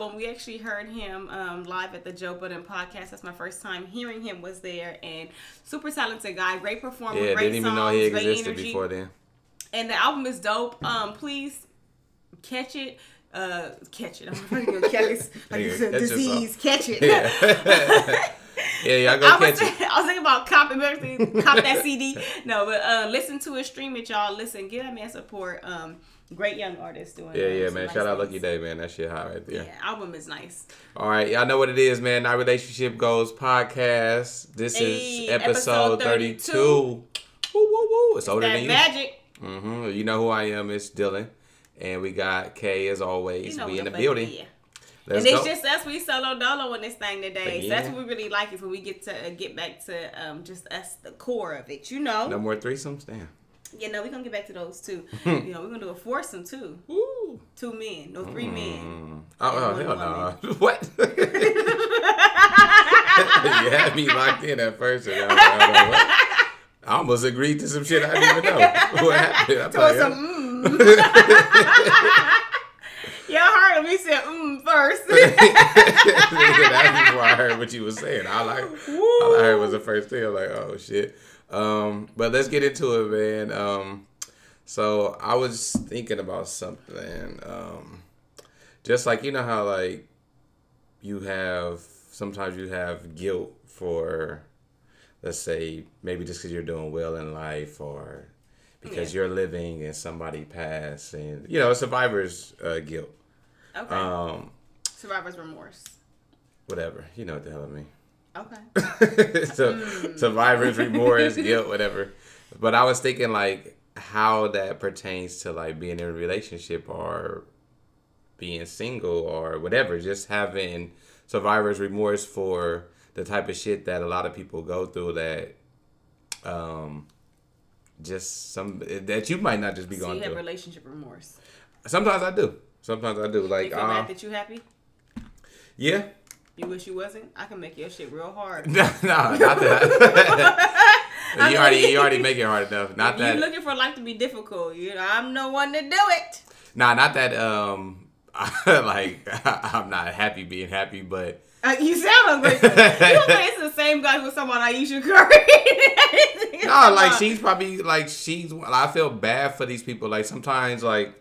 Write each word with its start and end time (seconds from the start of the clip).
album. 0.00 0.16
We 0.16 0.28
actually 0.28 0.58
heard 0.58 0.88
him 0.88 1.28
um, 1.28 1.64
live 1.64 1.94
at 1.94 2.04
the 2.04 2.12
Joe 2.12 2.34
Budden 2.34 2.62
podcast. 2.62 3.10
That's 3.10 3.24
my 3.24 3.32
first 3.32 3.62
time 3.62 3.86
hearing 3.86 4.22
him. 4.22 4.40
Was 4.42 4.60
there 4.60 4.98
and 5.02 5.28
super 5.64 5.90
talented 5.90 6.36
guy, 6.36 6.58
great 6.58 6.80
performer, 6.80 7.20
yeah, 7.20 7.34
great 7.34 7.52
didn't 7.52 7.64
songs, 7.64 7.72
even 7.72 7.76
know 7.76 7.88
he 7.88 8.04
existed 8.04 8.56
before 8.56 8.88
then. 8.88 9.10
And 9.72 9.90
the 9.90 9.94
album 9.94 10.26
is 10.26 10.40
dope. 10.40 10.82
Um, 10.84 11.12
please 11.12 11.66
catch 12.42 12.76
it. 12.76 12.98
Uh, 13.34 13.70
catch 13.90 14.22
it. 14.22 14.28
I'm 14.28 14.66
to 14.66 14.88
catch 14.88 15.10
it. 15.10 15.30
Like 15.50 15.60
it's 15.60 15.80
a 15.80 15.90
disease. 15.90 16.56
Catch 16.56 16.88
it. 16.88 17.02
Yeah. 17.02 17.30
yeah, 18.84 18.96
y'all 18.96 19.18
go 19.18 19.26
I 19.26 19.38
was, 19.38 19.60
catch 19.60 19.80
it. 19.80 19.82
I 19.82 20.00
was 20.00 20.06
thinking 20.06 20.22
about 20.22 20.46
copying 20.46 20.80
everything, 20.80 21.42
cop 21.42 21.56
that 21.56 21.82
CD. 21.82 22.16
No, 22.46 22.64
but 22.64 22.80
uh, 22.82 23.08
listen 23.10 23.38
to 23.40 23.56
it, 23.56 23.66
stream 23.66 23.96
it, 23.96 24.08
y'all. 24.08 24.34
Listen, 24.34 24.68
get 24.68 24.84
that 24.84 24.94
man 24.94 25.10
support. 25.10 25.60
Um, 25.62 25.96
great 26.34 26.56
young 26.56 26.76
artist 26.76 27.16
doing. 27.16 27.34
Yeah, 27.34 27.46
yeah, 27.48 27.70
man. 27.70 27.86
nice 27.86 27.94
Shout 27.94 28.06
out 28.06 28.18
things. 28.18 28.28
Lucky 28.30 28.38
Day, 28.40 28.58
man. 28.58 28.78
That 28.78 28.90
shit 28.90 29.10
hot 29.10 29.28
right 29.30 29.46
there. 29.46 29.64
Yeah, 29.64 29.72
album 29.82 30.14
is 30.14 30.26
nice. 30.28 30.66
All 30.96 31.08
right, 31.08 31.28
y'all 31.30 31.46
know 31.46 31.58
what 31.58 31.68
it 31.68 31.78
is, 31.78 32.00
man. 32.00 32.26
Our 32.26 32.38
relationship 32.38 32.96
goes 32.96 33.32
podcast. 33.32 34.52
This 34.54 34.76
Hey, 34.76 35.24
is 35.24 35.30
episode 35.30 36.00
episode 36.00 36.02
32. 36.02 36.52
32. 36.52 36.54
Woo, 36.54 37.04
woo, 37.54 37.88
woo. 38.12 38.18
It's 38.18 38.28
older 38.28 38.46
That 38.46 38.54
than 38.54 38.62
you. 38.62 38.68
magic. 38.68 39.20
hmm 39.40 39.88
You 39.88 40.04
know 40.04 40.22
who 40.22 40.28
I 40.28 40.44
am. 40.44 40.70
It's 40.70 40.90
Dylan. 40.90 41.28
And 41.80 42.02
we 42.02 42.10
got 42.12 42.54
Kay 42.54 42.88
as 42.88 43.00
always. 43.00 43.52
You 43.52 43.56
know 43.56 43.66
we 43.66 43.78
in 43.78 43.84
the 43.84 43.90
building. 43.90 44.28
is. 44.28 44.42
Let's 45.06 45.24
and 45.24 45.32
go. 45.34 45.38
it's 45.38 45.46
just 45.46 45.64
us. 45.64 45.86
We 45.86 46.00
solo 46.00 46.38
dolo 46.38 46.74
on 46.74 46.82
this 46.82 46.94
thing 46.94 47.22
today. 47.22 47.62
So 47.62 47.68
that's 47.68 47.88
what 47.88 47.96
we 47.98 48.04
really 48.04 48.28
like 48.28 48.52
is 48.52 48.60
when 48.60 48.70
we 48.70 48.80
get 48.80 49.02
to 49.04 49.12
uh, 49.26 49.30
get 49.30 49.56
back 49.56 49.82
to 49.86 50.28
um, 50.28 50.44
just 50.44 50.66
us, 50.70 50.96
the 50.96 51.12
core 51.12 51.54
of 51.54 51.70
it. 51.70 51.90
You 51.90 52.00
know. 52.00 52.28
no 52.28 52.38
more 52.38 52.56
threesomes? 52.56 53.06
Damn. 53.06 53.28
Yeah, 53.76 53.88
no, 53.88 54.02
we're 54.02 54.10
gonna 54.10 54.22
get 54.22 54.32
back 54.32 54.46
to 54.46 54.52
those 54.52 54.80
too. 54.80 55.04
you 55.24 55.52
know, 55.52 55.60
we're 55.60 55.68
gonna 55.68 55.80
do 55.80 55.90
a 55.90 55.94
foursome 55.94 56.44
too. 56.44 56.78
Woo. 56.86 57.40
Two 57.56 57.72
men, 57.72 58.12
no 58.12 58.24
three 58.24 58.48
men. 58.48 58.78
Mm. 58.78 59.22
Oh, 59.40 59.56
oh 59.56 59.74
hell 59.74 59.96
no. 59.96 60.36
what? 60.58 60.88
you 60.98 61.06
had 63.70 63.94
me 63.94 64.08
locked 64.08 64.42
in 64.44 64.58
at 64.60 64.78
first. 64.78 65.06
And 65.08 65.30
I, 65.30 65.34
I, 65.34 65.58
don't 65.58 65.72
know 65.72 65.88
what. 65.90 66.06
I 66.86 66.96
almost 66.96 67.24
agreed 67.24 67.60
to 67.60 67.68
some 67.68 67.84
shit 67.84 68.02
I 68.02 68.14
didn't 68.14 68.38
even 68.38 68.44
know. 68.44 68.58
What 69.04 69.18
happened? 69.18 69.60
I 69.60 69.68
thought, 69.68 69.94
it's 69.94 70.04
mm. 70.04 70.14
Y'all 73.28 73.40
heard 73.40 73.82
me 73.82 73.96
say 73.98 74.14
mm 74.14 74.64
first. 74.64 75.06
That's 75.06 75.36
before 77.10 77.22
I 77.22 77.34
heard 77.36 77.58
what 77.58 77.74
you 77.74 77.84
were 77.84 77.92
saying. 77.92 78.26
All 78.26 78.48
I, 78.48 78.62
all 78.62 79.36
I 79.36 79.40
heard 79.40 79.60
was 79.60 79.72
the 79.72 79.80
first 79.80 80.08
thing. 80.08 80.24
I'm 80.24 80.32
like, 80.34 80.48
oh 80.48 80.78
shit. 80.78 81.18
Um, 81.50 82.08
but 82.16 82.32
let's 82.32 82.48
get 82.48 82.62
into 82.62 82.92
it, 83.00 83.48
man. 83.48 83.52
Um, 83.58 84.06
so 84.66 85.16
I 85.20 85.34
was 85.34 85.72
thinking 85.72 86.18
about 86.18 86.48
something. 86.48 87.40
Um, 87.44 88.02
just 88.84 89.06
like 89.06 89.22
you 89.22 89.32
know 89.32 89.42
how 89.42 89.64
like 89.64 90.06
you 91.00 91.20
have 91.20 91.80
sometimes 92.10 92.56
you 92.56 92.68
have 92.68 93.14
guilt 93.14 93.52
for, 93.66 94.42
let's 95.22 95.38
say 95.38 95.84
maybe 96.02 96.24
just 96.24 96.40
because 96.40 96.52
you're 96.52 96.62
doing 96.62 96.90
well 96.92 97.16
in 97.16 97.32
life 97.32 97.80
or 97.80 98.26
because 98.80 99.14
Yeah. 99.14 99.20
you're 99.22 99.28
living 99.30 99.82
and 99.84 99.94
somebody 99.94 100.44
passed 100.44 101.14
and 101.14 101.46
you 101.48 101.58
know 101.58 101.72
survivor's 101.72 102.54
uh, 102.62 102.80
guilt. 102.80 103.10
okay. 103.76 103.94
Um, 103.94 104.50
Survivor's 104.96 105.38
remorse. 105.38 105.84
whatever. 106.66 107.04
You 107.16 107.24
know 107.24 107.34
what 107.34 107.44
the 107.44 107.50
hell 107.50 107.62
I 107.64 107.66
mean. 107.74 107.86
Okay. 108.38 109.44
so 109.54 109.74
Mm. 109.74 110.18
survivor's 110.18 110.78
remorse, 110.78 111.34
guilt, 111.48 111.68
whatever. 111.68 112.12
But 112.58 112.74
I 112.74 112.84
was 112.84 113.00
thinking 113.00 113.32
like 113.32 113.76
how 113.96 114.48
that 114.48 114.78
pertains 114.80 115.38
to 115.42 115.52
like 115.52 115.78
being 115.80 115.98
in 116.00 116.06
a 116.06 116.12
relationship 116.12 116.88
or 116.88 117.44
being 118.36 118.64
single 118.66 119.18
or 119.20 119.58
whatever. 119.58 119.98
Just 119.98 120.28
having 120.28 120.92
survivor's 121.26 121.80
remorse 121.80 122.24
for 122.24 122.86
the 123.14 123.24
type 123.24 123.48
of 123.48 123.56
shit 123.56 123.84
that 123.86 124.00
a 124.02 124.06
lot 124.06 124.24
of 124.26 124.34
people 124.34 124.62
go 124.62 124.86
through 124.86 125.12
that 125.14 125.54
um 126.44 127.06
just 128.00 128.52
some 128.52 128.78
that 128.78 129.28
you 129.28 129.38
might 129.38 129.58
not 129.58 129.74
just 129.74 129.88
be 129.88 129.96
So 129.96 130.06
going 130.06 130.18
you 130.18 130.22
have 130.22 130.32
through. 130.32 130.40
relationship 130.40 130.84
remorse. 130.86 131.36
Sometimes 131.86 132.22
I 132.22 132.30
do. 132.30 132.54
Sometimes 132.80 133.18
I 133.18 133.26
do. 133.26 133.42
You 133.42 133.48
Like 133.48 133.70
feel 133.72 133.80
uh, 133.80 134.06
that 134.06 134.22
you 134.22 134.30
happy? 134.30 134.60
yeah. 135.76 136.04
You 136.58 136.66
wish 136.66 136.88
you 136.88 136.94
wasn't? 136.96 137.26
I 137.36 137.44
can 137.44 137.60
make 137.60 137.78
your 137.78 137.88
shit 137.88 138.10
real 138.12 138.32
hard. 138.32 138.66
no, 138.70 138.82
not 139.02 139.38
that. 139.60 140.74
you 141.50 141.56
already 141.56 141.76
you 141.76 141.98
already 141.98 142.18
make 142.18 142.36
it 142.36 142.42
hard 142.42 142.66
enough. 142.66 142.96
Not 142.96 143.16
that 143.18 143.34
you 143.34 143.40
that. 143.40 143.46
looking 143.46 143.62
for 143.62 143.74
life 143.76 143.94
to 143.94 144.00
be 144.00 144.14
difficult. 144.14 144.74
You 144.74 144.96
know, 144.96 145.06
I'm 145.08 145.32
no 145.32 145.50
one 145.50 145.72
to 145.72 145.80
do 145.80 145.88
it. 145.90 146.42
Nah, 146.74 146.94
not 146.94 147.14
that. 147.14 147.32
Um, 147.34 148.08
like 148.66 149.20
I'm 149.44 149.88
not 149.88 150.12
happy 150.12 150.42
being 150.42 150.68
happy, 150.68 151.02
but 151.02 151.44
Uh, 151.62 151.76
you 151.80 151.94
sound 151.96 152.42
like 152.42 152.60
you 152.60 152.68
don't 152.68 153.26
think 153.26 153.52
it's 153.52 153.60
the 153.60 153.72
same 153.72 154.02
guy 154.02 154.18
with 154.24 154.34
someone 154.34 154.58
Ayesha 154.58 155.00
Curry. 155.00 156.64
no, 156.64 156.92
like 156.92 157.12
she's 157.12 157.38
probably 157.38 157.78
like 157.78 158.08
she's. 158.08 158.52
I 158.66 158.88
feel 158.88 159.10
bad 159.10 159.54
for 159.54 159.64
these 159.64 159.84
people. 159.84 160.08
Like 160.08 160.24
sometimes, 160.24 160.82
like 160.82 161.14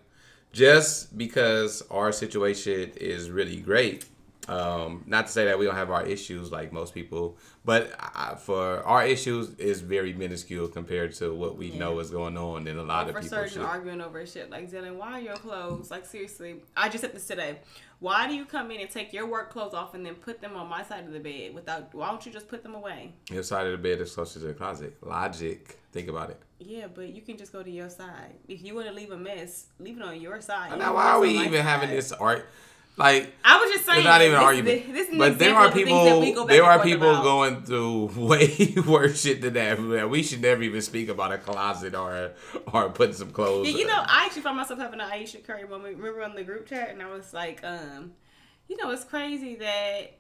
just 0.51 1.15
because 1.15 1.83
our 1.91 2.11
situation 2.11 2.91
is 2.95 3.29
really 3.29 3.57
great. 3.57 4.05
Um, 4.47 5.03
not 5.05 5.27
to 5.27 5.31
say 5.31 5.45
that 5.45 5.59
we 5.59 5.65
don't 5.65 5.75
have 5.75 5.91
our 5.91 6.05
issues 6.05 6.51
like 6.51 6.71
most 6.71 6.93
people, 6.93 7.37
but 7.65 7.91
I, 7.99 8.35
for 8.35 8.81
our 8.83 9.05
issues 9.05 9.49
is 9.55 9.81
very 9.81 10.13
minuscule 10.13 10.69
compared 10.69 11.13
to 11.15 11.33
what 11.33 11.57
we 11.57 11.71
know 11.71 11.99
is 11.99 12.09
going 12.09 12.37
on 12.37 12.67
in 12.67 12.77
a 12.77 12.83
lot 12.83 13.09
of 13.09 13.15
for 13.15 13.21
people. 13.21 13.37
certain 13.37 13.61
arguing 13.61 13.99
over 13.99 14.25
shit 14.25 14.49
like 14.49 14.71
Dylan, 14.71 14.95
why 14.95 15.13
are 15.13 15.21
your 15.21 15.35
clothes 15.35 15.91
like 15.91 16.05
seriously? 16.05 16.63
I 16.77 16.87
just 16.87 17.01
said 17.01 17.13
this 17.13 17.27
today. 17.27 17.59
Why 17.99 18.27
do 18.27 18.35
you 18.35 18.45
come 18.45 18.71
in 18.71 18.79
and 18.79 18.89
take 18.89 19.11
your 19.11 19.25
work 19.25 19.51
clothes 19.51 19.73
off 19.73 19.95
and 19.95 20.05
then 20.05 20.15
put 20.15 20.39
them 20.39 20.55
on 20.55 20.69
my 20.69 20.83
side 20.83 21.05
of 21.05 21.11
the 21.11 21.19
bed 21.19 21.53
without? 21.53 21.93
Why 21.93 22.09
don't 22.09 22.25
you 22.25 22.31
just 22.31 22.47
put 22.47 22.63
them 22.63 22.75
away? 22.75 23.13
Your 23.31 23.43
side 23.43 23.65
of 23.65 23.71
the 23.71 23.77
bed 23.77 23.99
is 23.99 24.13
closer 24.13 24.39
to 24.39 24.45
the 24.45 24.53
closet. 24.53 24.95
Logic. 25.01 25.77
Think 25.91 26.07
about 26.07 26.29
it. 26.29 26.39
Yeah, 26.59 26.87
but 26.93 27.09
you 27.09 27.21
can 27.21 27.37
just 27.37 27.51
go 27.51 27.63
to 27.63 27.69
your 27.69 27.89
side. 27.89 28.35
If 28.47 28.63
you 28.63 28.75
want 28.75 28.87
to 28.87 28.93
leave 28.93 29.11
a 29.11 29.17
mess, 29.17 29.67
leave 29.79 29.97
it 29.97 30.03
on 30.03 30.21
your 30.21 30.41
side. 30.41 30.77
Now, 30.77 30.93
why 30.93 31.05
are 31.11 31.19
we 31.19 31.39
even 31.39 31.63
having 31.63 31.89
this 31.89 32.11
art? 32.11 32.47
Like, 32.97 33.31
I 33.45 33.59
was 33.59 33.71
just 33.71 33.85
saying. 33.85 33.99
it's 33.99 34.05
not 34.05 34.21
even 34.21 34.33
an 34.33 34.39
this, 34.39 34.47
argument. 34.47 34.93
This, 34.93 35.07
this 35.07 35.17
but 35.17 35.37
there 35.37 35.53
are 35.53 35.67
of 35.67 35.73
that 35.73 36.19
we 36.19 36.25
people. 36.25 36.45
There 36.45 36.63
are 36.63 36.83
people 36.83 37.11
about. 37.11 37.23
going 37.23 37.63
through 37.63 38.05
way 38.15 38.73
worse 38.87 39.21
shit 39.21 39.41
than 39.41 39.53
that. 39.53 40.09
We 40.09 40.23
should 40.23 40.41
never 40.41 40.63
even 40.63 40.81
speak 40.81 41.07
about 41.07 41.31
a 41.31 41.37
closet 41.37 41.93
or 41.93 42.31
or 42.73 42.89
putting 42.89 43.13
some 43.13 43.29
clothes. 43.29 43.67
Yeah, 43.67 43.77
you 43.77 43.85
know, 43.85 44.03
I 44.07 44.25
actually 44.25 44.41
found 44.41 44.57
myself 44.57 44.79
having 44.79 44.99
an 44.99 45.11
Ayesha 45.11 45.37
Curry 45.39 45.67
moment. 45.67 45.97
Remember 45.97 46.23
on 46.23 46.33
the 46.33 46.43
group 46.43 46.67
chat, 46.67 46.89
and 46.89 47.03
I 47.03 47.09
was 47.11 47.35
like, 47.35 47.63
um, 47.63 48.13
you 48.67 48.77
know, 48.77 48.89
it's 48.89 49.03
crazy 49.03 49.55
that 49.57 50.17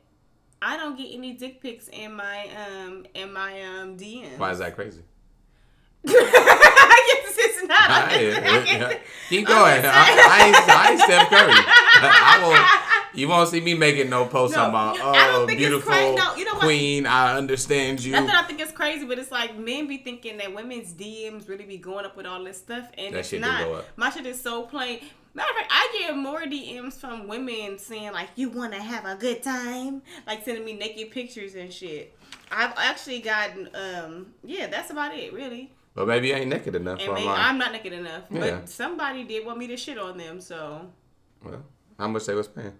I 0.61 0.77
don't 0.77 0.95
get 0.95 1.11
any 1.11 1.33
dick 1.33 1.61
pics 1.61 1.87
in 1.87 2.13
my 2.13 2.47
um 2.55 3.07
in 3.15 3.33
my 3.33 3.59
um 3.63 3.97
DMs. 3.97 4.37
Why 4.37 4.51
is 4.51 4.59
that 4.59 4.75
crazy? 4.75 5.01
I 7.69 8.09
guess 8.09 8.37
it's 8.37 8.79
not. 8.79 8.91
I- 8.91 8.99
Keep 9.29 9.47
going. 9.47 9.81
I, 9.85 10.89
ain't, 10.91 11.01
Steph 11.01 11.29
Curry. 11.29 11.51
I 11.53 12.39
will. 13.11 13.19
You 13.19 13.27
won't 13.27 13.49
see 13.49 13.61
me 13.61 13.73
making 13.73 14.09
no 14.09 14.25
posts 14.25 14.55
No, 14.55 14.69
about 14.69 14.95
you- 14.95 15.01
oh 15.03 15.45
beautiful 15.47 15.91
no, 15.91 16.35
you 16.35 16.45
know 16.45 16.53
what? 16.53 16.61
queen. 16.63 17.05
I 17.05 17.35
understand 17.37 18.03
you. 18.03 18.11
Not 18.13 18.27
that 18.27 18.43
I 18.43 18.47
think 18.47 18.59
it's 18.61 18.71
crazy, 18.71 19.05
but 19.05 19.17
it's 19.19 19.31
like 19.31 19.57
men 19.57 19.87
be 19.87 19.97
thinking 19.97 20.37
that 20.37 20.53
women's 20.53 20.93
DMs 20.93 21.49
really 21.49 21.65
be 21.65 21.77
going 21.77 22.05
up 22.05 22.15
with 22.15 22.25
all 22.25 22.43
this 22.43 22.57
stuff, 22.57 22.87
and 22.97 23.13
That 23.15 23.19
it's 23.19 23.29
shit 23.29 23.41
not. 23.41 23.63
go 23.65 23.73
up. 23.75 23.85
My 23.95 24.09
shit 24.11 24.25
is 24.25 24.39
so 24.39 24.63
plain. 24.63 24.99
Matter 25.33 25.49
of 25.51 25.57
fact, 25.57 25.71
I 25.71 25.97
get 25.99 26.15
more 26.17 26.41
DMs 26.43 26.93
from 26.93 27.27
women 27.27 27.77
saying 27.79 28.11
like, 28.11 28.29
"You 28.35 28.49
want 28.49 28.73
to 28.73 28.79
have 28.81 29.05
a 29.05 29.15
good 29.15 29.41
time," 29.43 30.01
like 30.25 30.43
sending 30.45 30.63
me 30.65 30.73
naked 30.73 31.11
pictures 31.11 31.55
and 31.55 31.71
shit. 31.73 32.13
I've 32.51 32.73
actually 32.77 33.19
gotten, 33.19 33.69
um, 33.75 34.27
yeah, 34.43 34.67
that's 34.67 34.89
about 34.89 35.13
it, 35.15 35.33
really. 35.33 35.71
But 35.97 36.07
maybe 36.07 36.31
I 36.31 36.37
ain't 36.37 36.49
naked 36.49 36.75
enough 36.75 36.99
And 37.01 37.11
maybe. 37.11 37.27
I'm 37.27 37.57
not 37.57 37.71
naked 37.71 37.91
enough, 37.91 38.25
Yeah. 38.29 38.39
but 38.61 38.69
somebody 38.69 39.23
did 39.23 39.43
want 39.43 39.57
me 39.57 39.65
to 39.67 39.75
shit 39.77 39.97
on 39.97 40.15
them, 40.15 40.39
so 40.39 40.91
Well, 41.43 41.63
how 41.97 42.07
much 42.07 42.27
they 42.27 42.35
was 42.35 42.47
paying? 42.47 42.73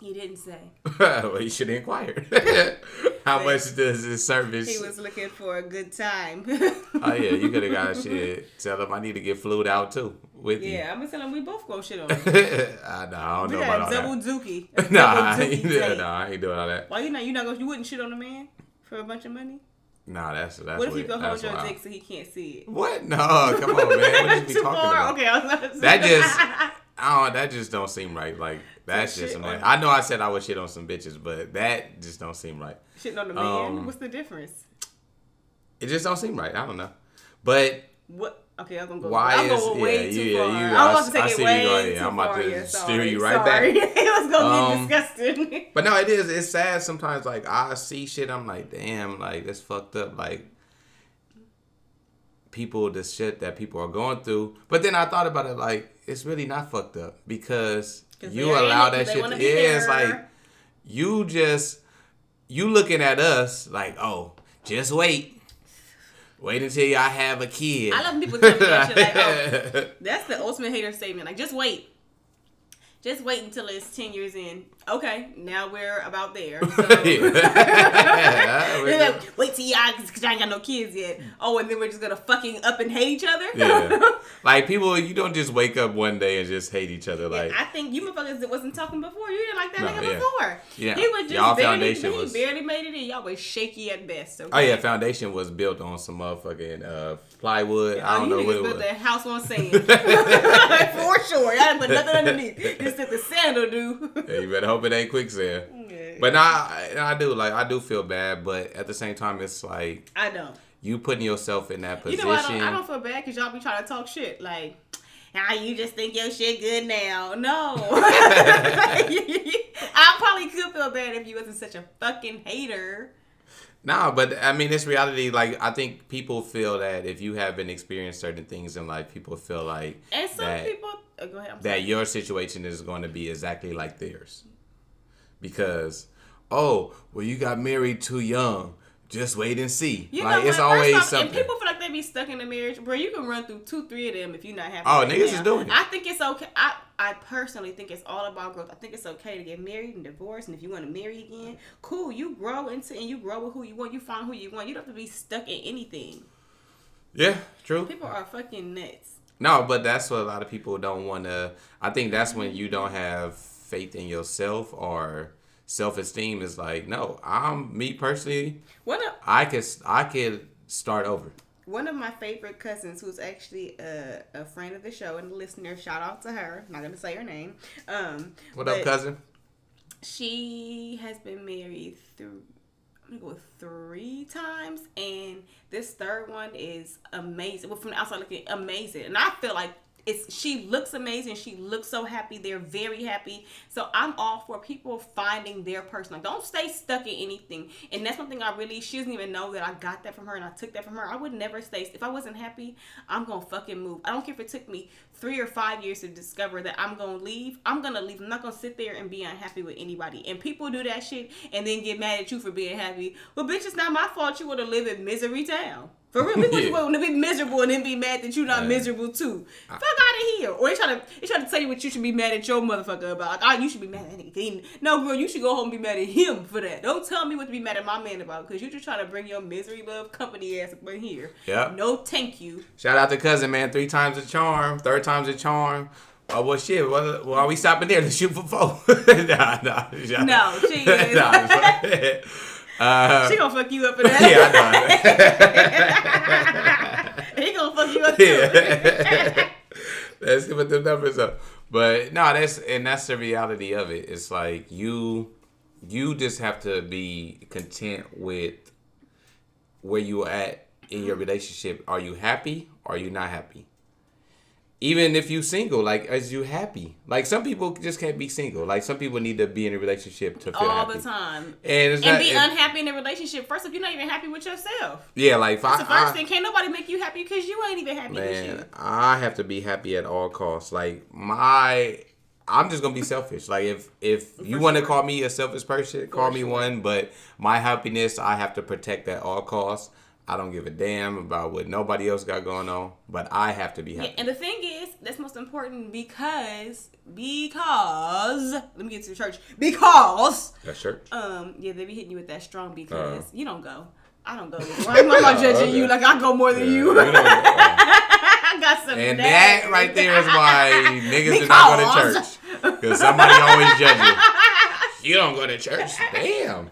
he 0.00 0.12
didn't 0.12 0.38
say. 0.38 0.58
well, 0.98 1.40
you 1.40 1.48
should 1.48 1.70
inquire. 1.70 2.26
how 3.24 3.44
much 3.44 3.76
does 3.76 4.02
this 4.04 4.26
service? 4.26 4.68
He 4.68 4.84
was 4.84 4.98
looking 4.98 5.28
for 5.28 5.56
a 5.58 5.62
good 5.62 5.92
time. 5.92 6.44
oh 6.48 7.14
yeah, 7.14 7.30
you 7.30 7.48
could 7.48 7.62
have 7.62 7.72
got 7.72 7.96
shit. 8.02 8.58
Tell 8.58 8.76
them 8.76 8.92
I 8.92 8.98
need 8.98 9.12
to 9.14 9.20
get 9.20 9.38
flued 9.38 9.68
out 9.68 9.92
too 9.92 10.16
with 10.34 10.60
yeah, 10.60 10.90
I'm 10.90 10.98
gonna 10.98 11.10
tell 11.12 11.20
him 11.20 11.30
we 11.30 11.42
both 11.42 11.68
go 11.68 11.80
shit 11.80 12.00
on. 12.00 12.08
you. 12.10 12.16
I, 12.16 13.06
know, 13.06 13.16
I 13.16 13.40
don't 13.40 13.50
We 13.50 13.56
know 13.56 13.62
about 13.62 13.80
all 13.82 13.90
double 13.90 14.16
that. 14.16 14.24
dookie. 14.28 14.90
Nah, 14.90 15.14
double 15.14 15.22
I 15.22 15.40
ain't, 15.42 15.62
dookie 15.62 15.68
date. 15.70 15.98
nah, 15.98 16.18
I 16.18 16.30
ain't 16.32 16.40
doing 16.40 16.58
all 16.58 16.66
that. 16.66 16.90
Why 16.90 16.98
you 16.98 17.10
not? 17.10 17.24
You 17.24 17.32
not 17.32 17.44
going? 17.44 17.60
You 17.60 17.66
wouldn't 17.68 17.86
shit 17.86 18.00
on 18.00 18.12
a 18.12 18.16
man? 18.16 18.48
for 18.82 18.98
a 18.98 19.04
bunch 19.04 19.24
of 19.24 19.32
money? 19.32 19.60
Nah, 20.06 20.34
that's 20.34 20.58
that's. 20.58 20.78
What 20.78 20.88
if 20.88 20.96
you 20.96 21.04
go 21.04 21.18
hold 21.18 21.42
your 21.42 21.54
wild. 21.54 21.66
dick 21.68 21.78
so 21.82 21.88
he 21.88 21.98
can't 21.98 22.30
see 22.32 22.50
it? 22.50 22.68
What? 22.68 23.04
No, 23.04 23.16
come 23.58 23.70
on, 23.74 24.00
man. 24.00 24.26
What 24.26 24.48
you 24.48 24.54
Too 24.54 24.62
talking 24.62 24.80
far? 24.80 24.92
about? 24.92 25.14
Okay, 25.14 25.26
I 25.26 25.38
was 25.38 25.44
about 25.44 25.62
to 25.62 25.74
say. 25.74 25.80
That 25.80 26.02
just, 26.02 26.74
oh, 26.98 27.30
that 27.32 27.50
just 27.50 27.72
don't 27.72 27.88
seem 27.88 28.14
right. 28.14 28.38
Like 28.38 28.60
that's 28.84 29.16
just 29.16 29.34
on- 29.36 29.60
I 29.62 29.80
know 29.80 29.88
I 29.88 30.00
said 30.02 30.20
I 30.20 30.28
would 30.28 30.42
shit 30.42 30.58
on 30.58 30.68
some 30.68 30.86
bitches, 30.86 31.20
but 31.22 31.54
that 31.54 32.02
just 32.02 32.20
don't 32.20 32.36
seem 32.36 32.60
right. 32.60 32.76
shitting 33.02 33.18
on 33.18 33.28
the 33.28 33.34
man. 33.34 33.44
Um, 33.44 33.86
What's 33.86 33.98
the 33.98 34.08
difference? 34.08 34.64
It 35.80 35.86
just 35.86 36.04
don't 36.04 36.16
seem 36.18 36.36
right. 36.38 36.54
I 36.54 36.66
don't 36.66 36.76
know, 36.76 36.90
but 37.42 37.82
What? 38.08 38.43
Okay, 38.56 38.78
I'm 38.78 38.86
gonna 38.86 39.00
go. 39.00 39.08
Why 39.08 39.34
I'm 39.34 39.50
is- 39.50 39.60
going 39.60 39.76
yeah, 39.78 39.82
way 39.82 40.12
too 40.12 40.22
you- 40.22 40.38
far. 40.38 40.46
yeah, 40.48 40.58
you- 40.60 40.66
I'm 40.66 40.74
I 40.76 40.90
about 40.92 41.06
to 41.06 41.12
take 41.12 41.22
I 41.22 41.26
it 41.26 41.30
see 41.36 41.42
you 41.42 41.46
way 41.46 41.62
going, 41.64 41.86
yeah, 41.92 41.98
too 41.98 42.06
I'm 42.06 42.14
about 42.14 42.34
far. 42.34 42.42
to 42.42 42.50
yeah, 42.50 42.64
steer 42.66 43.04
you 43.04 43.20
right 43.22 43.34
sorry. 43.46 43.72
back. 43.74 43.92
it 43.96 44.22
was 44.22 44.30
gonna 44.30 44.54
Um, 44.82 44.86
get 44.88 45.16
disgusting. 45.16 45.66
but 45.74 45.84
no, 45.84 45.96
it 45.96 46.08
is. 46.08 46.30
It's 46.30 46.50
sad 46.50 46.82
sometimes. 46.82 47.26
Like 47.26 47.48
I 47.48 47.74
see 47.74 48.06
shit, 48.06 48.30
I'm 48.30 48.46
like, 48.46 48.70
damn, 48.70 49.18
like 49.18 49.44
that's 49.46 49.60
fucked 49.60 49.96
up. 49.96 50.16
Like 50.16 50.46
people, 52.50 52.90
the 52.90 53.02
shit 53.02 53.40
that 53.40 53.56
people 53.56 53.80
are 53.80 53.88
going 53.88 54.20
through. 54.20 54.56
But 54.68 54.82
then 54.82 54.94
I 54.94 55.06
thought 55.06 55.26
about 55.26 55.46
it, 55.46 55.56
like 55.58 55.98
it's 56.06 56.24
really 56.24 56.46
not 56.46 56.70
fucked 56.70 56.96
up 56.96 57.18
because 57.26 58.04
you 58.20 58.50
allow 58.52 58.90
that 58.90 59.08
shit. 59.08 59.24
To, 59.24 59.30
yeah, 59.30 59.78
it's 59.78 59.88
like 59.88 60.28
you 60.84 61.24
just 61.24 61.80
you 62.46 62.68
looking 62.68 63.00
at 63.02 63.18
us 63.18 63.68
like, 63.68 63.96
oh, 63.98 64.34
just 64.64 64.92
wait. 64.92 65.33
Wait 66.44 66.62
until 66.62 66.84
y'all 66.84 67.00
have 67.00 67.40
a 67.40 67.46
kid. 67.46 67.94
I 67.94 68.02
love 68.02 68.20
people 68.20 68.38
tell 68.38 68.52
me 68.52 68.58
that 68.58 68.88
shit. 68.88 68.96
Like, 68.98 69.16
oh, 69.16 69.90
that's 70.02 70.26
the 70.26 70.38
ultimate 70.38 70.72
hater 70.72 70.92
statement. 70.92 71.26
Like, 71.26 71.38
just 71.38 71.54
wait. 71.54 71.88
Just 73.04 73.22
wait 73.22 73.42
until 73.42 73.66
it's 73.68 73.94
ten 73.94 74.14
years 74.14 74.34
in. 74.34 74.64
Okay, 74.88 75.28
now 75.36 75.70
we're 75.70 75.98
about 76.00 76.32
there. 76.34 76.60
So. 76.74 77.02
Yeah. 77.04 78.80
Like, 78.84 79.36
wait 79.38 79.54
till 79.54 79.64
y'all, 79.66 79.92
because 79.96 80.22
y'all 80.22 80.30
ain't 80.30 80.40
got 80.40 80.48
no 80.48 80.60
kids 80.60 80.94
yet. 80.96 81.20
Oh, 81.40 81.58
and 81.58 81.68
then 81.70 81.78
we're 81.78 81.88
just 81.88 82.00
gonna 82.00 82.16
fucking 82.16 82.64
up 82.64 82.80
and 82.80 82.90
hate 82.90 83.08
each 83.08 83.24
other. 83.28 83.46
yeah. 83.54 83.98
Like 84.42 84.66
people, 84.66 84.98
you 84.98 85.14
don't 85.14 85.32
just 85.34 85.52
wake 85.52 85.76
up 85.78 85.94
one 85.94 86.18
day 86.18 86.38
and 86.38 86.46
just 86.48 86.70
hate 86.70 86.90
each 86.90 87.08
other. 87.08 87.28
Like 87.28 87.52
I 87.58 87.64
think 87.64 87.94
you 87.94 88.02
motherfuckers 88.10 88.40
that 88.40 88.50
wasn't 88.50 88.74
talking 88.74 89.00
before. 89.00 89.30
You 89.30 89.38
didn't 89.38 89.56
like 89.56 89.72
that 89.76 89.80
No, 89.80 89.88
nigga 90.02 90.12
yeah. 90.12 90.14
before. 90.18 90.60
Yeah. 90.76 90.94
He 90.96 91.08
was 91.08 91.22
just 91.22 91.34
Y'all 91.34 91.54
barely, 91.56 91.94
foundation 91.94 92.12
he 92.12 92.18
was- 92.18 92.32
barely 92.32 92.60
made 92.60 92.84
it 92.86 92.94
in. 92.94 93.04
Y'all 93.04 93.22
was 93.22 93.38
shaky 93.40 93.90
at 93.90 94.06
best. 94.06 94.40
Okay? 94.42 94.50
Oh 94.52 94.58
yeah, 94.60 94.76
foundation 94.76 95.32
was 95.32 95.50
built 95.50 95.80
on 95.80 95.98
some 95.98 96.18
motherfucking 96.18 96.84
uh, 96.86 97.16
plywood. 97.38 97.98
I 98.00 98.16
Oh, 98.16 98.20
don't 98.20 98.28
you 98.30 98.36
know 98.36 98.42
what 98.44 98.56
it 98.56 98.62
built 98.62 98.76
was. 98.76 98.84
that 98.84 98.96
house 98.98 99.26
on 99.26 99.40
sand. 99.42 99.72
Sure. 101.34 101.54
Y'all 101.54 101.64
didn't 101.64 101.80
put 101.80 101.90
nothing 101.90 102.16
underneath. 102.16 102.56
Just 102.80 102.98
let 102.98 103.10
the 103.10 103.18
sandal 103.18 103.70
do. 103.70 104.10
Yeah, 104.28 104.40
you 104.40 104.50
better 104.50 104.66
hope 104.66 104.84
it 104.84 104.92
ain't 104.92 105.10
quicksand. 105.10 105.64
Yeah. 105.90 106.14
But 106.20 106.32
nah, 106.34 106.40
I, 106.40 106.94
I 106.98 107.14
do 107.18 107.34
like 107.34 107.52
I 107.52 107.68
do 107.68 107.80
feel 107.80 108.02
bad, 108.02 108.44
but 108.44 108.72
at 108.72 108.86
the 108.86 108.94
same 108.94 109.14
time, 109.14 109.40
it's 109.40 109.62
like 109.64 110.10
I 110.14 110.30
don't. 110.30 110.56
you 110.80 110.98
putting 110.98 111.24
yourself 111.24 111.70
in 111.70 111.80
that 111.82 111.98
You 112.06 112.12
position. 112.16 112.26
know, 112.28 112.32
I 112.34 112.42
don't, 112.42 112.60
I 112.62 112.70
don't 112.70 112.86
feel 112.86 113.00
bad 113.00 113.24
because 113.24 113.36
y'all 113.36 113.52
be 113.52 113.58
trying 113.60 113.82
to 113.82 113.88
talk 113.88 114.06
shit. 114.06 114.40
Like, 114.40 114.76
ah, 115.34 115.54
you 115.54 115.76
just 115.76 115.94
think 115.94 116.14
your 116.16 116.30
shit 116.30 116.60
good 116.60 116.86
now. 116.86 117.34
No. 117.34 117.74
I 119.96 120.14
probably 120.18 120.48
could 120.48 120.72
feel 120.72 120.90
bad 120.90 121.16
if 121.16 121.26
you 121.26 121.36
wasn't 121.36 121.56
such 121.56 121.74
a 121.74 121.84
fucking 122.00 122.42
hater. 122.44 123.12
Nah, 123.84 124.10
but 124.10 124.42
I 124.42 124.52
mean, 124.52 124.72
it's 124.72 124.86
reality. 124.86 125.30
Like 125.30 125.62
I 125.62 125.70
think 125.70 126.08
people 126.08 126.40
feel 126.40 126.78
that 126.78 127.04
if 127.04 127.20
you 127.20 127.34
haven't 127.34 127.68
experienced 127.70 128.20
certain 128.20 128.46
things 128.46 128.76
in 128.76 128.86
life, 128.86 129.12
people 129.12 129.36
feel 129.36 129.64
like 129.64 130.02
And 130.10 130.30
some 130.30 130.46
that 130.46 130.66
people. 130.66 130.90
Oh, 131.18 131.26
go 131.28 131.38
ahead. 131.38 131.50
I'm 131.52 131.60
that 131.60 131.78
sorry. 131.78 131.80
your 131.82 132.04
situation 132.04 132.64
is 132.64 132.80
going 132.80 133.02
to 133.02 133.08
be 133.08 133.28
exactly 133.30 133.72
like 133.72 133.98
theirs. 133.98 134.44
Because, 135.40 136.06
oh, 136.50 136.94
well, 137.12 137.24
you 137.24 137.36
got 137.36 137.58
married 137.58 138.00
too 138.00 138.20
young. 138.20 138.74
Just 139.14 139.36
wait 139.36 139.60
and 139.60 139.70
see. 139.70 140.08
You 140.10 140.24
like 140.24 140.44
it's 140.44 140.58
always 140.58 140.96
off, 140.96 141.04
something. 141.04 141.28
And 141.28 141.36
people 141.36 141.54
feel 141.56 141.66
like 141.66 141.78
they 141.78 141.88
be 141.88 142.02
stuck 142.02 142.28
in 142.28 142.40
a 142.40 142.44
marriage, 142.44 142.80
bro. 142.82 142.94
You 142.94 143.12
can 143.12 143.26
run 143.26 143.46
through 143.46 143.60
two, 143.60 143.86
three 143.86 144.08
of 144.08 144.14
them 144.14 144.34
if 144.34 144.44
you're 144.44 144.56
not 144.56 144.72
happy. 144.72 144.84
Oh, 144.86 145.06
niggas 145.08 145.32
now. 145.32 145.38
is 145.38 145.40
doing 145.42 145.66
it. 145.68 145.72
I 145.72 145.84
think 145.84 146.04
it's 146.06 146.20
okay. 146.20 146.48
I, 146.56 146.74
I 146.98 147.12
personally 147.12 147.70
think 147.70 147.92
it's 147.92 148.02
all 148.06 148.26
about 148.26 148.54
growth. 148.54 148.70
I 148.72 148.74
think 148.74 148.92
it's 148.92 149.06
okay 149.06 149.38
to 149.38 149.44
get 149.44 149.60
married 149.60 149.94
and 149.94 150.02
divorce, 150.02 150.48
and 150.48 150.56
if 150.56 150.64
you 150.64 150.70
want 150.70 150.84
to 150.84 150.90
marry 150.90 151.22
again, 151.22 151.58
cool. 151.80 152.10
You 152.10 152.34
grow 152.34 152.66
into 152.66 152.94
and 152.94 153.08
you 153.08 153.18
grow 153.18 153.44
with 153.44 153.54
who 153.54 153.62
you 153.62 153.76
want. 153.76 153.92
You 153.92 154.00
find 154.00 154.26
who 154.26 154.32
you 154.32 154.50
want. 154.50 154.66
You 154.66 154.74
don't 154.74 154.84
have 154.84 154.92
to 154.92 155.00
be 155.00 155.06
stuck 155.06 155.48
in 155.48 155.60
anything. 155.60 156.24
yeah, 157.14 157.36
true. 157.62 157.86
People 157.86 158.08
are 158.08 158.24
fucking 158.24 158.74
nuts. 158.74 159.12
No, 159.38 159.64
but 159.68 159.84
that's 159.84 160.10
what 160.10 160.20
a 160.20 160.24
lot 160.24 160.42
of 160.42 160.50
people 160.50 160.76
don't 160.78 161.06
want 161.06 161.24
to. 161.24 161.52
I 161.80 161.90
think 161.90 162.10
that's 162.10 162.34
when 162.34 162.52
you 162.54 162.68
don't 162.68 162.90
have 162.90 163.36
faith 163.36 163.94
in 163.94 164.08
yourself 164.08 164.72
or 164.72 165.30
self 165.66 165.98
esteem. 165.98 166.42
Is 166.42 166.58
like, 166.58 166.86
no, 166.88 167.18
I'm 167.24 167.76
me 167.76 167.92
personally. 167.94 168.62
One 168.84 169.04
of 169.06 169.12
I 169.26 169.44
could 169.44 169.64
I 169.86 170.04
could 170.04 170.48
start 170.66 171.06
over. 171.06 171.30
one 171.66 171.86
of 171.88 171.94
my 171.94 172.10
favorite 172.10 172.58
cousins, 172.58 173.00
who's 173.00 173.18
actually 173.18 173.76
a, 173.78 174.22
a 174.34 174.44
friend 174.44 174.74
of 174.76 174.82
the 174.82 174.90
show 174.90 175.16
and 175.18 175.32
a 175.32 175.34
listener, 175.34 175.76
shout 175.76 176.02
out 176.02 176.22
to 176.22 176.32
her. 176.32 176.64
I'm 176.66 176.72
not 176.72 176.82
gonna 176.82 176.96
say 176.96 177.14
her 177.14 177.22
name. 177.24 177.54
Um, 177.88 178.34
What 178.54 178.68
up, 178.68 178.82
cousin? 178.82 179.16
she 180.02 180.98
has 181.02 181.18
been 181.18 181.44
married 181.44 181.96
through 182.16 182.42
I'm 183.06 183.18
gonna 183.18 183.20
go 183.20 183.26
with 183.28 183.42
three 183.58 184.24
times, 184.24 184.80
and 184.96 185.42
this 185.70 185.90
third 185.92 186.30
one 186.30 186.50
is 186.54 186.98
amazing. 187.12 187.68
Well, 187.68 187.78
from 187.78 187.90
the 187.90 187.98
outside 187.98 188.18
looking 188.18 188.44
amazing, 188.46 189.04
and 189.04 189.16
I 189.16 189.30
feel 189.42 189.52
like 189.54 189.72
it's 190.06 190.34
she 190.34 190.66
looks 190.66 190.94
amazing. 190.94 191.36
She 191.36 191.56
looks 191.56 191.88
so 191.88 192.04
happy. 192.04 192.38
They're 192.38 192.58
very 192.58 193.04
happy. 193.04 193.46
So 193.68 193.88
I'm 193.94 194.14
all 194.18 194.40
for 194.46 194.58
people 194.58 194.98
finding 194.98 195.64
their 195.64 195.82
person. 195.82 196.14
Like, 196.14 196.22
don't 196.22 196.44
stay 196.44 196.68
stuck 196.68 197.06
in 197.06 197.14
anything. 197.14 197.70
And 197.92 198.04
that's 198.04 198.18
one 198.18 198.28
thing 198.28 198.42
I 198.42 198.54
really. 198.56 198.80
She 198.80 198.98
doesn't 198.98 199.12
even 199.12 199.32
know 199.32 199.52
that 199.52 199.66
I 199.66 199.72
got 199.74 200.02
that 200.04 200.14
from 200.14 200.26
her, 200.26 200.34
and 200.34 200.44
I 200.44 200.50
took 200.50 200.72
that 200.74 200.84
from 200.84 200.96
her. 200.96 201.06
I 201.06 201.16
would 201.16 201.32
never 201.32 201.60
stay. 201.60 201.90
If 201.94 202.02
I 202.02 202.08
wasn't 202.08 202.36
happy, 202.36 202.76
I'm 203.08 203.24
gonna 203.24 203.44
fucking 203.44 203.80
move. 203.80 204.00
I 204.04 204.10
don't 204.10 204.24
care 204.24 204.34
if 204.34 204.40
it 204.40 204.48
took 204.48 204.68
me 204.68 204.90
three 205.14 205.40
or 205.40 205.46
five 205.46 205.84
years 205.84 206.00
to 206.00 206.08
discover 206.08 206.60
that 206.62 206.74
I'm 206.78 206.96
gonna 206.96 207.16
leave. 207.16 207.58
I'm 207.64 207.82
gonna 207.82 208.00
leave. 208.00 208.20
I'm 208.20 208.28
not 208.28 208.42
gonna 208.42 208.54
sit 208.54 208.76
there 208.76 208.94
and 208.94 209.08
be 209.08 209.22
unhappy 209.22 209.62
with 209.62 209.76
anybody. 209.78 210.26
And 210.26 210.38
people 210.38 210.70
do 210.70 210.82
that 210.82 211.02
shit 211.02 211.30
and 211.52 211.66
then 211.66 211.82
get 211.82 211.98
mad 211.98 212.20
at 212.20 212.30
you 212.30 212.40
for 212.40 212.50
being 212.50 212.78
happy. 212.78 213.16
Well, 213.34 213.46
bitch, 213.46 213.64
it's 213.64 213.76
not 213.76 213.92
my 213.92 214.08
fault 214.14 214.40
you 214.40 214.48
want 214.48 214.60
to 214.60 214.66
live 214.66 214.86
in 214.86 215.04
misery 215.04 215.44
town. 215.44 215.90
For 216.14 216.22
real, 216.22 216.36
people 216.36 216.60
Yeah. 216.60 216.70
want 216.70 216.94
to 216.94 217.00
be 217.00 217.10
miserable 217.10 217.60
and 217.62 217.72
then 217.72 217.82
be 217.82 217.96
mad 217.96 218.22
that 218.22 218.36
you're 218.36 218.46
not 218.46 218.62
Yeah. 218.62 218.68
miserable 218.68 219.08
too. 219.08 219.44
Fuck 219.68 219.82
out 219.82 220.22
of 220.22 220.38
here. 220.38 220.50
Or 220.52 220.68
they 220.68 220.76
try 220.76 220.94
to 220.94 221.02
they 221.20 221.26
try 221.26 221.40
to 221.42 221.50
tell 221.50 221.60
you 221.60 221.66
what 221.66 221.82
you 221.82 221.90
should 221.90 222.02
be 222.02 222.12
mad 222.12 222.32
at 222.32 222.46
your 222.46 222.60
motherfucker 222.62 223.10
about. 223.10 223.42
Like, 223.42 223.58
oh, 223.58 223.60
you 223.60 223.68
should 223.68 223.80
be 223.80 223.88
mad 223.88 224.02
at 224.12 224.18
nigga. 224.18 224.62
No, 224.80 225.04
girl, 225.04 225.14
you 225.16 225.26
should 225.28 225.42
go 225.42 225.56
home 225.56 225.70
and 225.70 225.72
be 225.72 225.78
mad 225.78 225.98
at 225.98 226.06
him 226.06 226.44
for 226.44 226.60
that. 226.60 226.84
Don't 226.84 227.04
tell 227.04 227.24
me 227.26 227.34
what 227.34 227.46
to 227.46 227.50
be 227.52 227.58
mad 227.58 227.76
at 227.78 227.84
my 227.84 228.00
man 228.00 228.20
about 228.20 228.46
because 228.46 228.62
you're 228.62 228.70
just 228.70 228.84
trying 228.84 229.00
to 229.00 229.06
bring 229.06 229.26
your 229.26 229.40
misery 229.40 229.82
love 229.84 230.12
company 230.12 230.60
ass 230.60 230.72
up 230.72 230.88
in 230.88 231.00
here. 231.00 231.32
Yep. 231.46 231.74
No, 231.74 231.96
thank 231.96 232.40
you. 232.40 232.64
Shout 232.76 232.96
out 232.96 233.10
to 233.10 233.16
cousin, 233.16 233.50
man. 233.50 233.72
Three 233.72 233.88
times 233.88 234.16
a 234.16 234.24
charm. 234.24 234.78
Third 234.78 235.02
time's 235.02 235.26
a 235.26 235.34
charm. 235.34 235.90
Oh 236.30 236.42
well, 236.42 236.56
shit. 236.58 236.88
Well, 236.88 237.22
well, 237.24 237.34
are 237.40 237.46
we 237.48 237.56
stopping 237.56 237.88
there 237.88 238.00
to 238.00 238.10
shoot 238.10 238.30
for 238.32 238.44
four? 238.44 238.80
nah, 239.26 239.58
nah. 239.62 239.90
shout- 240.06 240.26
No, 240.26 240.58
she 240.70 240.84
is. 240.88 241.14
Nah, 241.16 241.48
uh, 242.80 243.28
She 243.30 243.36
gonna 243.36 243.54
fuck 243.54 243.70
you 243.72 243.86
up 243.86 243.96
for 243.96 244.02
that. 244.04 244.20
yeah, 244.20 244.50
I 247.36 247.36
know. 247.36 247.42
he 247.44 247.52
gonna 247.52 247.76
fuck 247.76 247.94
you 247.94 248.02
up 248.04 248.16
too. 248.16 248.24
yeah. 248.24 249.48
Let's 250.20 250.46
put 250.48 250.68
the 250.68 250.80
numbers 250.80 251.18
up. 251.18 251.40
But 251.70 252.12
no, 252.12 252.32
that's 252.32 252.58
and 252.58 252.86
that's 252.86 253.06
the 253.06 253.16
reality 253.16 253.72
of 253.74 253.90
it. 253.90 254.08
It's 254.08 254.30
like 254.30 254.70
you 254.70 255.32
you 255.86 256.14
just 256.14 256.38
have 256.40 256.60
to 256.62 256.80
be 256.82 257.46
content 257.50 258.06
with 258.16 258.54
where 259.82 260.00
you 260.00 260.22
are 260.24 260.30
at 260.30 260.66
in 260.88 261.04
your 261.04 261.16
relationship. 261.16 261.84
Are 261.88 262.00
you 262.00 262.14
happy? 262.14 262.70
Or 262.84 262.94
are 262.94 262.98
you 262.98 263.10
not 263.10 263.30
happy? 263.30 263.66
Even 264.90 265.16
if 265.16 265.30
you 265.30 265.40
single, 265.42 265.82
like 265.82 266.04
is 266.10 266.30
you 266.30 266.42
happy? 266.42 266.94
Like 267.06 267.24
some 267.24 267.42
people 267.42 267.70
just 267.72 267.98
can't 267.98 268.18
be 268.18 268.28
single. 268.28 268.66
Like 268.66 268.82
some 268.82 268.98
people 268.98 269.18
need 269.18 269.38
to 269.38 269.46
be 269.46 269.66
in 269.66 269.72
a 269.72 269.78
relationship 269.78 270.40
to 270.40 270.52
feel 270.52 270.60
happy. 270.60 270.66
All 270.70 270.86
happy. 270.86 270.98
the 270.98 271.04
time. 271.04 271.44
And 271.64 271.92
it's 271.94 272.02
And 272.04 272.12
not, 272.12 272.18
be 272.20 272.28
it- 272.28 272.36
unhappy 272.36 272.80
in 272.80 272.88
a 272.88 272.92
relationship. 272.92 273.48
First, 273.48 273.64
if 273.64 273.72
you're 273.72 273.80
not 273.80 273.94
even 273.94 274.08
happy 274.10 274.28
with 274.28 274.44
yourself, 274.44 275.10
yeah, 275.14 275.36
like 275.36 275.62
that's 275.62 275.78
the 275.78 275.86
first 275.86 276.06
I- 276.08 276.12
thing. 276.12 276.26
Can't 276.26 276.42
nobody 276.42 276.68
make 276.68 276.88
you 276.90 277.00
happy 277.00 277.22
because 277.22 277.46
you 277.46 277.56
ain't 277.70 277.80
even 277.80 277.96
happy 277.96 278.14
with 278.14 278.24
Man. 278.46 278.64
I 278.74 279.18
have 279.18 279.34
to 279.36 279.44
be 279.44 279.62
happy 279.62 279.96
at 279.96 280.04
all 280.04 280.28
costs. 280.28 280.70
Like 280.70 281.02
my, 281.14 282.00
I'm 282.46 282.68
just 282.68 282.82
gonna 282.82 282.94
be 282.94 283.00
selfish. 283.02 283.48
Like 283.48 283.64
if 283.64 283.88
if 284.02 284.32
you 284.44 284.58
want 284.60 284.76
to 284.76 284.82
call 284.82 285.02
me 285.02 285.22
a 285.22 285.30
selfish 285.30 285.64
person, 285.66 286.08
call 286.08 286.30
me 286.30 286.44
one. 286.44 286.82
But 286.82 287.10
my 287.38 287.56
happiness, 287.58 288.18
I 288.18 288.34
have 288.36 288.52
to 288.54 288.62
protect 288.62 289.08
at 289.08 289.22
all 289.22 289.40
costs. 289.40 289.88
I 290.26 290.36
don't 290.38 290.52
give 290.52 290.66
a 290.66 290.70
damn 290.70 291.18
about 291.18 291.52
what 291.52 291.68
nobody 291.68 292.08
else 292.08 292.24
got 292.24 292.44
going 292.44 292.68
on, 292.70 292.92
but 293.10 293.28
I 293.30 293.52
have 293.52 293.74
to 293.74 293.82
be 293.82 293.96
happy. 293.96 294.08
Yeah, 294.08 294.14
and 294.18 294.26
the 294.28 294.34
thing 294.34 294.56
is, 294.62 294.88
that's 295.02 295.18
most 295.18 295.36
important 295.36 295.92
because 295.92 296.88
because 297.14 298.52
let 298.52 298.78
me 298.78 298.88
get 298.88 299.02
to 299.04 299.10
the 299.10 299.16
church 299.16 299.38
because 299.58 300.52
That's 300.64 300.80
church. 300.80 301.06
um 301.12 301.54
yeah 301.58 301.72
they 301.72 301.84
be 301.84 301.94
hitting 301.94 302.10
you 302.10 302.16
with 302.16 302.28
that 302.28 302.42
strong 302.42 302.70
Uh. 302.70 302.74
because 302.74 303.24
you 303.32 303.44
don't 303.44 303.62
go. 303.62 303.86
I 304.26 304.36
don't 304.36 304.50
go. 304.50 304.58
Why 304.58 305.00
am 305.00 305.10
I 305.10 305.20
not 305.20 305.38
judging 305.42 305.68
Okay. 305.68 305.76
you? 305.76 305.86
Like 305.86 306.02
I 306.02 306.18
go 306.18 306.32
more 306.34 306.54
than 306.54 306.66
you. 306.66 306.92
You 306.94 306.98
uh, 306.98 307.04
I 307.14 308.56
got 308.60 308.86
some. 308.86 308.98
and 308.98 309.18
that 309.18 309.68
right 309.70 309.94
there 309.94 310.18
is 310.20 310.26
why 310.26 310.70
niggas 311.04 311.40
do 311.40 311.46
not 311.48 311.78
go 311.78 311.84
to 311.84 312.12
church 312.14 312.38
because 312.80 312.98
somebody 312.98 313.34
always 313.34 313.78
judge 313.78 313.98
you. 313.98 315.10
You 315.10 315.14
don't 315.16 315.34
go 315.34 315.46
to 315.46 315.58
church. 315.58 315.90
Damn. 316.12 316.70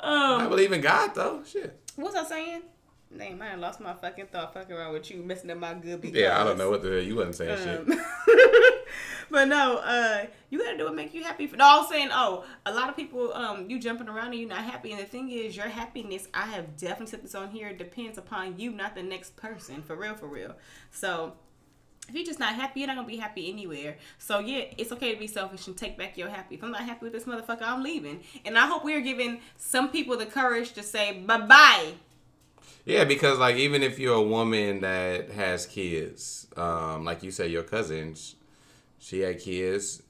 Oh 0.00 0.38
I 0.40 0.48
believe 0.48 0.72
in 0.72 0.80
God 0.80 1.14
though. 1.14 1.44
Shit. 1.44 1.78
What 1.94 2.12
was 2.12 2.24
I 2.24 2.28
saying? 2.28 2.62
Damn, 3.16 3.42
I 3.42 3.54
lost 3.56 3.80
my 3.80 3.92
fucking 3.92 4.26
thought 4.26 4.54
fucking 4.54 4.74
around 4.74 4.92
with 4.94 5.10
you, 5.10 5.22
messing 5.22 5.50
up 5.50 5.58
my 5.58 5.74
good 5.74 6.00
because. 6.00 6.16
Yeah, 6.16 6.40
I 6.40 6.44
don't 6.44 6.56
know 6.56 6.70
what 6.70 6.82
the 6.82 6.90
hell 6.90 6.98
you 6.98 7.16
wasn't 7.16 7.34
saying 7.34 7.58
shit. 7.58 7.80
Um, 7.80 8.00
but 9.30 9.48
no, 9.48 9.78
uh, 9.78 10.26
you 10.50 10.58
gotta 10.58 10.78
do 10.78 10.84
what 10.84 10.94
make 10.94 11.12
you 11.12 11.22
happy. 11.22 11.46
No, 11.46 11.64
I 11.64 11.76
was 11.78 11.88
saying, 11.88 12.08
oh, 12.12 12.44
a 12.64 12.72
lot 12.72 12.88
of 12.88 12.96
people, 12.96 13.32
um, 13.34 13.68
you 13.68 13.78
jumping 13.78 14.08
around 14.08 14.28
and 14.28 14.40
you're 14.40 14.48
not 14.48 14.64
happy. 14.64 14.92
And 14.92 15.00
the 15.00 15.04
thing 15.04 15.30
is, 15.30 15.56
your 15.56 15.68
happiness, 15.68 16.28
I 16.32 16.46
have 16.46 16.76
definitely 16.76 17.08
said 17.08 17.22
this 17.22 17.34
on 17.34 17.50
here, 17.50 17.72
depends 17.72 18.16
upon 18.16 18.58
you, 18.58 18.70
not 18.70 18.94
the 18.94 19.02
next 19.02 19.36
person. 19.36 19.82
For 19.82 19.94
real, 19.94 20.14
for 20.14 20.26
real. 20.26 20.54
So 20.90 21.34
if 22.08 22.14
you're 22.14 22.24
just 22.24 22.40
not 22.40 22.54
happy, 22.54 22.80
you're 22.80 22.86
not 22.86 22.96
gonna 22.96 23.08
be 23.08 23.16
happy 23.16 23.50
anywhere. 23.50 23.96
So 24.18 24.38
yeah, 24.38 24.64
it's 24.76 24.90
okay 24.92 25.12
to 25.12 25.18
be 25.18 25.26
selfish 25.26 25.66
and 25.66 25.76
take 25.76 25.98
back 25.98 26.16
your 26.16 26.28
happy. 26.28 26.54
If 26.54 26.64
I'm 26.64 26.72
not 26.72 26.82
happy 26.82 27.04
with 27.04 27.12
this 27.12 27.24
motherfucker, 27.24 27.62
I'm 27.62 27.82
leaving. 27.82 28.20
And 28.44 28.58
I 28.58 28.66
hope 28.66 28.84
we're 28.84 29.00
giving 29.00 29.40
some 29.56 29.90
people 29.90 30.16
the 30.16 30.26
courage 30.26 30.72
to 30.72 30.82
say 30.82 31.20
bye 31.20 31.38
bye. 31.38 31.92
Yeah, 32.84 33.04
because 33.04 33.38
like 33.38 33.56
even 33.56 33.82
if 33.82 33.98
you're 33.98 34.16
a 34.16 34.22
woman 34.22 34.80
that 34.80 35.30
has 35.30 35.66
kids, 35.66 36.46
um, 36.56 37.04
like 37.04 37.22
you 37.22 37.30
said, 37.30 37.50
your 37.50 37.62
cousin, 37.62 38.16
she 38.98 39.20
had 39.20 39.38
kids. 39.40 40.02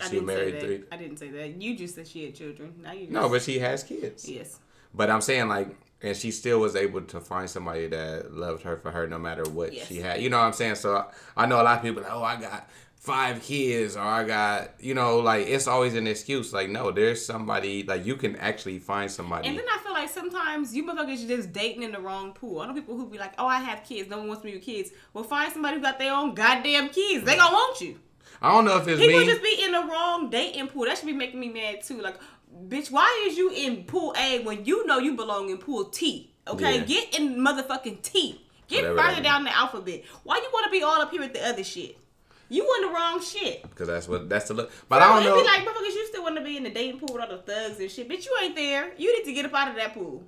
I 0.00 0.04
She 0.04 0.10
didn't 0.12 0.28
say 0.28 0.34
married 0.34 0.54
that. 0.54 0.60
three. 0.62 0.82
I 0.92 0.96
didn't 0.96 1.18
say 1.18 1.28
that. 1.30 1.60
You 1.60 1.76
just 1.76 1.94
said 1.96 2.06
she 2.06 2.24
had 2.24 2.34
children. 2.34 2.74
Now 2.82 2.92
you 2.92 3.00
just, 3.00 3.10
No, 3.12 3.28
but 3.28 3.42
she 3.42 3.58
has 3.58 3.82
kids. 3.82 4.28
yes. 4.28 4.58
But 4.94 5.10
I'm 5.10 5.20
saying 5.20 5.48
like, 5.48 5.68
and 6.02 6.16
she 6.16 6.30
still 6.30 6.60
was 6.60 6.76
able 6.76 7.02
to 7.02 7.20
find 7.20 7.48
somebody 7.50 7.86
that 7.88 8.32
loved 8.32 8.62
her 8.62 8.76
for 8.78 8.90
her 8.90 9.06
no 9.06 9.18
matter 9.18 9.42
what 9.50 9.72
Yes. 9.74 9.88
she 9.88 9.98
had. 9.98 10.22
You 10.22 10.30
know 10.30 10.38
what 10.38 10.44
I'm 10.46 10.52
saying? 10.54 10.76
So 10.76 11.04
I 11.36 11.46
know 11.46 11.60
a 11.60 11.64
lot 11.64 11.78
of 11.78 11.82
people 11.82 12.02
like, 12.02 12.12
oh, 12.12 12.22
I 12.22 12.40
got 12.40 12.70
five 12.96 13.42
kids 13.42 13.96
or 13.96 14.00
I 14.02 14.24
got, 14.24 14.70
you 14.80 14.94
know, 14.94 15.18
like 15.18 15.46
it's 15.46 15.66
always 15.66 15.94
an 15.94 16.06
excuse. 16.06 16.52
Like, 16.54 16.70
no, 16.70 16.90
there's 16.90 17.24
somebody 17.24 17.82
like 17.82 18.06
you 18.06 18.16
can 18.16 18.36
actually 18.36 18.78
find 18.78 19.10
somebody. 19.10 19.48
And 19.48 19.58
then 19.58 19.66
I 19.70 19.78
like 20.00 20.08
sometimes 20.10 20.74
you 20.74 20.84
motherfuckers 20.84 21.24
are 21.24 21.28
just 21.28 21.52
dating 21.52 21.82
in 21.82 21.92
the 21.92 22.00
wrong 22.00 22.32
pool. 22.32 22.60
I 22.60 22.66
know 22.66 22.74
people 22.74 22.96
who 22.96 23.06
be 23.06 23.18
like, 23.18 23.32
"Oh, 23.38 23.46
I 23.46 23.58
have 23.60 23.84
kids. 23.84 24.08
No 24.08 24.18
one 24.18 24.28
wants 24.28 24.44
me 24.44 24.54
with 24.54 24.62
kids." 24.62 24.90
Well, 25.12 25.24
find 25.24 25.52
somebody 25.52 25.76
who 25.76 25.82
got 25.82 25.98
their 25.98 26.12
own 26.12 26.34
goddamn 26.34 26.88
kids. 26.90 27.24
They 27.24 27.36
gonna 27.36 27.52
want 27.52 27.80
you. 27.80 27.98
I 28.42 28.50
don't 28.52 28.64
know 28.64 28.78
if 28.78 28.88
it's 28.88 29.00
People 29.00 29.20
me. 29.20 29.26
just 29.26 29.42
be 29.42 29.62
in 29.64 29.72
the 29.72 29.80
wrong 29.82 30.30
dating 30.30 30.68
pool. 30.68 30.84
That 30.86 30.96
should 30.98 31.06
be 31.06 31.12
making 31.12 31.38
me 31.40 31.48
mad 31.50 31.82
too. 31.82 32.00
Like, 32.00 32.16
bitch, 32.68 32.90
why 32.90 33.26
is 33.28 33.36
you 33.36 33.50
in 33.50 33.84
pool 33.84 34.14
A 34.18 34.42
when 34.42 34.64
you 34.64 34.86
know 34.86 34.98
you 34.98 35.14
belong 35.14 35.50
in 35.50 35.58
pool 35.58 35.84
T? 35.84 36.32
Okay, 36.48 36.78
Yeah. 36.78 36.84
get 36.84 37.18
in 37.18 37.36
motherfucking 37.36 38.02
T. 38.02 38.40
Get 38.68 38.88
Whatever 38.88 39.12
means. 39.14 39.22
down 39.24 39.44
the 39.44 39.54
alphabet. 39.56 40.04
Why 40.22 40.36
you 40.36 40.48
want 40.52 40.64
to 40.64 40.70
be 40.70 40.82
all 40.82 41.00
up 41.02 41.10
here 41.10 41.20
with 41.20 41.34
the 41.34 41.46
other 41.46 41.64
shit? 41.64 41.98
You 42.50 42.64
want 42.64 42.86
the 42.90 42.94
wrong 42.94 43.22
shit. 43.22 43.62
Because 43.62 43.86
that's 43.86 44.08
what 44.08 44.28
that's 44.28 44.48
the 44.48 44.54
look. 44.54 44.72
But 44.88 45.00
I 45.00 45.08
don't 45.08 45.24
know. 45.24 45.40
be 45.40 45.46
like, 45.46 45.60
motherfuckers, 45.60 45.94
you 45.94 46.06
still 46.08 46.22
want 46.24 46.36
to 46.36 46.42
be 46.42 46.56
in 46.56 46.64
the 46.64 46.70
dating 46.70 46.98
pool 46.98 47.14
with 47.14 47.22
all 47.22 47.28
the 47.30 47.38
thugs 47.38 47.78
and 47.78 47.90
shit. 47.90 48.08
Bitch, 48.08 48.26
you 48.26 48.36
ain't 48.42 48.56
there. 48.56 48.92
You 48.98 49.16
need 49.16 49.24
to 49.24 49.32
get 49.32 49.46
up 49.46 49.54
out 49.54 49.68
of 49.68 49.76
that 49.76 49.94
pool. 49.94 50.24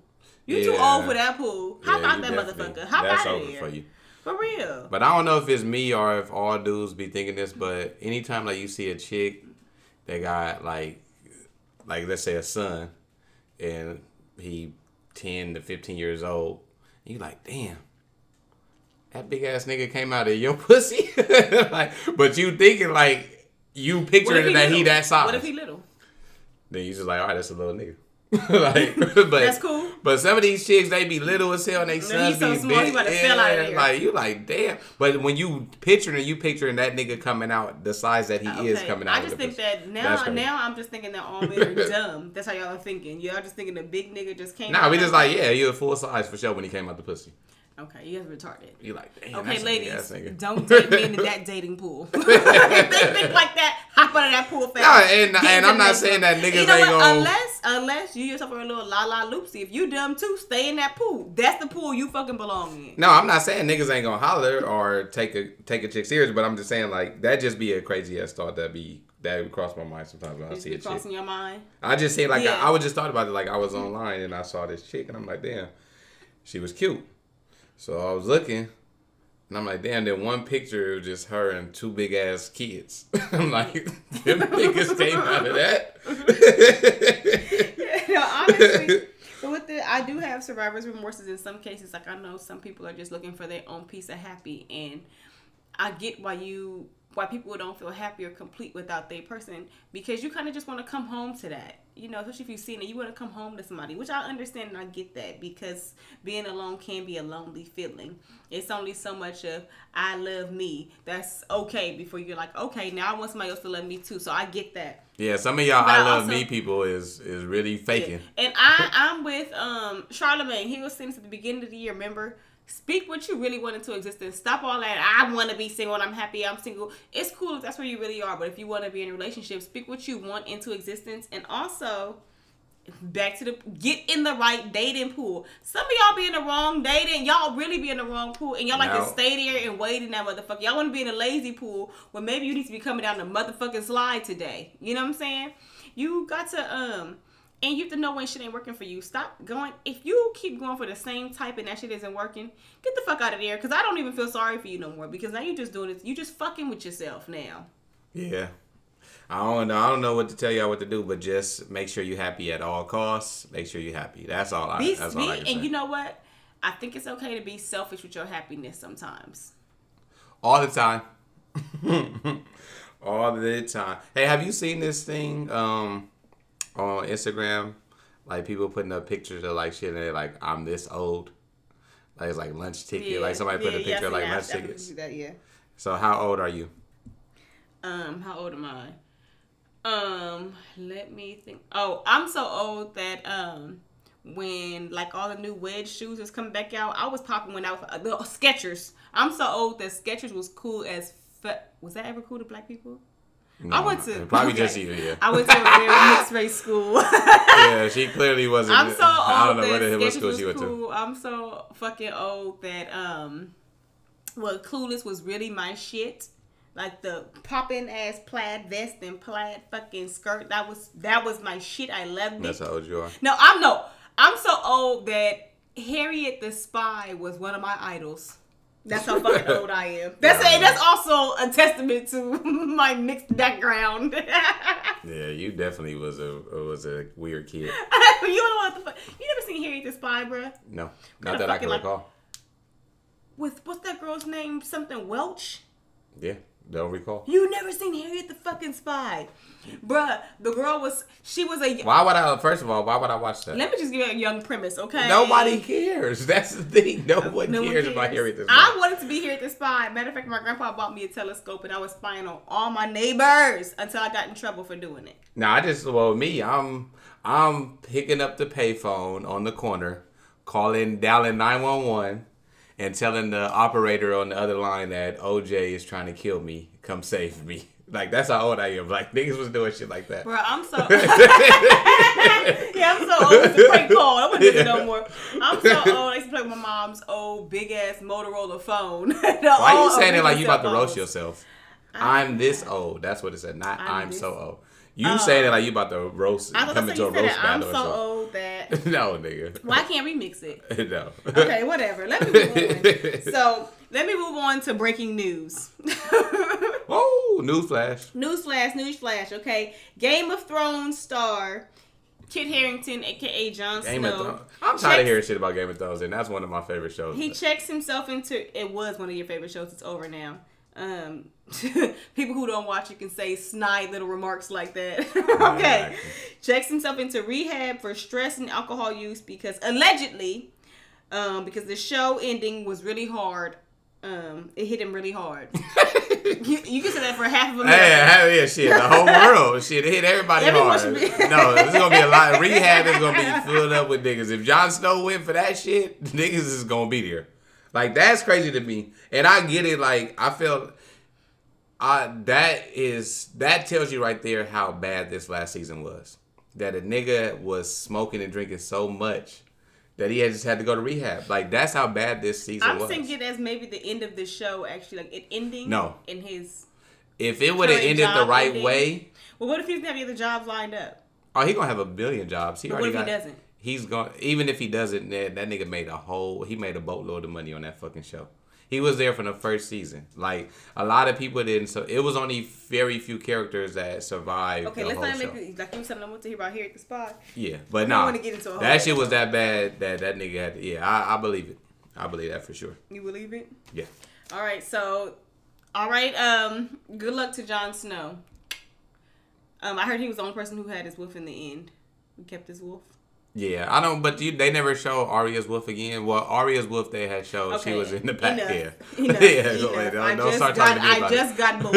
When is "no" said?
62.99-63.09, 88.09-88.23, 154.79-154.91, 223.21-223.35, 223.61-223.85, 240.71-240.91, 257.07-257.21, 257.51-257.63, 284.65-284.87, 298.87-299.17, 300.91-301.13, 341.29-341.55, 365.69-365.97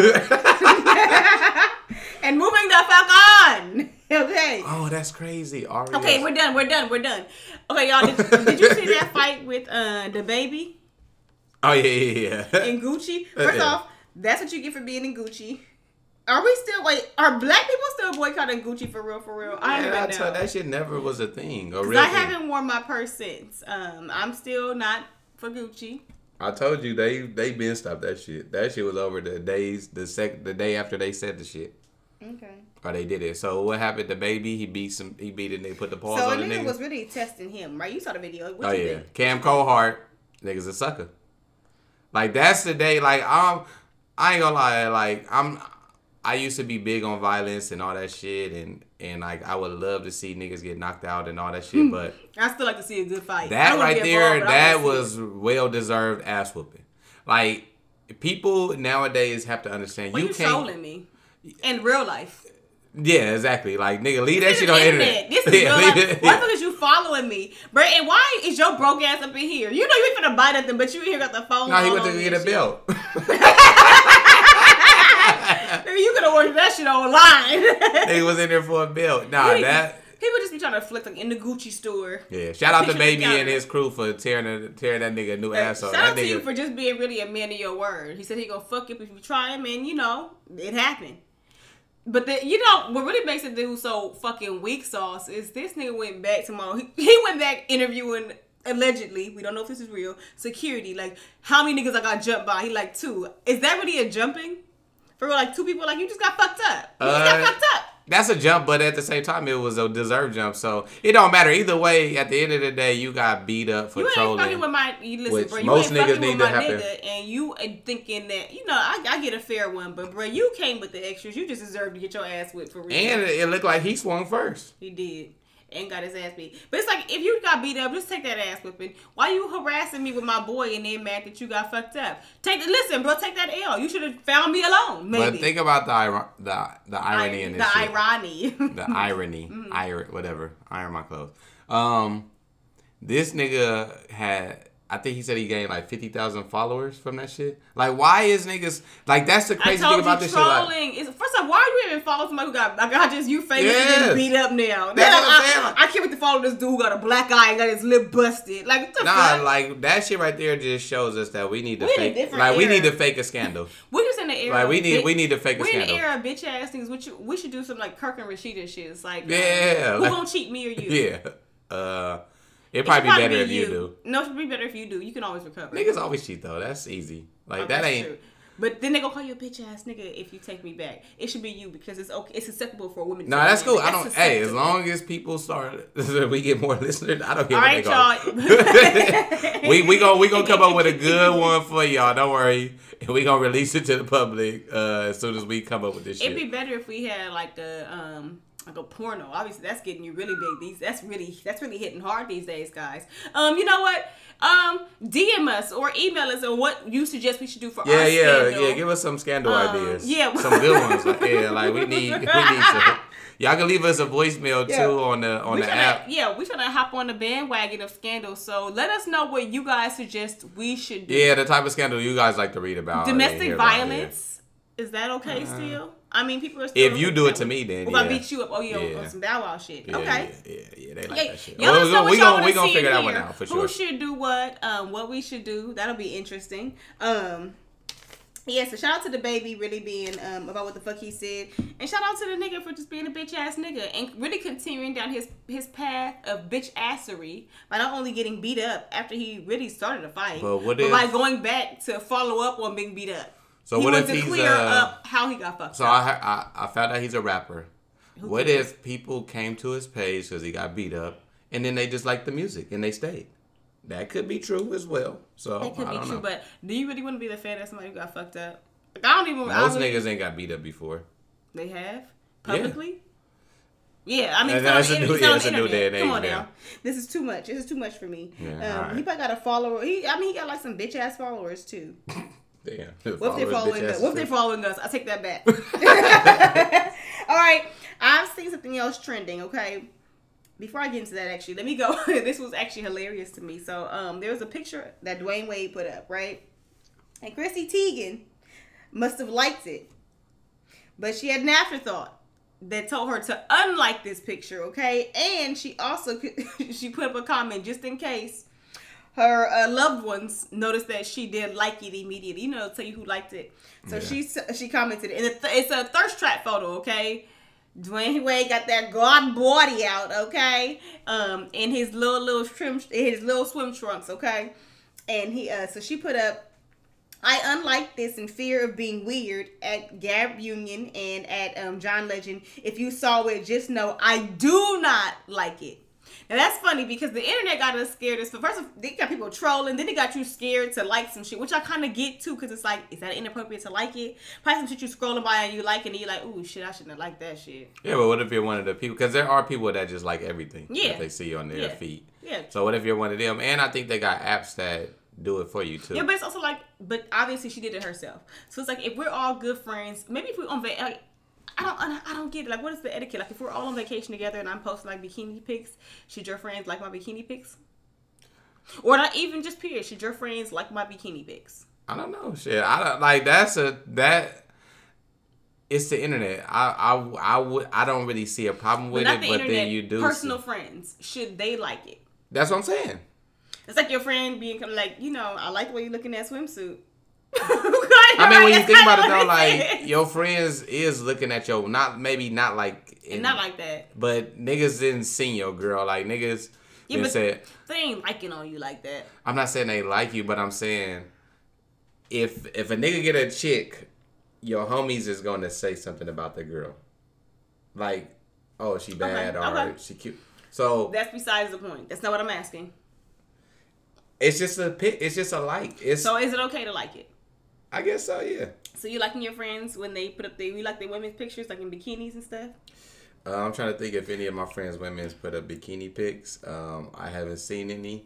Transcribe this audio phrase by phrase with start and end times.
[2.23, 3.09] and moving the fuck
[3.47, 3.89] on.
[4.11, 4.61] Okay.
[4.65, 5.65] Oh, that's crazy.
[5.65, 5.97] Arya.
[5.97, 6.53] Okay, we're done.
[6.53, 6.89] We're done.
[6.89, 7.25] We're done.
[7.69, 8.05] Okay, y'all.
[8.05, 10.77] Did, did you see that fight with uh the baby
[11.63, 12.63] Oh yeah, yeah, yeah.
[12.65, 13.27] in Gucci?
[13.33, 13.63] First Yeah.
[13.63, 15.59] off, that's what you get for being in Gucci.
[16.27, 17.07] Are we still wait?
[17.17, 19.19] Are black people still boycotting Gucci for real?
[19.21, 19.59] For real?
[19.61, 20.31] I don't Man, I know.
[20.33, 21.71] that shit never was a thing.
[21.73, 23.63] A 'Cause real I haven't worn my purse since.
[23.67, 25.03] Um, I'm still not
[25.37, 26.01] for Gucci.
[26.39, 28.51] I told you they they been stopped that shit.
[28.51, 31.73] That shit was over the days the sec the day after they said the shit.
[32.21, 32.55] Okay.
[32.83, 33.37] Or they did it.
[33.37, 34.09] So what happened?
[34.09, 35.55] The baby he beat some he beat it.
[35.57, 37.93] and They put the paws So on the nigga was really testing him, right?
[37.93, 38.51] You saw the video.
[38.53, 39.13] What oh you yeah, think?
[39.13, 39.97] Cam Coldheart,
[40.43, 41.09] niggas a sucker.
[42.13, 42.99] Like that's the day.
[42.99, 43.61] Like I'm,
[44.17, 44.87] I ain't gonna lie.
[44.87, 45.59] Like I'm,
[46.25, 49.55] I used to be big on violence and all that shit, and and like I
[49.55, 51.91] would love to see niggas get knocked out and all that shit, hmm.
[51.91, 52.15] but.
[52.37, 53.51] I still like to see a good fight.
[53.51, 56.83] That right there, I that was well deserved ass whooping.
[57.27, 57.67] Like
[58.19, 60.13] people nowadays have to understand.
[60.13, 60.49] Well, you you can't.
[60.49, 61.07] trolling me
[61.63, 62.45] in real life.
[62.97, 63.77] Yeah, exactly.
[63.77, 65.07] Like nigga, leave that shit on the internet.
[65.25, 65.29] internet.
[65.29, 65.97] This is Yeah, real life.
[65.97, 67.83] it- Why the fuck is you following me, bro?
[67.83, 69.69] And why is your broke ass up in here?
[69.71, 71.69] You know you ain't finna buy nothing, but you in here got the phone.
[71.69, 72.81] No, he went to get a belt.
[75.85, 78.09] Nigga, you could have ordered that shit online.
[78.15, 79.29] he was in there for a belt.
[79.29, 80.01] Nah, People- that.
[80.17, 82.21] People just be trying to flick like in the Gucci store.
[82.29, 85.37] Yeah, shout out to baby and his crew for tearing a, tearing that nigga a
[85.37, 85.91] new ass off.
[85.91, 88.17] Shout That out to you for just being really a man of your word.
[88.17, 91.17] He said he gonna fuck you if you try him, and you know it happened.
[92.07, 95.73] But the, you know what really makes it do so fucking weak sauce is this
[95.73, 96.75] nigga went back tomorrow.
[96.77, 98.33] He, he went back interviewing
[98.65, 99.31] allegedly.
[99.31, 100.15] We don't know if this is real.
[100.35, 102.63] Security, like how many niggas I got jumped by?
[102.63, 103.27] He like two.
[103.45, 104.57] Is that really a jumping?
[105.17, 106.95] For real, like two people, like you just got fucked up.
[106.99, 107.81] You just Uh, got fucked up.
[108.07, 110.55] That's a jump, but at the same time, it was a deserved jump.
[110.55, 112.17] So it don't matter either way.
[112.17, 114.37] At the end of the day, you got beat up for You ain't trolling.
[114.37, 114.95] fucking with my.
[115.01, 115.57] You listen, bro.
[115.59, 116.77] You most ain't niggas fucking need with my happen.
[116.81, 120.25] nigga, and you thinking that you know I, I get a fair one, but bro,
[120.25, 121.35] you came with the extras.
[121.35, 122.95] You just deserve to get your ass whipped for real.
[122.95, 124.73] and it looked like he swung first.
[124.79, 125.33] He did.
[125.75, 126.57] And got his ass beat.
[126.71, 128.93] But it's like if you got beat up, just take that ass whipping.
[129.13, 132.21] Why you harassing me with my boy and then mad that you got fucked up?
[132.41, 133.15] Take the listen, bro.
[133.19, 133.77] Take that L.
[133.79, 135.09] You should have found me alone.
[135.11, 135.31] Maybe.
[135.31, 137.71] But think about the the the irony in the this.
[137.71, 137.89] shit.
[137.95, 138.49] irony.
[138.75, 139.89] the irony, Mm-hmm.
[139.89, 141.31] ir- whatever, iron my clothes.
[141.69, 142.29] Um,
[143.01, 147.29] this nigga had, I think he said he gained like fifty thousand followers from that
[147.29, 147.59] shit.
[147.75, 150.39] Like, why is niggas like that's the crazy thing about this shit?
[150.39, 153.09] Like, is first of all, why are you even following somebody who got like I
[153.09, 154.93] just you famous and getting beat up now?
[154.93, 155.65] That's Then what I'm I, saying.
[155.65, 157.67] I, I can't wait to follow this dude who got a black eye and got
[157.67, 158.65] his lip busted.
[158.65, 159.43] Like what the nah, fuck?
[159.43, 162.13] like that shit right there just shows us that we need to We in a
[162.13, 163.67] fake, like we need to fake a scandal.
[163.91, 164.55] we're just in the era.
[164.55, 166.45] Like we need, bit- we need to fake a We're in the era of bitch
[166.45, 166.87] ass things.
[167.03, 168.91] Should, we should do some like Kirk and Rasheeda shit.
[168.91, 171.19] It's like, Yeah, who like- gonna cheat me or you?
[171.69, 172.19] Yeah, uh,
[172.75, 173.95] it'd It probably be better if you do.
[174.05, 174.99] No, it'd be better if you do.
[175.01, 175.75] You can always recover.
[175.75, 176.59] Niggas always cheat though.
[176.59, 177.27] That's easy.
[177.47, 178.07] Like Oh, that ain't.
[178.07, 178.17] true.
[178.57, 181.03] But then they gonna call you a bitch ass nigga if you take me back.
[181.17, 182.33] It should be you because it's okay.
[182.35, 183.25] It's acceptable for a woman.
[183.25, 183.79] to No, take that's cool.
[183.79, 184.13] I don't.
[184.13, 185.89] Hey, as long as people start,
[186.29, 187.21] we get more listeners.
[187.21, 188.31] I don't care All what right,
[189.61, 189.61] y'all.
[189.69, 192.13] we we gonna we gonna come up with a good one for y'all.
[192.13, 195.59] Don't worry, and we gonna release it to the public uh, as soon as we
[195.61, 196.31] come up with this shit.
[196.31, 199.27] It'd be better if we had like a um like a porno.
[199.31, 200.59] Obviously, that's getting you really big.
[200.59, 203.05] These that's really that's really hitting hard these days, guys.
[203.33, 204.07] Um, you know what?
[204.41, 207.93] Um, DM us or email us on what you suggest we should do for yeah,
[207.95, 208.69] our yeah, scandal.
[208.69, 208.75] yeah.
[208.75, 210.09] Give us some scandal Um, ideas.
[210.09, 210.33] yeah.
[210.41, 211.05] some good ones.
[211.05, 212.99] Like, yeah, like we need we need to.
[213.37, 214.85] Y'all can leave us a voicemail Yeah.
[214.85, 216.05] too on the on we the app.
[216.07, 218.35] Yeah, we trying to hop on the bandwagon of scandal.
[218.35, 221.13] So let us know what you guys suggest we should do.
[221.13, 223.05] Yeah, the type of scandal you guys like to read about.
[223.07, 223.85] Domestic hear about, yeah.
[223.85, 224.41] violence.
[224.77, 225.94] Is that okay still?
[226.15, 226.91] I mean, people are still.
[226.93, 228.99] If you do it to me, then If I beat you up, oh yeah, Yeah.
[228.99, 229.85] on some Bow Wow shit.
[229.87, 230.31] Yeah, okay.
[230.45, 231.59] Yeah, yeah, they like that shit.
[231.59, 233.45] y'all Well, let us know what we gonna we gonna figure that one out for
[233.45, 233.61] sure.
[233.61, 234.63] Who should do what?
[234.63, 235.73] Um, what we should do?
[235.73, 236.75] That'll be interesting.
[237.01, 237.53] Um,
[238.47, 238.65] yeah.
[238.69, 241.47] So shout out to the baby really being um about what the fuck he said,
[241.79, 244.37] and shout out to the nigga for just being a bitch ass nigga and really
[244.39, 249.15] continuing down his his path of bitch assery by not only getting beat up after
[249.15, 252.75] he really started a fight, But what by if- going back to follow up on
[252.75, 253.31] being beat up.
[253.65, 255.75] So he what if to he's, clear uh, up how he got fucked up?
[255.75, 255.85] So.
[255.85, 257.65] I, I I found out he's a rapper.
[258.19, 258.71] Who what cares?
[258.71, 261.19] if people came to his page because he got beat up,
[261.51, 263.27] and then they just liked the music and they stayed?
[263.87, 265.19] That could be true as well.
[265.35, 266.21] So That could I be true, know.
[266.21, 268.61] but do you really want to be the fan of somebody who got fucked up?
[268.95, 269.47] Like, I don't even.
[269.47, 271.03] Most really- niggas ain't got beat up before.
[271.53, 272.03] They have
[272.43, 273.01] publicly.
[274.07, 276.11] Yeah, I mean, Yeah, it's that's a new- yeah, it's a new day and Come
[276.11, 276.47] on age now,
[276.83, 277.47] this is too much.
[277.47, 278.31] This is too much for me.
[278.39, 278.95] Yeah, um, alright.
[278.97, 279.83] He probably got a follower.
[279.83, 281.95] He, I mean, he got like some bitch ass followers too.
[282.65, 283.17] Damn.
[283.19, 283.99] What if they're following us?
[284.01, 284.79] What if they're following us?
[284.79, 285.47] I take that back.
[287.29, 287.65] All right,
[288.01, 289.43] I've seen something else trending.
[289.43, 289.85] Okay,
[290.59, 291.95] before I get into that, actually, let me go.
[292.07, 293.59] this was actually hilarious to me.
[293.59, 296.41] So, um, there was a picture that Dwyane Wade put up, right?
[297.21, 298.21] And Chrissy Teigen
[298.91, 299.89] must have liked it,
[300.97, 302.21] but she had an afterthought
[302.61, 304.63] that told her to unlike this picture.
[304.63, 306.19] Okay, and she also
[306.71, 308.44] she put up a comment just in case
[309.15, 312.43] her uh, loved ones noticed that she did like it immediately.
[312.43, 313.51] You know, tell you who liked it.
[313.87, 314.01] So Yeah.
[314.01, 316.77] she she commented, and it's a thirst trap photo.
[316.77, 317.25] Okay,
[317.79, 320.11] Dwyane Wade got that god body out.
[320.27, 324.09] Okay, um, in his little little trim, his little swim trunks.
[324.09, 324.53] Okay,
[325.07, 326.51] and he uh, so she put up.
[327.27, 332.07] I unlike this in fear of being weird at Gab Union and at um, John
[332.07, 332.41] Legend.
[332.63, 335.79] If you saw it, just know I do not like it.
[336.29, 338.19] Now that's funny because the internet got us scared.
[338.19, 341.39] As first, they got people trolling, then they got you scared to like some shit,
[341.39, 344.17] which I kind of get too, because it's like, is that inappropriate to like it?
[344.43, 346.65] Probably some shit you scrolling by and you like, it and you're like, ooh, shit,
[346.65, 347.71] I shouldn't have liked that shit.
[347.83, 348.95] Yeah, but what if you're one of the people?
[348.95, 350.89] Because there are people that just like everything Yeah.
[350.89, 351.67] that they see on their Yeah.
[351.75, 352.05] feed.
[352.23, 352.41] Yeah.
[352.49, 353.39] So what if you're one of them?
[353.39, 354.89] And I think they got apps that
[355.21, 355.93] do it for you too.
[355.95, 358.21] Yeah, but it's also like, but obviously she did it herself.
[358.49, 361.01] So it's like if we're all good friends, maybe if we're on vacation, like,
[361.57, 362.49] I don't, I don't- get it.
[362.49, 363.19] Like, what is the etiquette?
[363.19, 365.71] Like, if we're all on vacation together and I'm posting like bikini pics,
[366.07, 367.55] should your friends like my bikini pics?
[368.83, 369.85] Or not even just period.
[369.85, 371.65] Should your friends like my bikini pics?
[371.87, 372.33] I don't know.
[372.35, 374.41] Shit, I don't like that's a that.
[375.69, 376.45] It's the internet.
[376.49, 379.33] I I I would I don't really see a problem with But it, the but
[379.41, 379.55] internet.
[379.55, 380.01] then you do.
[380.01, 382.01] personal see- friends should they like it?
[382.31, 382.99] That's what I'm saying.
[383.67, 386.27] It's like your friend being like, you know, I like the way you're looking at
[386.29, 386.77] swimsuit.
[388.19, 391.67] I mean, when you think about it though, like your friends is looking at your
[391.67, 393.97] not maybe not like in, not like that.
[393.99, 395.85] but niggas didn't see your girl.
[395.85, 396.49] Like niggas
[396.87, 397.41] Yeah, but said.
[397.67, 399.05] they ain't liking on you like that.
[399.25, 401.03] I'm not saying they like you, but I'm saying
[402.09, 403.89] if if a nigga get a chick,
[404.41, 406.75] your homies is gonna say something about the girl,
[407.75, 408.15] like,
[408.59, 409.73] oh she bad or okay.
[409.77, 410.19] she cute.
[410.51, 411.89] So That's besides the point.
[411.89, 412.71] That's not what I'm asking.
[414.19, 414.75] it's just a.
[415.05, 415.81] It's just a like.
[415.81, 417.09] It's So is it okay to like it?
[417.75, 418.21] I guess so.
[418.21, 418.45] Yeah.
[418.75, 421.49] So you liking your friends when they put up their you like their women's pictures
[421.49, 422.49] like in bikinis and stuff?
[423.27, 426.39] Uh, I'm trying to think if any of my friends' women's put up bikini pics.
[426.45, 428.05] Um, I haven't seen any.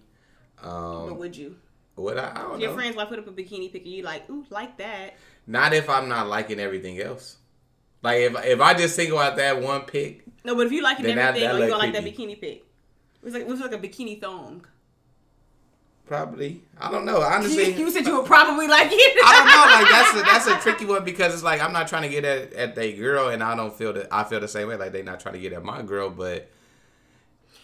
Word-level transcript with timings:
Um, 0.64 1.18
would 1.18 1.36
you? 1.36 1.56
what 1.96 2.18
I, 2.18 2.32
I 2.32 2.42
don't 2.44 2.56
If 2.56 2.62
your 2.62 2.70
know. 2.72 2.76
friends 2.78 2.96
might 2.96 3.10
put 3.10 3.20
up 3.20 3.28
a 3.28 3.32
bikini 3.32 3.72
picture, 3.72 3.90
you 3.90 4.04
like, 4.04 4.30
ooh, 4.30 4.46
like 4.50 4.78
that. 4.78 5.16
Not 5.46 5.74
if 5.74 5.90
I'm 5.90 6.08
not 6.08 6.28
liking 6.28 6.60
everything 6.60 7.00
else. 7.02 7.38
Like 8.02 8.20
if 8.22 8.34
if 8.46 8.62
I 8.62 8.74
just 8.74 8.96
single 8.96 9.20
out 9.20 9.36
that 9.36 9.62
one 9.62 9.82
pic, 9.82 10.24
No, 10.46 10.56
but 10.56 10.66
if 10.68 10.72
you 10.72 10.82
liking 10.82 11.06
Then 11.06 11.18
that- 11.18 11.30
everything, 11.36 11.50
that 11.50 11.62
or 11.62 11.66
you 11.68 11.78
like 11.78 11.94
that 11.94 12.04
bikini 12.04 12.40
pic. 12.40 12.64
It 13.22 13.26
was 13.26 13.34
like 13.34 13.44
it 13.44 13.48
was 13.50 13.60
like 13.60 13.74
a 13.74 13.78
bikini 13.78 14.22
thong. 14.22 14.66
Probably 16.10 16.64
I 16.80 16.92
don't 16.92 17.06
know. 17.06 17.22
Honestly, 17.22 17.74
you 17.76 17.90
said 17.92 18.06
you 18.06 18.18
would 18.18 18.26
probably 18.26 18.68
like 18.68 18.90
it. 18.92 19.18
I 19.24 19.36
don't 19.38 19.46
know. 19.48 19.74
Like 19.76 19.90
that's 19.92 20.46
a, 20.48 20.48
that's 20.48 20.48
a 20.48 20.64
tricky 20.70 20.86
one 20.86 21.06
because 21.06 21.34
it's 21.34 21.44
like 21.44 21.62
I'm 21.62 21.72
not 21.72 21.88
trying 21.88 22.02
to 22.02 22.10
get 22.10 22.26
at 22.26 22.52
at 22.54 22.76
they 22.76 22.94
girl, 22.94 23.30
and 23.30 23.44
I 23.44 23.56
don't 23.56 23.74
feel 23.74 23.94
that 23.94 24.08
I 24.12 24.24
feel 24.24 24.40
the 24.40 24.48
same 24.48 24.68
way. 24.68 24.76
Like 24.76 24.92
they 24.92 25.04
not 25.04 25.20
trying 25.20 25.36
to 25.36 25.40
get 25.40 25.54
at 25.54 25.64
my 25.64 25.84
girl, 25.84 26.10
but 26.10 26.50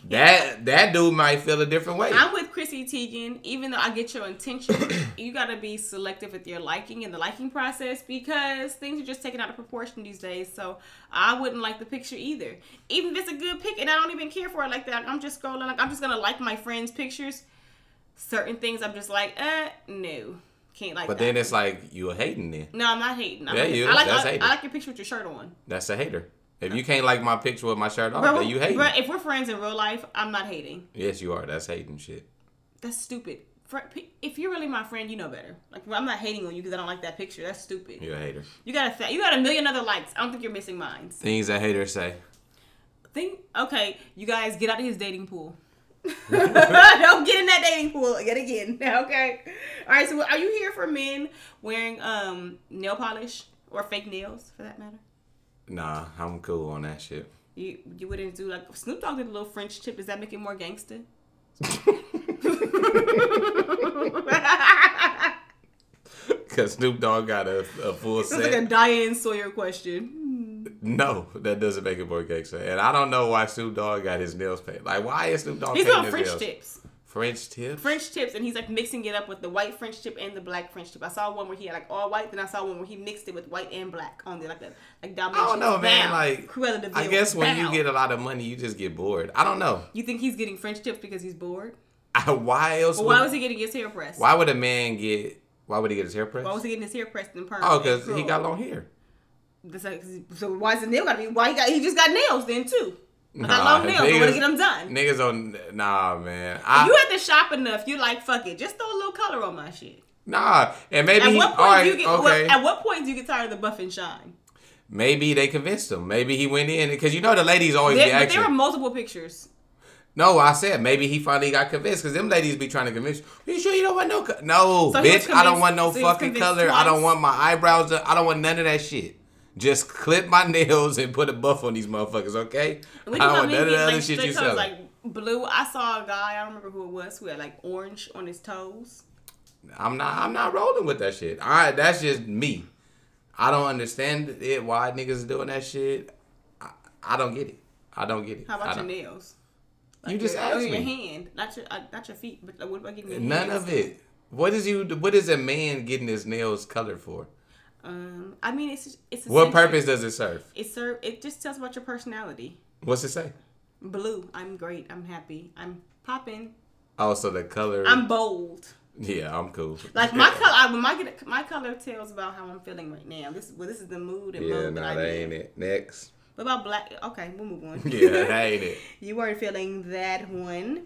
that 0.09 0.65
that 0.65 0.93
dude 0.93 1.15
might 1.15 1.39
feel 1.39 1.59
a 1.59 1.65
different 1.65 1.97
way. 1.97 2.11
I'm 2.13 2.33
with 2.33 2.51
Chrissy 2.51 2.85
Teigen. 2.85 3.39
Even 3.41 3.71
though 3.71 3.79
I 3.79 3.89
get 3.89 4.13
your 4.13 4.27
intention, 4.27 4.75
you 5.17 5.33
gotta 5.33 5.57
be 5.57 5.77
selective 5.77 6.31
with 6.31 6.45
your 6.45 6.59
liking 6.59 7.01
in 7.01 7.11
the 7.11 7.17
liking 7.17 7.49
process 7.49 8.03
because 8.03 8.73
things 8.73 9.01
are 9.01 9.05
just 9.05 9.23
taken 9.23 9.41
out 9.41 9.49
of 9.49 9.55
proportion 9.55 10.03
these 10.03 10.19
days. 10.19 10.53
So 10.53 10.77
I 11.11 11.39
wouldn't 11.39 11.61
like 11.61 11.79
the 11.79 11.85
picture 11.85 12.15
either. 12.15 12.57
Even 12.89 13.15
if 13.15 13.23
it's 13.23 13.31
a 13.31 13.37
good 13.37 13.59
pic 13.59 13.79
and 13.79 13.89
I 13.89 13.95
don't 13.95 14.11
even 14.11 14.29
care 14.29 14.49
for 14.49 14.63
it 14.63 14.69
like 14.69 14.85
that. 14.85 15.07
I'm 15.07 15.19
just 15.19 15.41
scrolling. 15.41 15.65
Like 15.65 15.81
I'm 15.81 15.89
just 15.89 16.01
gonna 16.01 16.17
like 16.17 16.39
my 16.39 16.55
friends' 16.55 16.91
pictures. 16.91 17.43
Certain 18.15 18.55
things 18.57 18.81
I'm 18.81 18.93
just 18.93 19.09
like, 19.09 19.33
uh, 19.39 19.69
no, 19.87 20.35
can't 20.73 20.95
like. 20.95 21.07
but 21.07 21.17
that. 21.17 21.23
then 21.23 21.37
it's 21.37 21.51
like 21.51 21.93
you 21.93 22.11
a 22.11 22.15
hating 22.15 22.51
then. 22.51 22.67
no, 22.73 22.85
I'm 22.91 22.99
not 22.99 23.17
hating. 23.17 23.47
I'm 23.47 23.57
Yeah, 23.57 23.65
you 23.65 23.87
I 23.87 23.93
like. 23.93 24.07
That's 24.07 24.25
I, 24.25 24.27
hating. 24.27 24.43
I 24.43 24.47
like 24.49 24.63
your 24.63 24.71
picture 24.71 24.91
with 24.91 24.97
your 24.97 25.05
shirt 25.05 25.25
on. 25.25 25.51
That's 25.67 25.89
a 25.89 25.97
hater. 25.97 26.29
If 26.61 26.73
you 26.73 26.83
can't 26.83 27.05
like 27.05 27.21
my 27.21 27.35
picture 27.35 27.67
with 27.67 27.77
my 27.77 27.89
shirt 27.89 28.13
off, 28.13 28.23
Bro, 28.23 28.39
then 28.39 28.47
you 28.47 28.59
hate. 28.59 28.75
bro, 28.75 28.87
if 28.95 29.09
we're 29.09 29.19
friends 29.19 29.49
in 29.49 29.59
real 29.59 29.75
life, 29.75 30.05
I'm 30.15 30.31
not 30.31 30.47
hating. 30.47 30.87
Yes, 30.93 31.21
you 31.21 31.33
are. 31.33 31.45
That's 31.45 31.67
hating 31.67 31.97
shit. 31.97 32.25
That's 32.81 33.01
stupid. 33.01 33.39
If 34.21 34.37
you're 34.37 34.51
really 34.51 34.67
my 34.67 34.83
friend, 34.83 35.09
you 35.09 35.17
know 35.17 35.27
better. 35.27 35.55
Like 35.71 35.83
I'm 35.91 36.05
not 36.05 36.19
hating 36.19 36.45
on 36.45 36.55
you 36.55 36.61
because 36.61 36.73
I 36.73 36.77
don't 36.77 36.85
like 36.85 37.01
that 37.01 37.17
picture. 37.17 37.43
That's 37.43 37.61
stupid. 37.61 38.01
You're 38.01 38.15
a 38.15 38.19
hater. 38.19 38.43
You 38.63 38.73
got 38.73 38.99
a 38.99 39.11
you 39.11 39.19
got 39.19 39.33
a 39.37 39.41
million 39.41 39.67
other 39.67 39.81
likes. 39.81 40.13
I 40.15 40.21
don't 40.21 40.31
think 40.31 40.43
you're 40.43 40.51
missing 40.51 40.77
mine. 40.77 41.09
Things 41.09 41.47
that 41.47 41.61
haters 41.61 41.93
say. 41.93 42.15
Think 43.13 43.39
okay, 43.55 43.97
you 44.15 44.27
guys 44.27 44.55
get 44.55 44.69
out 44.69 44.79
of 44.79 44.85
his 44.85 44.97
dating 44.97 45.27
pool. 45.27 45.55
don't 46.31 47.25
get 47.25 47.39
in 47.39 47.45
that 47.47 47.61
dating 47.63 47.91
pool 47.91 48.19
yet 48.21 48.37
again. 48.37 48.77
Okay. 49.05 49.41
All 49.87 49.93
right. 49.93 50.07
So 50.09 50.21
are 50.23 50.37
you 50.37 50.51
here 50.59 50.71
for 50.71 50.87
men 50.87 51.29
wearing 51.61 51.99
um 52.01 52.57
nail 52.69 52.95
polish 52.95 53.43
or 53.71 53.83
fake 53.83 54.07
nails 54.07 54.51
for 54.55 54.63
that 54.63 54.77
matter? 54.79 54.97
Nah, 55.67 56.05
I'm 56.19 56.39
cool 56.41 56.69
on 56.71 56.83
that 56.83 57.01
shit. 57.01 57.29
You 57.55 57.79
you 57.97 58.07
wouldn't 58.07 58.35
do 58.35 58.47
like 58.49 58.75
Snoop 58.75 59.01
Dogg 59.01 59.17
did 59.17 59.27
a 59.27 59.31
little 59.31 59.47
French 59.47 59.79
tip. 59.81 59.97
Does 59.97 60.05
that 60.07 60.19
make 60.19 60.33
it 60.33 60.39
more 60.39 60.55
gangster? 60.55 60.99
Cause 66.49 66.73
Snoop 66.73 66.99
Dogg 67.01 67.27
got 67.27 67.47
a, 67.47 67.59
a 67.83 67.93
full 67.93 68.21
It's 68.21 68.29
set. 68.29 68.39
like 68.41 68.53
a 68.53 68.65
Diane 68.65 69.13
Sawyer 69.15 69.49
question. 69.49 70.24
No, 70.85 71.27
that 71.35 71.59
doesn't 71.59 71.83
make 71.83 71.97
it 71.97 72.07
more 72.07 72.23
gangster. 72.23 72.57
And 72.57 72.79
I 72.79 72.91
don't 72.91 73.09
know 73.09 73.27
why 73.27 73.47
Snoop 73.47 73.75
Dogg 73.75 74.03
got 74.03 74.19
his 74.19 74.35
nails 74.35 74.61
painted. 74.61 74.85
Like, 74.85 75.03
why 75.03 75.27
is 75.27 75.41
Snoop 75.41 75.59
Dogg 75.59 75.75
He's 75.75 75.89
on 75.89 76.05
French 76.05 76.27
nails? 76.27 76.39
tips. 76.39 76.81
French 77.05 77.49
tips. 77.49 77.81
French 77.81 78.11
tips, 78.11 78.35
and 78.35 78.43
he's 78.43 78.55
like 78.55 78.69
mixing 78.69 79.05
it 79.05 79.15
up 79.15 79.29
with 79.29 79.41
the 79.41 79.47
white 79.49 79.73
French 79.79 80.01
tip 80.01 80.17
and 80.19 80.35
the 80.35 80.41
black 80.41 80.73
French 80.73 80.91
tip. 80.91 81.01
I 81.01 81.07
saw 81.07 81.33
one 81.33 81.47
where 81.47 81.57
he 81.57 81.65
had 81.65 81.73
like 81.73 81.85
all 81.89 82.11
white, 82.11 82.29
then 82.29 82.41
I 82.41 82.45
saw 82.45 82.65
one 82.65 82.77
where 82.77 82.85
he 82.85 82.97
mixed 82.97 83.27
it 83.29 83.33
with 83.33 83.47
white 83.47 83.71
and 83.71 83.89
black 83.89 84.21
on 84.25 84.37
there, 84.39 84.49
like 84.49 84.61
a 84.61 84.73
like 85.01 85.17
I 85.17 85.31
don't 85.31 85.59
know, 85.59 85.77
man. 85.77 86.11
Like, 86.11 86.47
Cruella 86.47 86.81
de 86.81 86.91
I 86.93 87.07
guess 87.07 87.33
when 87.33 87.57
you 87.57 87.71
get 87.71 87.85
a 87.85 87.93
lot 87.93 88.11
of 88.11 88.19
money, 88.19 88.43
you 88.43 88.57
just 88.57 88.77
get 88.77 88.97
bored. 88.97 89.31
I 89.33 89.45
don't 89.45 89.59
know. 89.59 89.83
you 89.93 90.03
think 90.03 90.19
he's 90.19 90.35
getting 90.35 90.57
French 90.57 90.81
tips 90.81 90.99
because 90.99 91.21
he's 91.21 91.33
bored? 91.33 91.75
why 92.25 92.81
else? 92.81 92.97
Well, 92.97 93.07
would, 93.07 93.13
why 93.13 93.21
was 93.23 93.31
he 93.31 93.39
getting 93.39 93.59
his 93.59 93.73
hair 93.73 93.89
pressed? 93.89 94.19
why 94.19 94.33
would 94.35 94.49
a 94.49 94.53
man 94.53 94.97
get? 94.97 95.41
Why 95.67 95.79
would 95.79 95.91
he 95.91 95.95
get 95.97 96.05
his 96.05 96.13
hair 96.13 96.25
pressed? 96.25 96.45
Why 96.45 96.53
was 96.53 96.63
he 96.63 96.69
getting 96.69 96.83
his 96.83 96.93
hair 96.93 97.05
pressed 97.05 97.33
in 97.33 97.47
perm? 97.47 97.61
oh, 97.63 97.79
because 97.79 98.05
he 98.07 98.23
got 98.23 98.43
long 98.43 98.57
hair. 98.57 98.87
Like- 99.83 100.03
so 100.35 100.53
why 100.57 100.73
is 100.73 100.81
the 100.81 100.87
nail 100.87 101.05
gotta 101.05 101.19
be? 101.19 101.27
Why 101.27 101.49
he 101.49 101.55
got? 101.55 101.69
He 101.69 101.81
just 101.81 101.95
got 101.97 102.11
nails 102.11 102.45
then 102.45 102.65
too. 102.65 102.97
I 103.37 103.39
got 103.41 103.47
Nah, 103.49 103.63
long 103.63 103.85
nails. 103.85 103.99
I 103.99 104.11
want 104.19 104.25
to 104.25 104.31
get 104.33 104.39
them 104.39 104.57
done. 104.57 104.89
Niggas 104.95 105.19
on 105.29 105.57
nah, 105.75 106.17
man. 106.17 106.61
I, 106.65 106.85
you 106.87 106.95
at 107.01 107.09
the 107.11 107.19
shop 107.19 107.51
enough, 107.51 107.83
you 107.87 107.97
like 107.97 108.23
fuck 108.23 108.47
it. 108.47 108.57
Just 108.57 108.77
throw 108.77 108.87
a 108.91 108.95
little 108.95 109.11
color 109.11 109.43
on 109.43 109.55
my 109.55 109.71
shit. 109.71 110.01
nah, 110.25 110.73
and 110.91 111.05
maybe 111.05 111.21
At 111.25 111.33
what 111.35 111.49
point 111.55 111.59
right, 111.59 111.83
do 111.83 111.89
you 111.89 111.97
get? 111.97 112.07
okay. 112.07 112.21
What, 112.43 112.51
at 112.51 112.63
what 112.63 112.83
point 112.83 113.03
do 113.03 113.09
you 113.09 113.15
get 113.15 113.27
tired 113.27 113.45
of 113.45 113.49
the 113.51 113.57
buff 113.57 113.79
and 113.79 113.91
shine? 113.91 114.33
maybe 114.89 115.33
they 115.33 115.47
convinced 115.47 115.91
him. 115.91 116.07
Maybe 116.07 116.37
he 116.37 116.47
went 116.47 116.69
in 116.69 116.89
because 116.89 117.13
you 117.13 117.19
know 117.21 117.33
the 117.35 117.43
ladies 117.43 117.75
always 117.75 117.97
There, 117.97 118.07
be 118.19 118.25
but 118.25 118.29
there 118.33 118.41
were 118.43 118.49
multiple 118.49 118.91
pictures. 118.91 119.49
No, 120.15 120.39
I 120.39 120.53
said 120.53 120.81
maybe 120.81 121.07
he 121.07 121.19
finally 121.19 121.51
got 121.51 121.69
convinced 121.69 122.03
because 122.03 122.13
them 122.13 122.29
ladies 122.29 122.55
be 122.55 122.69
trying 122.69 122.85
to 122.85 122.91
convince 122.93 123.17
you. 123.19 123.53
You 123.53 123.59
sure 123.59 123.73
you 123.73 123.81
don't 123.81 123.95
want 123.95 124.07
no? 124.07 124.23
Co-? 124.23 124.39
No, 124.43 124.91
So 124.93 125.03
bitch, 125.03 125.29
I 125.29 125.43
don't 125.43 125.59
want 125.59 125.75
no 125.75 125.91
so 125.91 125.99
fucking 126.01 126.35
color. 126.35 126.69
I 126.71 126.85
don't 126.85 127.01
want 127.01 127.19
my 127.19 127.29
eyebrows. 127.29 127.89
To, 127.89 128.07
I 128.09 128.15
don't 128.15 128.25
want 128.25 128.39
none 128.39 128.57
of 128.59 128.63
that 128.63 128.79
shit. 128.79 129.14
Just 129.57 129.87
clip 129.87 130.27
my 130.27 130.45
nails 130.45 130.97
and 130.97 131.13
put 131.13 131.29
a 131.29 131.33
buff 131.33 131.63
on 131.63 131.73
these 131.73 131.87
motherfuckers, 131.87 132.35
okay? 132.35 132.81
When 133.05 133.21
I 133.21 133.25
you 133.25 133.31
don't 133.31 133.33
know 133.33 133.39
want 133.39 133.51
none 133.51 133.61
of 133.63 133.69
the 133.69 133.77
other 133.77 133.91
like 133.93 134.01
shit 134.03 134.23
you 134.25 134.33
selling. 134.33 134.55
like 134.55 134.73
blue. 135.03 135.43
I 135.45 135.65
saw 135.71 136.03
a 136.03 136.07
guy. 136.07 136.33
I 136.33 136.43
don't 136.43 136.55
remember 136.55 136.69
who 136.71 136.83
it 136.83 136.89
was 136.91 137.17
who 137.19 137.27
had 137.27 137.39
like 137.39 137.57
orange 137.63 138.09
on 138.13 138.27
his 138.27 138.39
toes. 138.39 139.03
I'm 139.77 139.97
not. 139.97 140.17
I'm 140.17 140.33
not 140.33 140.53
rolling 140.53 140.85
with 140.85 140.99
that 140.99 141.13
shit. 141.15 141.39
All 141.39 141.49
right, 141.49 141.75
that's 141.75 142.01
just 142.01 142.21
me. 142.27 142.65
I 143.37 143.51
don't 143.51 143.65
understand 143.65 144.29
it. 144.41 144.63
Why 144.63 144.91
niggas 144.91 145.27
doing 145.27 145.47
that 145.47 145.63
shit? 145.63 146.15
I, 146.61 146.71
I 147.03 147.17
don't 147.17 147.33
get 147.33 147.47
it. 147.49 147.59
I 147.93 148.05
don't 148.05 148.25
get 148.25 148.39
it. 148.39 148.47
How 148.47 148.59
about 148.59 148.75
your 148.75 148.85
nails? 148.85 149.35
You 150.07 150.17
just 150.17 150.35
your, 150.35 150.43
asked 150.43 150.61
your 150.67 150.71
me. 150.79 151.07
hand, 151.07 151.29
not 151.35 151.55
your 151.57 151.65
uh, 151.71 151.79
not 151.91 152.07
your 152.07 152.15
feet, 152.15 152.45
but 152.45 152.69
what 152.69 152.81
about 152.81 152.95
getting 152.95 153.09
your 153.11 153.19
None 153.19 153.49
hands? 153.49 153.63
of 153.63 153.69
it. 153.69 154.01
What 154.29 154.53
is 154.53 154.67
you? 154.67 154.83
What 154.85 155.15
is 155.15 155.29
a 155.29 155.37
man 155.37 155.85
getting 155.85 156.07
his 156.07 156.25
nails 156.25 156.65
colored 156.65 157.01
for? 157.01 157.27
Um, 157.85 158.35
I 158.41 158.51
mean, 158.51 158.71
it's 158.71 158.97
it's 159.11 159.25
What 159.27 159.51
purpose 159.51 159.85
does 159.85 160.03
it 160.03 160.11
serve? 160.11 160.43
It 160.55 160.67
serve. 160.73 160.97
It 161.01 161.21
just 161.21 161.41
tells 161.41 161.57
about 161.57 161.75
your 161.75 161.85
personality. 161.85 162.57
What's 162.83 163.03
it 163.03 163.09
say? 163.09 163.31
Blue. 163.81 164.27
I'm 164.33 164.57
great. 164.57 164.87
I'm 164.89 165.05
happy. 165.05 165.51
I'm 165.55 165.81
popping. 166.03 166.55
Oh, 166.97 167.13
so 167.13 167.29
the 167.29 167.43
color. 167.43 167.83
I'm 167.85 168.07
bold. 168.07 168.65
yeah, 168.97 169.37
I'm 169.37 169.49
cool. 169.51 169.77
Like 169.93 170.13
my 170.13 170.29
color, 170.39 170.51
I, 170.53 170.71
when 170.71 170.81
my 170.81 170.95
get- 171.01 171.27
my 171.27 171.43
color 171.43 171.73
tells 171.75 172.11
about 172.11 172.35
how 172.35 172.47
I'm 172.49 172.59
feeling 172.61 172.91
right 172.91 173.07
now. 173.07 173.31
This 173.31 173.51
well, 173.55 173.67
this 173.67 173.81
is 173.81 173.87
the 173.87 173.99
mood 173.99 174.35
and 174.35 174.45
Yeah, 174.47 174.53
mode 174.55 174.75
that 174.77 174.83
I'm 174.83 174.97
that 174.97 175.07
in. 175.09 175.23
ain't 175.23 175.33
it. 175.33 175.57
Next. 175.57 176.11
What 176.35 176.43
about 176.43 176.63
black? 176.63 176.91
Okay, 177.03 177.31
we'll 177.37 177.45
move 177.47 177.63
on. 177.63 177.81
Yeah, 177.85 178.09
that 178.09 178.29
ain't 178.45 178.63
it. 178.63 178.77
You 178.99 179.15
weren't 179.15 179.37
feeling 179.39 179.89
that 179.91 180.27
one. 180.29 180.83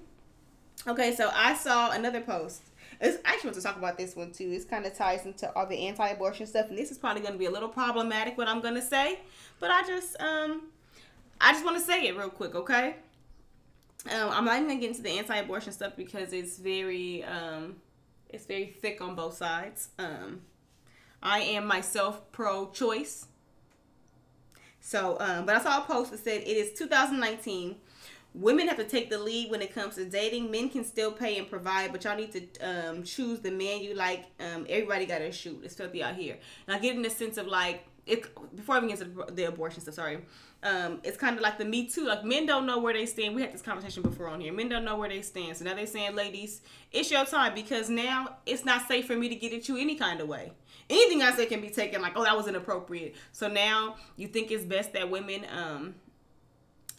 Okay, 0.87 1.15
so 1.15 1.29
I 1.33 1.55
saw 1.55 1.91
another 1.91 2.21
post. 2.21 2.61
It's, 3.01 3.17
I 3.25 3.33
actually 3.33 3.49
want 3.49 3.57
to 3.57 3.63
talk 3.63 3.77
about 3.77 3.97
this 3.97 4.15
one 4.15 4.31
too. 4.31 4.51
It's 4.51 4.65
kind 4.65 4.85
of 4.85 4.93
ties 4.93 5.25
into 5.25 5.51
all 5.55 5.65
the 5.65 5.87
anti-abortion 5.87 6.47
stuff, 6.47 6.67
and 6.69 6.77
this 6.77 6.91
is 6.91 6.97
probably 6.97 7.21
going 7.21 7.33
to 7.33 7.39
be 7.39 7.45
a 7.45 7.51
little 7.51 7.69
problematic 7.69 8.37
what 8.37 8.47
I'm 8.47 8.61
going 8.61 8.75
to 8.75 8.81
say, 8.81 9.19
but 9.59 9.71
I 9.71 9.83
just 9.87 10.21
um, 10.21 10.63
I 11.39 11.53
just 11.53 11.63
want 11.63 11.77
to 11.77 11.83
say 11.83 12.07
it 12.07 12.17
real 12.17 12.29
quick, 12.29 12.55
okay? 12.55 12.95
Um, 14.09 14.29
I'm 14.29 14.45
not 14.45 14.55
even 14.55 14.67
gonna 14.69 14.79
get 14.79 14.89
into 14.91 15.01
the 15.01 15.11
anti-abortion 15.11 15.73
stuff 15.73 15.93
because 15.97 16.31
it's 16.31 16.57
very 16.57 17.23
um, 17.25 17.75
it's 18.29 18.45
very 18.45 18.67
thick 18.67 19.01
on 19.01 19.15
both 19.15 19.35
sides. 19.35 19.89
Um, 19.99 20.41
I 21.21 21.39
am 21.39 21.67
myself 21.67 22.31
pro-choice. 22.31 23.25
So, 24.79 25.17
um, 25.19 25.45
but 25.45 25.55
I 25.55 25.61
saw 25.61 25.79
a 25.79 25.81
post 25.81 26.11
that 26.11 26.23
said 26.23 26.41
it 26.41 26.47
is 26.47 26.77
2019. 26.77 27.75
Women 28.39 28.67
have 28.69 28.77
to 28.77 28.85
take 28.85 29.09
the 29.09 29.17
lead 29.17 29.51
when 29.51 29.61
it 29.61 29.73
comes 29.73 29.95
to 29.95 30.05
dating. 30.05 30.49
Men 30.49 30.69
can 30.69 30.85
still 30.85 31.11
pay 31.11 31.37
and 31.37 31.49
provide, 31.49 31.91
but 31.91 32.03
y'all 32.05 32.15
need 32.15 32.31
to 32.31 32.41
um, 32.61 33.03
choose 33.03 33.39
the 33.39 33.51
man 33.51 33.81
you 33.81 33.95
like. 33.95 34.25
Um, 34.39 34.65
everybody 34.69 35.05
got 35.05 35.19
to 35.19 35.31
shoot. 35.31 35.61
It's 35.63 35.75
filthy 35.75 36.01
out 36.01 36.15
here. 36.15 36.37
And 36.65 36.75
I 36.75 36.79
get 36.79 36.95
in 36.95 37.01
the 37.01 37.09
sense 37.09 37.37
of 37.37 37.47
like, 37.47 37.85
it 38.05 38.25
before 38.55 38.75
I 38.75 38.77
even 38.79 38.89
get 38.89 38.99
to 38.99 39.33
the 39.33 39.43
abortion 39.43 39.81
stuff. 39.81 39.95
Sorry, 39.95 40.19
um, 40.63 40.99
it's 41.03 41.17
kind 41.17 41.35
of 41.35 41.41
like 41.41 41.57
the 41.57 41.65
Me 41.65 41.85
Too. 41.85 42.05
Like 42.05 42.25
men 42.25 42.45
don't 42.45 42.65
know 42.65 42.79
where 42.79 42.93
they 42.93 43.05
stand. 43.05 43.35
We 43.35 43.41
had 43.41 43.53
this 43.53 43.61
conversation 43.61 44.03
before 44.03 44.27
on 44.27 44.41
here. 44.41 44.51
Men 44.51 44.69
don't 44.69 44.83
know 44.83 44.97
where 44.97 45.09
they 45.09 45.21
stand. 45.21 45.57
So 45.57 45.65
now 45.65 45.75
they're 45.75 45.85
saying, 45.85 46.15
ladies, 46.15 46.61
it's 46.91 47.11
your 47.11 47.25
time 47.25 47.53
because 47.53 47.89
now 47.89 48.37
it's 48.45 48.65
not 48.65 48.87
safe 48.87 49.05
for 49.05 49.15
me 49.15 49.29
to 49.29 49.35
get 49.35 49.53
at 49.53 49.69
you 49.69 49.77
any 49.77 49.95
kind 49.95 50.21
of 50.21 50.27
way. 50.27 50.51
Anything 50.89 51.21
I 51.21 51.31
say 51.35 51.45
can 51.45 51.61
be 51.61 51.69
taken 51.69 52.01
like, 52.01 52.13
oh, 52.15 52.23
that 52.23 52.35
was 52.35 52.47
inappropriate. 52.47 53.15
So 53.31 53.47
now 53.47 53.97
you 54.15 54.27
think 54.27 54.49
it's 54.49 54.65
best 54.65 54.93
that 54.93 55.09
women 55.09 55.45
um, 55.55 55.95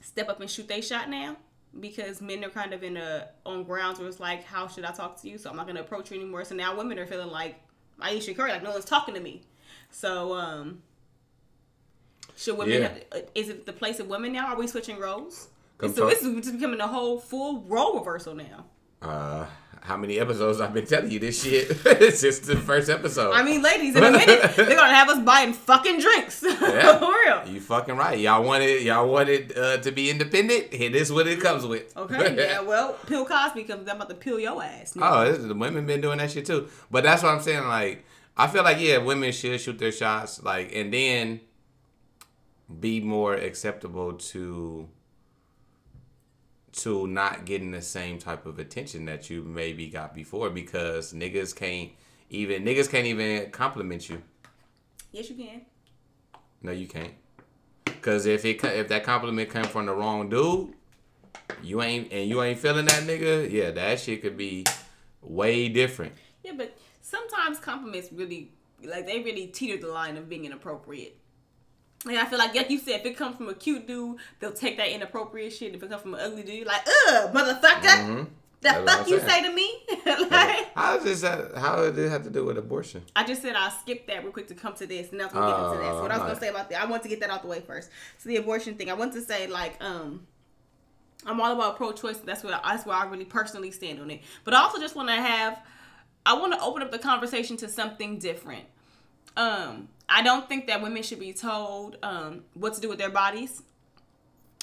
step 0.01 0.29
up 0.29 0.41
and 0.41 0.51
shoot 0.51 0.69
their 0.69 0.83
shot 0.83 1.09
now 1.09 1.37
because 1.79 2.21
men 2.21 2.45
are 2.45 2.51
kind 2.51 2.73
of 2.73 2.83
in 2.83 2.97
a 2.97 3.29
on 3.47 3.65
grounds 3.65 3.99
where 3.99 4.09
it's 4.09 4.21
like, 4.21 4.45
how 4.45 4.67
should 4.67 4.85
I 4.85 4.93
talk 4.93 5.21
to 5.23 5.29
you? 5.29 5.39
So 5.39 5.51
I'm 5.51 5.57
not 5.57 5.67
gonna 5.67 5.81
approach 5.81 6.11
you 6.11 6.17
anymore. 6.17 6.45
So 6.45 6.55
now 6.55 6.77
women 6.77 6.99
are 6.99 7.07
feeling 7.07 7.31
like 7.31 7.57
Ayesha 8.01 8.35
Curry, 8.35 8.51
like 8.51 8.63
no 8.63 8.73
one's 8.73 8.85
talking 8.85 9.15
to 9.15 9.21
me. 9.21 9.43
So 9.91 10.35
um, 10.35 10.83
should 12.37 12.57
women? 12.57 12.83
Yeah. 12.83 12.89
Have, 12.89 13.03
uh, 13.13 13.27
is 13.35 13.49
it 13.49 13.67
the 13.67 13.73
place 13.73 14.01
of 14.01 14.09
women 14.09 14.33
now? 14.33 14.49
Are 14.49 14.59
we 14.59 14.67
switching 14.67 14.99
roles? 14.99 15.49
Come 15.79 15.93
so 15.93 16.03
talk- 16.03 16.11
this 16.11 16.23
is 16.23 16.35
just 16.37 16.53
becoming 16.53 16.81
a 16.81 16.89
whole 16.89 17.19
full 17.19 17.63
role 17.63 17.99
reversal 17.99 18.35
now. 18.35 18.65
Uh, 19.03 19.47
how 19.81 19.97
many 19.97 20.19
episodes 20.19 20.61
I've 20.61 20.75
been 20.75 20.87
telling 20.87 21.11
you 21.11 21.19
this 21.19 21.43
shit? 21.43 21.71
it's 21.85 22.21
just 22.21 22.45
the 22.45 22.57
first 22.57 22.89
episode. 22.89 23.33
I 23.33 23.43
mean, 23.43 23.63
ladies, 23.63 23.97
in 23.97 24.05
a 24.05 24.11
minute 24.11 24.53
they're 24.55 24.77
gonna 24.77 24.95
have 24.95 25.09
us 25.09 25.19
buying 25.21 25.53
fucking 25.53 26.01
drinks. 26.01 26.45
Yeah. 26.61 26.99
For 26.99 27.11
real. 27.11 27.49
You 27.49 27.61
fucking 27.61 27.97
right. 27.97 28.19
Y'all 28.19 28.45
wanted 28.45 28.83
y'all 28.83 29.09
wanted 29.09 29.57
uh, 29.57 29.79
to 29.79 29.91
be 29.91 30.11
independent. 30.11 30.73
Here, 30.73 30.91
this 30.91 31.03
is 31.03 31.13
what 31.13 31.27
it 31.27 31.41
comes 31.41 31.67
with. 31.67 31.97
Okay, 31.97 32.37
yeah. 32.39 32.61
Well, 32.61 32.97
Bill 33.09 33.25
Cosby 33.25 33.65
comes. 33.65 33.89
I'm 33.89 33.97
about 33.97 34.09
to 34.11 34.15
peel 34.15 34.39
your 34.39 34.63
ass. 34.63 34.95
nigga. 34.95 35.11
Oh, 35.11 35.25
this 35.25 35.39
is, 35.39 35.49
the 35.49 35.55
women 35.55 35.87
been 35.87 36.01
doing 36.01 36.19
that 36.19 36.31
shit 36.31 36.47
too. 36.47 36.69
But 36.91 37.05
that's 37.05 37.23
what 37.23 37.33
I'm 37.35 37.41
saying. 37.41 37.67
Like, 37.67 38.05
I 38.37 38.47
feel 38.47 38.63
like 38.63 38.79
yeah, 38.79 38.99
women 38.99 39.33
should 39.33 39.61
shoot 39.61 39.79
their 39.79 39.93
shots. 39.93 40.43
Like, 40.43 40.75
and 40.75 40.93
then 40.93 41.41
be 42.79 43.01
more 43.01 43.35
acceptable 43.35 44.13
to 44.13 44.89
to 46.73 47.07
not 47.07 47.45
getting 47.45 47.71
the 47.71 47.83
same 47.83 48.19
type 48.19 48.47
of 48.47 48.59
attention 48.59 49.05
that 49.07 49.29
you 49.31 49.43
maybe 49.43 49.89
got 49.89 50.15
before 50.15 50.51
because 50.51 51.13
niggas 51.13 51.55
can't 51.55 51.91
even 52.31 52.65
niggas 52.65 52.89
can't 52.89 53.07
even 53.07 53.51
compliment 53.51 54.09
you. 54.09 54.23
Yes, 55.13 55.31
you 55.31 55.37
can. 55.37 55.63
No, 56.63 56.73
you 56.73 56.87
can't. 56.87 57.15
Cause 58.03 58.27
if 58.27 58.45
it 58.45 58.63
if 58.65 58.89
that 58.89 59.05
compliment 59.05 59.51
come 59.51 59.65
from 59.65 59.87
the 59.87 59.95
wrong 59.95 60.29
dude, 60.29 60.73
you 61.63 61.83
ain't 61.83 62.13
and 62.13 62.29
you 62.29 62.43
ain't 62.43 62.59
feeling 62.59 62.87
that 62.87 63.03
nigga. 63.03 63.51
Yeah, 63.51 63.73
that 63.73 64.01
shit 64.01 64.23
could 64.23 64.37
be 64.37 64.65
way 65.23 65.69
different. 65.69 66.13
Yeah, 66.43 66.53
but 66.57 66.77
sometimes 67.03 67.59
compliments 67.59 68.11
really, 68.13 68.53
like, 68.83 69.07
they 69.07 69.21
really 69.21 69.47
teeter 69.47 69.81
the 69.81 69.93
line 69.93 70.17
of 70.17 70.29
being 70.29 70.45
inappropriate. 70.45 71.19
And 72.09 72.19
I 72.19 72.25
feel 72.25 72.39
like, 72.39 72.55
like 72.55 72.71
you 72.71 72.79
said, 72.79 73.01
if 73.01 73.07
it 73.07 73.17
comes 73.17 73.37
from 73.37 73.49
a 73.49 73.55
cute 73.55 73.87
dude, 73.87 74.17
they'll 74.39 74.53
take 74.53 74.79
that 74.79 74.89
inappropriate 74.89 75.53
shit. 75.53 75.75
If 75.75 75.83
it 75.83 75.91
comes 75.91 76.01
from 76.03 76.15
an 76.15 76.21
ugly 76.21 76.43
dude, 76.43 76.67
like, 76.67 76.87
ugh, 77.09 77.33
motherfucker, 77.35 77.83
Mhm. 77.83 78.25
the 78.25 78.29
That's 78.63 78.93
fuck 78.95 79.09
you 79.09 79.21
say 79.21 79.43
to 79.43 79.53
me? 79.53 79.83
like, 80.31 80.75
How 80.75 80.95
does 80.97 81.05
this 81.05 81.23
have, 81.23 81.55
how 81.57 81.77
did 81.77 81.99
it 81.99 82.09
have 82.09 82.23
to 82.25 82.31
do 82.31 82.47
with 82.47 82.57
abortion? 82.57 83.03
I 83.15 83.25
just 83.25 83.43
said 83.43 83.55
I'll 83.55 83.71
skip 83.71 84.07
that 84.07 84.23
real 84.23 84.33
quick 84.33 84.49
to 84.49 84.55
come 84.55 84.73
to 84.77 84.87
this, 84.87 85.13
and 85.13 85.21
I 85.21 85.25
was 85.27 85.35
gonna 85.35 85.47
get 85.53 85.59
into 85.63 85.79
that. 85.83 85.93
So 85.93 86.03
what 86.03 86.11
I 86.11 86.15
was 86.17 86.23
Oh, 86.23 86.27
gonna 86.29 86.41
say 86.41 86.49
about 86.49 86.71
that, 86.71 86.81
I 86.81 86.87
want 86.87 87.03
to 87.03 87.09
get 87.11 87.21
that 87.21 87.29
out 87.31 87.43
the 87.43 87.49
way 87.49 87.61
first. 87.61 87.91
So 88.19 88.31
the 88.31 88.37
abortion 88.37 88.77
thing, 88.77 88.91
I 88.91 88.95
want 88.95 89.13
to 89.13 89.21
say 89.21 89.47
like, 89.47 89.77
um, 89.83 90.27
I'm 91.27 91.39
all 91.39 91.53
about 91.53 91.77
pro-choice. 91.77 92.17
That's 92.19 92.43
what 92.43 92.59
that's 92.65 92.87
where 92.87 92.97
I 92.97 93.05
really 93.05 93.27
personally 93.27 93.71
stand 93.73 94.01
on 94.01 94.11
it. 94.11 94.23
But 94.45 94.55
I 94.55 94.61
also 94.63 94.79
just 94.79 94.97
want 94.97 95.11
to 95.11 95.17
have, 95.17 95.59
I 96.25 96.33
want 96.33 96.55
to 96.55 96.61
open 96.63 96.83
up 96.83 96.91
the 96.91 96.99
conversation 96.99 97.59
to 97.59 97.69
something 97.69 98.19
different. 98.19 98.65
Um, 99.37 99.89
I 100.09 100.23
don't 100.23 100.49
think 100.49 100.67
that 100.67 100.83
women 100.83 101.03
should 101.03 101.21
be 101.21 101.33
told 101.33 101.97
um 102.03 102.43
what 102.55 102.75
to 102.75 102.81
do 102.81 102.89
with 102.89 102.99
their 102.99 103.11
bodies. 103.11 103.63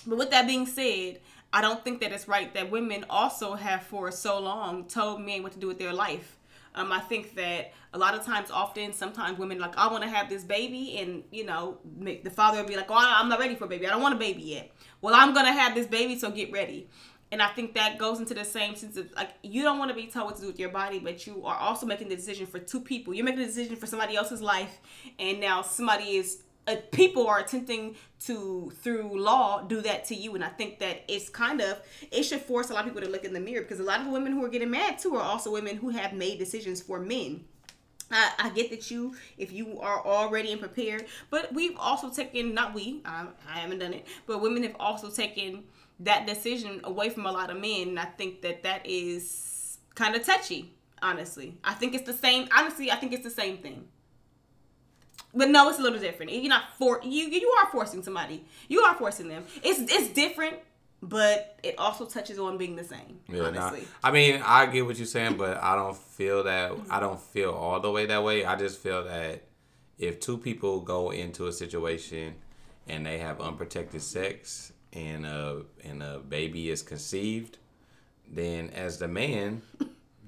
But 0.05 0.17
with 0.17 0.29
that 0.31 0.47
being 0.47 0.65
said, 0.65 1.19
I 1.51 1.61
don't 1.61 1.83
think 1.83 2.01
that 2.01 2.11
it's 2.11 2.27
right 2.27 2.53
that 2.53 2.71
women 2.71 3.05
also 3.09 3.53
have 3.55 3.83
for 3.83 4.11
so 4.11 4.39
long 4.39 4.85
told 4.85 5.21
men 5.21 5.43
what 5.43 5.53
to 5.53 5.59
do 5.59 5.67
with 5.67 5.79
their 5.79 5.93
life. 5.93 6.37
Um, 6.75 6.91
I 6.91 6.99
think 6.99 7.35
that 7.35 7.73
a 7.93 7.97
lot 7.97 8.13
of 8.13 8.23
times, 8.23 8.51
often, 8.51 8.93
sometimes 8.93 9.39
women 9.39 9.57
like, 9.57 9.75
I 9.77 9.91
want 9.91 10.03
to 10.03 10.09
have 10.09 10.29
this 10.29 10.43
baby, 10.43 10.97
and 10.99 11.23
you 11.31 11.43
know, 11.43 11.79
the 11.99 12.29
father 12.29 12.61
will 12.61 12.67
be 12.67 12.75
like, 12.75 12.91
Oh, 12.91 12.95
I'm 12.95 13.29
not 13.29 13.39
ready 13.39 13.55
for 13.55 13.65
a 13.65 13.67
baby. 13.67 13.87
I 13.87 13.89
don't 13.89 14.01
want 14.01 14.13
a 14.13 14.19
baby 14.19 14.43
yet. 14.43 14.71
Well, 15.01 15.15
I'm 15.15 15.33
gonna 15.33 15.53
have 15.53 15.73
this 15.73 15.87
baby, 15.87 16.19
so 16.19 16.29
get 16.29 16.51
ready. 16.51 16.87
And 17.31 17.41
I 17.41 17.49
think 17.49 17.73
that 17.73 17.97
goes 17.97 18.19
into 18.19 18.33
the 18.33 18.45
same 18.45 18.75
sense 18.75 18.95
of 18.95 19.11
like 19.15 19.31
you 19.43 19.63
don't 19.63 19.79
want 19.79 19.89
to 19.89 19.95
be 19.95 20.07
told 20.07 20.27
what 20.27 20.35
to 20.35 20.41
do 20.41 20.47
with 20.47 20.59
your 20.59 20.69
body, 20.69 20.99
but 20.99 21.27
you 21.27 21.45
are 21.45 21.57
also 21.57 21.85
making 21.85 22.09
the 22.09 22.15
decision 22.15 22.45
for 22.45 22.59
two 22.59 22.79
people. 22.79 23.13
You're 23.13 23.25
making 23.25 23.41
a 23.41 23.45
decision 23.45 23.75
for 23.75 23.85
somebody 23.85 24.15
else's 24.15 24.41
life, 24.41 24.79
and 25.19 25.39
now 25.39 25.61
somebody 25.61 26.15
is 26.15 26.43
uh, 26.67 26.75
people 26.91 27.27
are 27.27 27.39
attempting 27.39 27.95
to 28.19 28.71
through 28.81 29.19
law 29.19 29.61
do 29.63 29.81
that 29.81 30.03
to 30.03 30.15
you 30.15 30.35
and 30.35 30.43
i 30.43 30.49
think 30.49 30.79
that 30.79 31.03
it's 31.07 31.29
kind 31.29 31.61
of 31.61 31.79
it 32.11 32.23
should 32.23 32.41
force 32.41 32.69
a 32.69 32.73
lot 32.73 32.85
of 32.85 32.87
people 32.87 33.01
to 33.01 33.09
look 33.09 33.23
in 33.23 33.31
the 33.31 33.39
mirror 33.39 33.61
because 33.61 33.79
a 33.79 33.83
lot 33.83 33.99
of 33.99 34.05
the 34.05 34.11
women 34.11 34.33
who 34.33 34.43
are 34.43 34.49
getting 34.49 34.69
mad 34.69 34.99
too 34.99 35.15
are 35.15 35.21
also 35.21 35.51
women 35.51 35.77
who 35.77 35.89
have 35.89 36.13
made 36.13 36.37
decisions 36.37 36.81
for 36.81 36.99
men 36.99 37.43
I, 38.11 38.31
I 38.39 38.49
get 38.51 38.69
that 38.69 38.89
you, 38.89 39.15
if 39.37 39.51
you 39.51 39.81
are 39.81 40.05
already 40.05 40.51
and 40.51 40.61
prepared, 40.61 41.07
but 41.29 41.53
we've 41.53 41.75
also 41.77 42.09
taken, 42.09 42.53
not 42.53 42.73
we, 42.73 43.01
I, 43.03 43.27
I 43.47 43.59
haven't 43.59 43.79
done 43.79 43.93
it, 43.93 44.05
but 44.25 44.41
women 44.41 44.63
have 44.63 44.77
also 44.79 45.09
taken 45.09 45.65
that 46.01 46.27
decision 46.27 46.81
away 46.83 47.09
from 47.09 47.25
a 47.25 47.31
lot 47.31 47.49
of 47.49 47.59
men. 47.59 47.89
And 47.89 47.99
I 47.99 48.05
think 48.05 48.41
that 48.41 48.63
that 48.63 48.85
is 48.85 49.77
kind 49.95 50.15
of 50.15 50.25
touchy, 50.25 50.73
honestly. 51.01 51.57
I 51.63 51.73
think 51.73 51.95
it's 51.95 52.05
the 52.05 52.13
same, 52.13 52.47
honestly, 52.55 52.91
I 52.91 52.95
think 52.95 53.13
it's 53.13 53.23
the 53.23 53.29
same 53.29 53.57
thing. 53.57 53.87
But 55.33 55.49
no, 55.49 55.69
it's 55.69 55.79
a 55.79 55.81
little 55.81 55.99
different. 55.99 56.31
You're 56.31 56.49
not 56.49 56.63
for 56.77 56.99
you. 57.03 57.25
You 57.25 57.49
are 57.59 57.69
forcing 57.71 58.01
somebody. 58.01 58.45
You 58.69 58.81
are 58.81 58.95
forcing 58.95 59.27
them. 59.27 59.43
It's 59.61 59.79
it's 59.79 60.09
different, 60.09 60.55
but 61.01 61.59
it 61.63 61.75
also 61.77 62.05
touches 62.05 62.39
on 62.39 62.57
being 62.57 62.75
the 62.75 62.83
same. 62.83 63.19
Yeah, 63.27 63.49
nah. 63.51 63.67
honestly, 63.67 63.87
I 64.03 64.11
mean, 64.11 64.41
I 64.43 64.65
get 64.67 64.85
what 64.85 64.97
you're 64.97 65.05
saying, 65.05 65.37
but 65.37 65.61
I 65.61 65.75
don't 65.75 65.97
feel 65.97 66.43
that. 66.43 66.71
I 66.89 66.99
don't 66.99 67.19
feel 67.19 67.51
all 67.51 67.79
the 67.79 67.91
way 67.91 68.05
that 68.07 68.23
way. 68.23 68.45
I 68.45 68.55
just 68.55 68.79
feel 68.79 69.03
that 69.03 69.43
if 69.99 70.19
two 70.19 70.37
people 70.37 70.79
go 70.79 71.11
into 71.11 71.47
a 71.47 71.51
situation 71.51 72.35
and 72.87 73.05
they 73.05 73.17
have 73.17 73.41
unprotected 73.41 74.01
sex 74.01 74.71
and 74.93 75.25
a 75.25 75.61
and 75.83 76.01
a 76.03 76.19
baby 76.19 76.69
is 76.69 76.81
conceived, 76.81 77.57
then 78.29 78.69
as 78.71 78.97
the 78.99 79.07
man, 79.07 79.61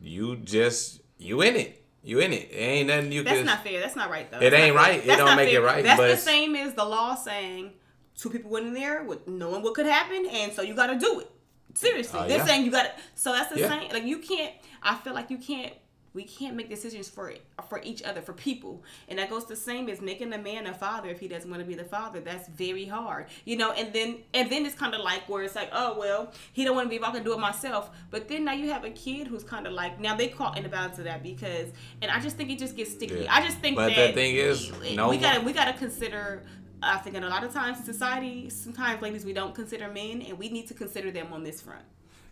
you 0.01 0.35
just 0.37 1.01
you 1.17 1.41
in 1.41 1.55
it. 1.55 1.75
You 2.01 2.19
in 2.19 2.31
it. 2.31 2.49
It 2.51 2.55
ain't 2.55 2.87
nothing 2.87 3.11
you 3.11 3.23
can 3.23 3.25
That's 3.25 3.37
can. 3.39 3.45
not 3.45 3.63
fair. 3.63 3.79
That's 3.81 3.95
not 3.95 4.09
right 4.09 4.29
though. 4.31 4.39
It 4.39 4.53
ain't 4.53 4.67
fair. 4.67 4.73
right. 4.73 5.05
It 5.05 5.17
don't 5.17 5.35
make 5.35 5.53
it 5.53 5.59
right, 5.59 5.83
That's 5.83 5.99
but 5.99 6.07
the 6.07 6.17
same 6.17 6.55
as 6.55 6.73
the 6.73 6.85
law 6.85 7.15
saying 7.15 7.71
two 8.17 8.29
people 8.29 8.51
went 8.51 8.67
in 8.67 8.73
there 8.73 9.03
with 9.03 9.27
knowing 9.27 9.61
what 9.63 9.73
could 9.73 9.85
happen, 9.85 10.25
and 10.31 10.53
so 10.53 10.61
you 10.61 10.73
got 10.75 10.87
to 10.87 10.97
do 10.97 11.19
it. 11.19 11.29
Seriously, 11.73 12.19
Uh, 12.19 12.27
they're 12.27 12.37
yeah. 12.37 12.45
saying 12.45 12.65
you 12.65 12.71
got 12.71 12.83
to. 12.83 12.91
So 13.15 13.31
that's 13.33 13.53
the 13.53 13.59
Yeah. 13.59 13.67
same. 13.69 13.89
Like 13.91 14.03
you 14.05 14.19
can't. 14.19 14.53
I 14.81 14.95
feel 14.95 15.13
like 15.13 15.29
you 15.29 15.37
can't. 15.37 15.73
We 16.13 16.23
can't 16.23 16.55
make 16.55 16.69
decisions 16.69 17.07
for 17.07 17.33
for 17.67 17.81
each 17.83 18.01
other 18.03 18.21
for 18.21 18.33
people, 18.33 18.83
and 19.07 19.19
that 19.19 19.29
goes 19.29 19.45
the 19.45 19.55
same 19.55 19.89
as 19.89 20.01
making 20.01 20.33
a 20.33 20.37
man 20.37 20.65
a 20.65 20.73
father 20.73 21.09
if 21.09 21.19
he 21.19 21.27
doesn't 21.27 21.49
want 21.49 21.61
to 21.61 21.67
be 21.67 21.75
the 21.75 21.83
father. 21.83 22.19
That's 22.19 22.47
very 22.49 22.85
hard, 22.85 23.27
you 23.45 23.57
know. 23.57 23.71
And 23.71 23.93
then 23.93 24.19
and 24.33 24.49
then 24.49 24.65
it's 24.65 24.75
kind 24.75 24.95
of 24.95 25.01
like 25.01 25.29
where 25.29 25.43
it's 25.43 25.55
like, 25.55 25.69
oh 25.71 25.99
well, 25.99 26.33
he 26.51 26.63
don't 26.63 26.75
want 26.75 26.85
to 26.85 26.89
be. 26.89 26.95
If 26.95 27.03
I 27.03 27.11
can 27.11 27.23
do 27.23 27.33
it 27.33 27.39
myself, 27.39 27.91
but 28.09 28.27
then 28.27 28.45
now 28.45 28.53
you 28.53 28.69
have 28.71 28.83
a 28.83 28.89
kid 28.89 29.27
who's 29.27 29.43
kind 29.43 29.67
of 29.67 29.73
like 29.73 29.99
now 29.99 30.15
they 30.15 30.29
caught 30.29 30.57
in 30.57 30.63
the 30.63 30.69
balance 30.69 30.97
of 30.97 31.03
that 31.03 31.21
because, 31.21 31.67
and 32.01 32.09
I 32.09 32.19
just 32.19 32.37
think 32.37 32.49
it 32.49 32.57
just 32.57 32.75
gets 32.75 32.91
sticky. 32.91 33.21
Yeah. 33.21 33.35
I 33.35 33.45
just 33.45 33.59
think 33.59 33.75
But 33.75 33.89
the 33.89 33.95
that 33.95 34.13
thing 34.15 34.35
is, 34.35 34.71
we, 34.79 34.95
no 34.95 35.09
we 35.09 35.17
gotta 35.17 35.41
we 35.41 35.53
gotta 35.53 35.73
consider. 35.73 36.43
I 36.81 36.97
think 36.97 37.17
in 37.17 37.23
a 37.25 37.29
lot 37.29 37.43
of 37.43 37.53
times 37.53 37.79
in 37.79 37.85
society, 37.85 38.49
sometimes 38.49 39.01
ladies 39.01 39.25
we 39.25 39.33
don't 39.33 39.53
consider 39.53 39.89
men, 39.89 40.21
and 40.21 40.39
we 40.39 40.49
need 40.49 40.67
to 40.69 40.73
consider 40.73 41.11
them 41.11 41.33
on 41.33 41.43
this 41.43 41.61
front. 41.61 41.83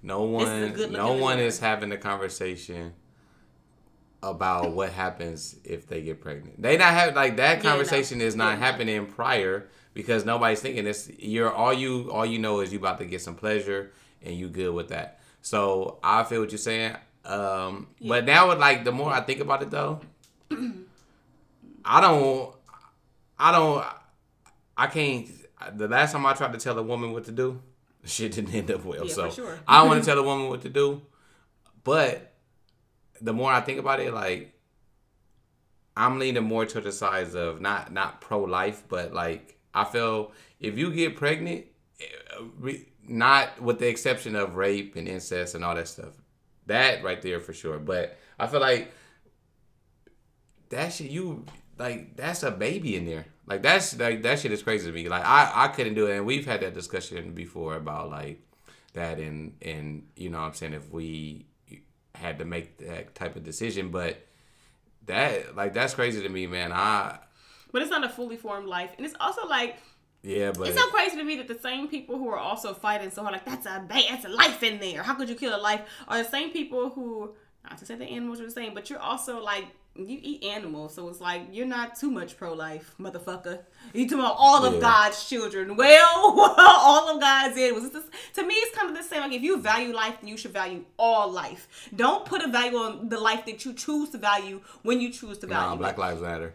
No 0.02 0.40
This 0.40 0.48
is 0.48 0.80
a 0.80 0.84
one, 0.84 0.94
no 0.94 1.14
one 1.14 1.40
is 1.40 1.60
having 1.60 1.90
the 1.90 1.98
conversation 1.98 2.94
about 4.32 4.72
what 4.72 4.92
happens 4.92 5.56
if 5.64 5.88
they 5.88 6.02
get 6.02 6.22
pregnant. 6.22 6.62
They 6.62 6.78
not 6.78 6.94
have 6.94 7.16
like 7.16 7.38
that 7.38 7.58
Yeah, 7.58 7.64
no. 7.64 7.70
conversation 7.70 8.22
is 8.22 8.36
not 8.36 8.54
Yeah, 8.60 8.66
happening 8.66 9.06
prior 9.08 9.68
because 9.94 10.26
nobody's 10.26 10.60
thinking 10.62 10.84
this. 10.86 11.10
You're 11.18 11.52
all 11.52 11.74
you 11.74 12.12
all 12.12 12.26
you 12.26 12.40
know 12.40 12.60
is 12.62 12.72
you 12.72 12.80
about 12.80 12.98
to 13.00 13.06
get 13.06 13.22
some 13.22 13.36
pleasure 13.36 13.92
and 14.22 14.36
you 14.36 14.48
good 14.50 14.74
with 14.74 14.90
that. 14.90 15.20
So 15.42 16.00
I 16.04 16.24
feel 16.24 16.42
what 16.42 16.52
you're 16.52 16.58
saying. 16.58 16.96
Um, 17.26 17.88
but 18.02 18.26
now 18.26 18.50
with 18.50 18.60
like 18.60 18.84
the 18.84 18.92
more 18.92 19.12
I 19.12 19.22
think 19.22 19.40
about 19.40 19.62
it 19.64 19.70
though, 19.72 20.00
I 21.86 22.02
don't, 22.02 22.54
I 23.40 23.52
don't, 23.52 23.86
I 24.78 24.88
can't. 24.88 25.28
The 25.78 25.88
last 25.88 26.12
time 26.12 26.26
I 26.26 26.34
tried 26.34 26.54
to 26.54 26.60
tell 26.60 26.78
a 26.78 26.84
woman 26.84 27.14
what 27.14 27.26
to 27.26 27.32
do, 27.32 27.62
shit 28.06 28.34
didn't 28.34 28.54
end 28.54 28.72
up 28.72 28.84
well. 28.86 29.06
Yeah, 29.08 29.14
so 29.14 29.30
sure. 29.30 29.60
I 29.68 29.80
don't 29.80 29.90
want 29.90 30.04
to 30.04 30.06
tell 30.10 30.20
a 30.20 30.24
woman 30.24 30.50
what 30.50 30.62
to 30.62 30.70
do. 30.70 31.02
But 31.84 32.27
the 33.22 33.34
more 33.34 33.52
I 33.52 33.62
think 33.62 33.80
about 33.80 34.00
it, 34.00 34.14
like 34.14 34.54
I'm 35.96 36.20
leaning 36.20 36.44
more 36.44 36.66
to 36.66 36.82
the 36.82 36.92
sides 36.92 37.36
of 37.36 37.60
not 37.60 37.92
not 37.92 38.22
pro 38.22 38.42
life, 38.44 38.84
but 38.88 39.14
like 39.14 39.58
I 39.74 39.84
feel 39.84 40.32
if 40.60 40.78
you 40.78 40.92
get 40.92 41.16
pregnant, 41.16 41.66
eh, 42.00 42.74
not 43.08 43.62
with 43.62 43.80
the 43.80 43.88
exception 43.88 44.36
of 44.36 44.56
rape 44.56 44.96
and 44.96 45.08
incest 45.08 45.56
and 45.56 45.64
all 45.64 45.76
that 45.76 45.88
stuff, 45.88 46.14
that 46.68 47.04
right 47.04 47.22
there 47.22 47.40
for 47.40 47.54
sure. 47.54 47.80
But 47.80 48.18
I 48.40 48.48
feel 48.48 48.60
like 48.60 48.92
that 50.70 50.94
shit 50.94 51.10
you 51.10 51.46
like 51.80 52.16
that's 52.16 52.44
a 52.44 52.52
baby 52.52 52.96
in 52.96 53.06
there. 53.06 53.26
Like 53.46 53.64
that's 53.64 53.98
like 53.98 54.22
that 54.24 54.40
shit 54.40 54.52
is 54.52 54.64
crazy 54.64 54.88
to 54.88 54.94
me. 54.94 55.10
Like 55.10 55.26
I 55.26 55.52
I 55.56 55.68
couldn't 55.70 55.96
do 55.96 56.08
it, 56.08 56.18
and 56.18 56.26
we've 56.26 56.46
had 56.46 56.62
that 56.62 56.74
discussion 56.74 57.34
before 57.34 57.76
about 57.76 58.10
like 58.10 58.42
that, 58.94 59.20
and 59.20 59.56
and 59.62 60.08
you 60.16 60.30
know 60.30 60.40
what 60.40 60.46
I'm 60.46 60.54
saying 60.54 60.74
if 60.74 60.92
we 60.92 61.48
had 62.18 62.40
to 62.40 62.46
make 62.46 62.78
that 62.78 63.16
type 63.16 63.36
of 63.36 63.44
decision, 63.44 63.90
but 63.90 64.18
that 65.06 65.56
like 65.56 65.74
that's 65.74 65.94
crazy 65.94 66.22
to 66.22 66.30
me, 66.30 66.48
man. 66.48 66.72
I 66.72 67.20
But 67.72 67.82
it's 67.82 67.92
not 67.92 68.04
a 68.04 68.10
fully 68.10 68.38
formed 68.38 68.68
life, 68.68 68.92
and 68.98 69.06
it's 69.06 69.16
also 69.20 69.48
like 69.48 69.78
yeah, 70.24 70.52
but 70.52 70.68
it's 70.68 70.80
so 70.80 70.88
crazy 70.90 71.18
to 71.18 71.24
me 71.24 71.38
that 71.38 71.48
the 71.48 71.60
same 71.60 71.88
people 71.88 72.18
who 72.18 72.28
are 72.30 72.38
also 72.38 72.74
fighting 72.74 73.12
so 73.12 73.22
hard, 73.22 73.34
like 73.34 73.46
that's 73.46 73.66
a 73.66 73.84
ba- 73.88 74.04
that's 74.10 74.26
a 74.26 74.30
life 74.30 74.62
in 74.64 74.80
there. 74.80 75.04
How 75.04 75.14
could 75.14 75.30
you 75.30 75.36
kill 75.36 75.56
a 75.56 75.62
life? 75.62 75.82
Are 76.08 76.18
the 76.22 76.30
same 76.30 76.52
people 76.52 76.90
who 76.90 77.34
not 77.64 77.78
to 77.80 77.86
say 77.86 77.96
the 77.96 78.06
animals 78.06 78.40
are 78.42 78.46
the 78.46 78.52
same, 78.52 78.74
but 78.74 78.90
you're 78.90 79.00
also 79.00 79.42
like 79.42 79.66
you 79.98 80.20
eat 80.22 80.44
animals, 80.44 80.94
so 80.94 81.08
it's 81.10 81.20
like 81.22 81.44
you're 81.52 81.66
not 81.66 81.96
too 81.96 82.12
much 82.12 82.38
pro 82.38 82.54
life, 82.54 82.94
motherfucker. 83.00 83.60
You 83.94 84.06
talking 84.06 84.20
about 84.20 84.36
all 84.38 84.66
of 84.66 84.76
Yeah. 84.76 84.80
God's 84.82 85.28
children? 85.28 85.76
Well, 85.76 86.56
all 86.58 87.16
of 87.16 87.20
God's 87.22 87.58
animals. 87.58 87.86
It's 87.86 87.96
just, 87.96 88.08
to 88.36 88.46
me, 88.46 88.54
it's 88.56 88.78
kind 88.78 88.90
of 88.90 88.96
the 88.96 89.04
same. 89.04 89.22
Like 89.22 89.34
if 89.34 89.42
you 89.42 89.60
value 89.60 89.94
life, 89.94 90.18
then 90.22 90.30
you 90.30 90.38
should 90.38 90.54
value 90.54 90.86
all 90.98 91.32
life. 91.32 91.90
Don't 91.96 92.26
put 92.26 92.42
a 92.44 92.48
value 92.48 92.78
on 92.78 93.10
the 93.10 93.20
life 93.20 93.46
that 93.46 93.66
you 93.66 93.74
choose 93.74 94.10
to 94.10 94.18
value 94.18 94.62
when 94.84 95.02
you 95.02 95.12
choose 95.12 95.38
to 95.40 95.48
value. 95.48 95.78
Black 95.78 95.98
Lives 95.98 96.22
Matter. 96.22 96.54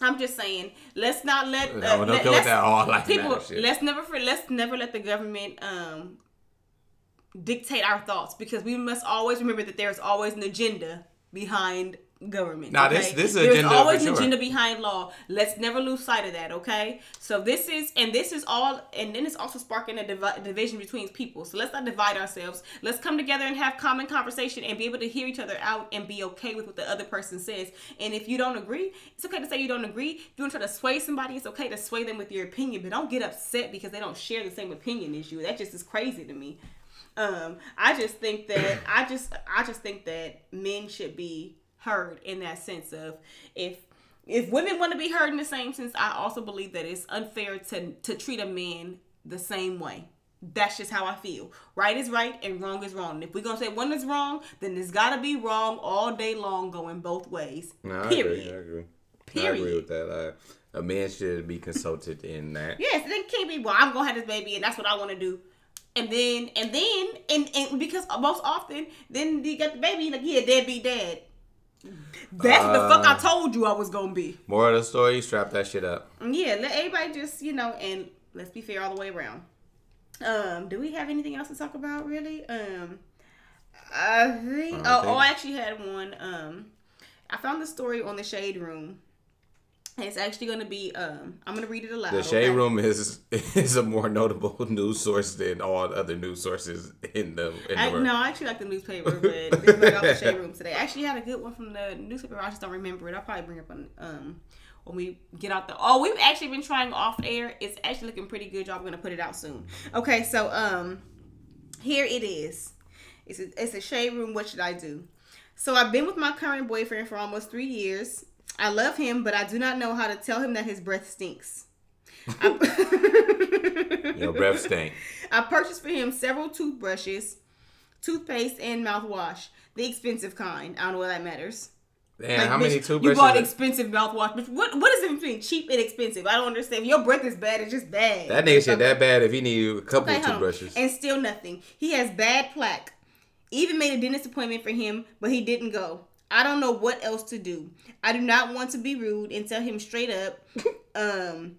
I'm 0.00 0.18
just 0.18 0.36
saying, 0.36 0.72
let's 0.94 1.24
not 1.24 1.48
let 1.48 1.76
No, 1.76 1.86
uh, 1.86 1.96
don't 2.04 2.08
let 2.08 2.26
let's, 2.26 2.46
that 2.46 2.62
all 2.62 2.86
life 2.86 3.06
people. 3.06 3.40
Let's 3.56 3.80
never 3.80 4.02
for 4.02 4.18
let's 4.18 4.50
never 4.50 4.76
let 4.76 4.92
the 4.92 4.98
government 4.98 5.58
um 5.62 6.18
dictate 7.42 7.84
our 7.84 8.00
thoughts 8.00 8.34
because 8.34 8.62
we 8.62 8.76
must 8.76 9.04
always 9.04 9.38
remember 9.40 9.62
that 9.62 9.76
there's 9.76 9.98
always 9.98 10.34
an 10.34 10.42
agenda 10.42 11.04
behind 11.32 11.96
government. 12.30 12.72
This- 12.72 13.06
okay? 13.06 13.14
this 13.14 13.24
is 13.26 13.34
there's 13.34 13.58
agenda 13.58 13.74
always 13.74 14.02
an 14.02 14.08
sure. 14.08 14.16
agenda 14.16 14.36
behind 14.36 14.80
law. 14.80 15.12
Let's 15.28 15.58
never 15.58 15.80
lose 15.80 16.04
sight 16.04 16.26
of 16.26 16.32
that. 16.32 16.52
Okay, 16.52 17.00
so 17.18 17.40
this 17.40 17.68
is 17.68 17.92
and 17.96 18.12
this 18.12 18.32
is 18.32 18.44
all, 18.46 18.80
and 18.92 19.14
then 19.14 19.26
it's 19.26 19.36
also 19.36 19.58
sparking 19.58 19.98
a 19.98 20.06
divi- 20.06 20.42
division 20.42 20.78
between 20.78 21.08
people. 21.08 21.44
So 21.44 21.58
let's 21.58 21.72
not 21.72 21.84
divide 21.84 22.16
ourselves. 22.16 22.62
Let's 22.82 22.98
come 22.98 23.16
together 23.16 23.44
and 23.44 23.56
have 23.56 23.76
common 23.76 24.06
conversation 24.06 24.64
and 24.64 24.78
be 24.78 24.84
able 24.84 24.98
to 24.98 25.08
hear 25.08 25.26
each 25.26 25.38
other 25.38 25.56
out 25.60 25.88
and 25.92 26.06
be 26.08 26.24
okay 26.24 26.54
with 26.54 26.66
what 26.66 26.76
the 26.76 26.88
other 26.88 27.04
person 27.04 27.38
says. 27.38 27.72
And 28.00 28.14
if 28.14 28.28
you 28.28 28.38
don't 28.38 28.56
agree, 28.56 28.92
it's 29.14 29.24
okay 29.24 29.40
to 29.40 29.46
say 29.46 29.60
you 29.60 29.68
don't 29.68 29.84
agree. 29.84 30.10
If 30.10 30.32
you 30.36 30.44
want 30.44 30.52
to 30.52 30.58
try 30.58 30.66
to 30.66 30.72
sway 30.72 30.98
somebody, 30.98 31.36
it's 31.36 31.46
okay 31.46 31.68
to 31.68 31.76
sway 31.76 32.04
them 32.04 32.18
with 32.18 32.30
your 32.32 32.44
opinion, 32.44 32.82
but 32.82 32.90
don't 32.90 33.10
get 33.10 33.22
upset 33.22 33.72
because 33.72 33.90
they 33.90 34.00
don't 34.00 34.16
share 34.16 34.44
the 34.44 34.54
same 34.54 34.72
opinion 34.72 35.14
as 35.14 35.30
you. 35.30 35.42
That 35.42 35.58
just 35.58 35.74
is 35.74 35.82
crazy 35.82 36.24
to 36.24 36.34
me. 36.34 36.58
Um, 37.16 37.58
I 37.78 37.98
just 37.98 38.16
think 38.16 38.48
that 38.48 38.78
I 38.88 39.08
just 39.08 39.32
I 39.56 39.64
just 39.64 39.82
think 39.82 40.04
that 40.06 40.42
men 40.50 40.88
should 40.88 41.16
be 41.16 41.56
heard 41.84 42.20
in 42.24 42.40
that 42.40 42.58
sense 42.58 42.92
of 42.92 43.18
if 43.54 43.78
if 44.26 44.50
women 44.50 44.78
want 44.78 44.92
to 44.92 44.98
be 44.98 45.10
heard 45.10 45.28
in 45.30 45.36
the 45.36 45.44
same 45.44 45.72
sense, 45.72 45.92
I 45.94 46.14
also 46.16 46.40
believe 46.40 46.72
that 46.72 46.86
it's 46.86 47.06
unfair 47.08 47.58
to 47.58 47.92
to 47.92 48.14
treat 48.14 48.40
a 48.40 48.46
man 48.46 48.98
the 49.24 49.38
same 49.38 49.78
way. 49.78 50.08
That's 50.42 50.76
just 50.76 50.90
how 50.90 51.06
I 51.06 51.14
feel. 51.14 51.52
Right 51.74 51.96
is 51.96 52.10
right 52.10 52.38
and 52.44 52.60
wrong 52.60 52.84
is 52.84 52.92
wrong. 52.92 53.12
And 53.16 53.24
if 53.24 53.34
we're 53.34 53.42
gonna 53.42 53.58
say 53.58 53.68
one 53.68 53.92
is 53.92 54.04
wrong, 54.04 54.42
then 54.60 54.76
it's 54.76 54.90
gotta 54.90 55.20
be 55.20 55.36
wrong 55.36 55.78
all 55.78 56.14
day 56.14 56.34
long, 56.34 56.70
going 56.70 57.00
both 57.00 57.30
ways. 57.30 57.72
No, 57.82 58.02
I 58.02 58.08
Period. 58.08 58.48
agree. 58.48 58.50
I 58.50 58.60
agree. 58.60 58.84
I 59.36 59.48
agree 59.54 59.74
with 59.74 59.88
that. 59.88 60.08
Like, 60.08 60.36
a 60.74 60.82
man 60.82 61.08
should 61.08 61.46
be 61.46 61.58
consulted 61.58 62.24
in 62.24 62.52
that. 62.54 62.78
Yes, 62.80 63.08
then 63.08 63.24
can't 63.28 63.48
be. 63.48 63.58
Well, 63.58 63.74
I'm 63.76 63.92
gonna 63.92 64.06
have 64.06 64.16
this 64.16 64.26
baby, 64.26 64.54
and 64.54 64.64
that's 64.64 64.76
what 64.76 64.86
I 64.86 64.96
want 64.96 65.10
to 65.10 65.16
do. 65.16 65.40
And 65.96 66.10
then, 66.10 66.50
and 66.56 66.74
then, 66.74 67.06
and 67.30 67.50
and 67.54 67.78
because 67.78 68.04
most 68.18 68.42
often, 68.44 68.88
then 69.08 69.44
you 69.44 69.56
got 69.56 69.74
the 69.74 69.78
baby, 69.80 70.10
like 70.10 70.22
yeah, 70.24 70.44
deadbeat 70.44 70.82
dad. 70.82 71.20
That's 72.32 72.64
what 72.64 72.72
the 72.72 72.88
fuck 72.88 73.06
I 73.06 73.14
Uh. 73.14 73.18
told 73.18 73.54
you 73.54 73.66
I 73.66 73.72
was 73.72 73.90
gonna 73.90 74.12
be. 74.12 74.38
More 74.46 74.70
of 74.70 74.74
the 74.76 74.82
story, 74.84 75.20
strap 75.20 75.50
that 75.50 75.66
shit 75.66 75.84
up. 75.84 76.10
Yeah, 76.20 76.56
let 76.60 76.72
everybody 76.72 77.12
just 77.12 77.42
you 77.42 77.52
know, 77.52 77.70
and 77.74 78.08
let's 78.34 78.50
be 78.50 78.60
fair 78.60 78.82
all 78.82 78.94
the 78.94 79.00
way 79.00 79.10
around. 79.10 79.42
Um, 80.24 80.68
do 80.68 80.78
we 80.80 80.92
have 80.92 81.10
anything 81.10 81.34
else 81.36 81.48
to 81.48 81.54
talk 81.56 81.74
about? 81.74 82.06
Really? 82.06 82.44
Um, 82.46 82.98
I 83.94 84.30
think. 84.30 84.86
I 84.86 84.98
Oh, 84.98 85.02
don't 85.02 85.06
oh, 85.06 85.14
I 85.18 85.26
actually 85.28 85.54
had 85.54 85.84
one. 85.84 86.14
Um, 86.18 86.66
I 87.30 87.36
found 87.36 87.60
the 87.60 87.66
story 87.66 88.02
on 88.02 88.16
the 88.16 88.22
Shade 88.24 88.56
Room. 88.56 88.98
It's 89.96 90.16
actually 90.16 90.48
gonna 90.48 90.64
be. 90.64 90.92
Um, 90.96 91.38
I'm 91.46 91.54
gonna 91.54 91.68
read 91.68 91.84
it 91.84 91.92
aloud. 91.92 92.12
The 92.12 92.22
Shade 92.22 92.46
okay? 92.46 92.50
Room 92.50 92.80
is 92.80 93.20
is 93.30 93.76
a 93.76 93.82
more 93.82 94.08
notable 94.08 94.56
news 94.68 95.00
source 95.00 95.36
than 95.36 95.60
all 95.60 95.92
other 95.94 96.16
news 96.16 96.42
sources 96.42 96.92
in 97.14 97.36
the 97.36 97.54
in 97.70 97.78
I, 97.78 97.92
world. 97.92 98.02
no, 98.02 98.14
I 98.14 98.28
actually 98.28 98.48
like 98.48 98.58
the 98.58 98.64
newspaper, 98.64 99.12
but 99.12 99.22
this 99.22 99.76
bring 99.76 99.94
out 99.94 100.02
the 100.02 100.16
shade 100.16 100.36
room 100.36 100.52
today. 100.52 100.72
I 100.72 100.78
actually 100.78 101.04
had 101.04 101.16
a 101.16 101.20
good 101.20 101.40
one 101.40 101.54
from 101.54 101.72
the 101.72 101.94
newspaper. 101.94 102.40
I 102.40 102.48
just 102.48 102.60
don't 102.60 102.72
remember 102.72 103.08
it. 103.08 103.14
I'll 103.14 103.22
probably 103.22 103.44
bring 103.44 103.58
it 103.58 103.60
up 103.60 103.70
on 103.70 103.88
um 103.98 104.40
when 104.82 104.96
we 104.96 105.20
get 105.38 105.52
out 105.52 105.68
the. 105.68 105.76
Oh, 105.78 106.02
we've 106.02 106.18
actually 106.20 106.48
been 106.48 106.62
trying 106.62 106.92
off 106.92 107.20
air. 107.22 107.54
It's 107.60 107.78
actually 107.84 108.08
looking 108.08 108.26
pretty 108.26 108.50
good. 108.50 108.66
Y'all, 108.66 108.78
we're 108.78 108.86
gonna 108.86 108.98
put 108.98 109.12
it 109.12 109.20
out 109.20 109.36
soon. 109.36 109.66
Okay, 109.94 110.24
so 110.24 110.50
um, 110.50 111.02
here 111.80 112.04
it 112.04 112.24
is. 112.24 112.72
It's 113.26 113.38
a, 113.38 113.62
it's 113.62 113.74
a 113.74 113.80
shade 113.80 114.12
room. 114.12 114.34
What 114.34 114.48
should 114.48 114.60
I 114.60 114.72
do? 114.72 115.04
So 115.54 115.76
I've 115.76 115.92
been 115.92 116.04
with 116.04 116.16
my 116.16 116.32
current 116.32 116.66
boyfriend 116.66 117.08
for 117.08 117.16
almost 117.16 117.50
three 117.50 117.66
years. 117.66 118.24
I 118.58 118.68
love 118.70 118.96
him, 118.96 119.24
but 119.24 119.34
I 119.34 119.44
do 119.44 119.58
not 119.58 119.78
know 119.78 119.94
how 119.94 120.06
to 120.08 120.16
tell 120.16 120.40
him 120.40 120.54
that 120.54 120.64
his 120.64 120.80
breath 120.80 121.10
stinks. 121.10 121.64
I- 122.40 124.12
Your 124.16 124.32
breath 124.32 124.60
stink. 124.60 124.92
I 125.32 125.42
purchased 125.42 125.82
for 125.82 125.88
him 125.88 126.12
several 126.12 126.48
toothbrushes, 126.48 127.38
toothpaste, 128.00 128.60
and 128.60 128.84
mouthwash. 128.86 129.48
The 129.74 129.84
expensive 129.86 130.36
kind. 130.36 130.76
I 130.78 130.84
don't 130.84 130.92
know 130.92 130.98
why 131.00 131.08
that 131.08 131.24
matters. 131.24 131.70
Damn, 132.20 132.38
Like, 132.38 132.48
how 132.48 132.58
many 132.58 132.76
bitch, 132.76 132.86
toothbrushes? 132.86 133.04
You 133.04 133.14
bought 133.22 133.36
expensive 133.36 133.88
mouthwash. 133.88 134.36
But 134.36 134.48
what 134.48 134.72
what 134.78 134.92
is 134.94 135.00
difference 135.00 135.20
between 135.20 135.40
cheap 135.40 135.68
and 135.68 135.80
expensive? 135.80 136.26
I 136.28 136.34
don't 136.36 136.46
understand. 136.46 136.82
If 136.84 136.88
your 136.88 137.02
breath 137.02 137.24
is 137.24 137.34
bad, 137.36 137.60
it's 137.60 137.72
just 137.72 137.90
bad. 137.90 138.28
that 138.30 138.44
nigga 138.44 138.64
shit 138.64 138.78
that 138.78 139.00
bad 139.00 139.22
if 139.24 139.32
he 139.32 139.40
need 139.40 139.78
a 139.78 139.80
couple 139.80 140.12
Okay, 140.14 140.20
of 140.20 140.26
toothbrushes. 140.26 140.74
And 140.76 140.88
still 140.92 141.20
nothing. 141.20 141.62
He 141.76 141.90
has 141.92 142.10
bad 142.10 142.52
plaque. 142.54 142.92
Even 143.50 143.78
made 143.78 143.98
a 143.98 144.00
dentist 144.00 144.26
appointment 144.26 144.62
for 144.62 144.70
him, 144.70 145.04
but 145.20 145.30
he 145.32 145.40
didn't 145.40 145.70
go. 145.70 146.06
I 146.30 146.42
don't 146.42 146.60
know 146.60 146.72
what 146.72 147.04
else 147.04 147.22
to 147.24 147.38
do. 147.38 147.70
I 148.02 148.12
do 148.12 148.20
not 148.20 148.54
want 148.54 148.70
to 148.70 148.78
be 148.78 148.96
rude 148.96 149.32
and 149.32 149.48
tell 149.48 149.62
him 149.62 149.78
straight 149.78 150.10
up. 150.10 150.38
um 150.94 151.56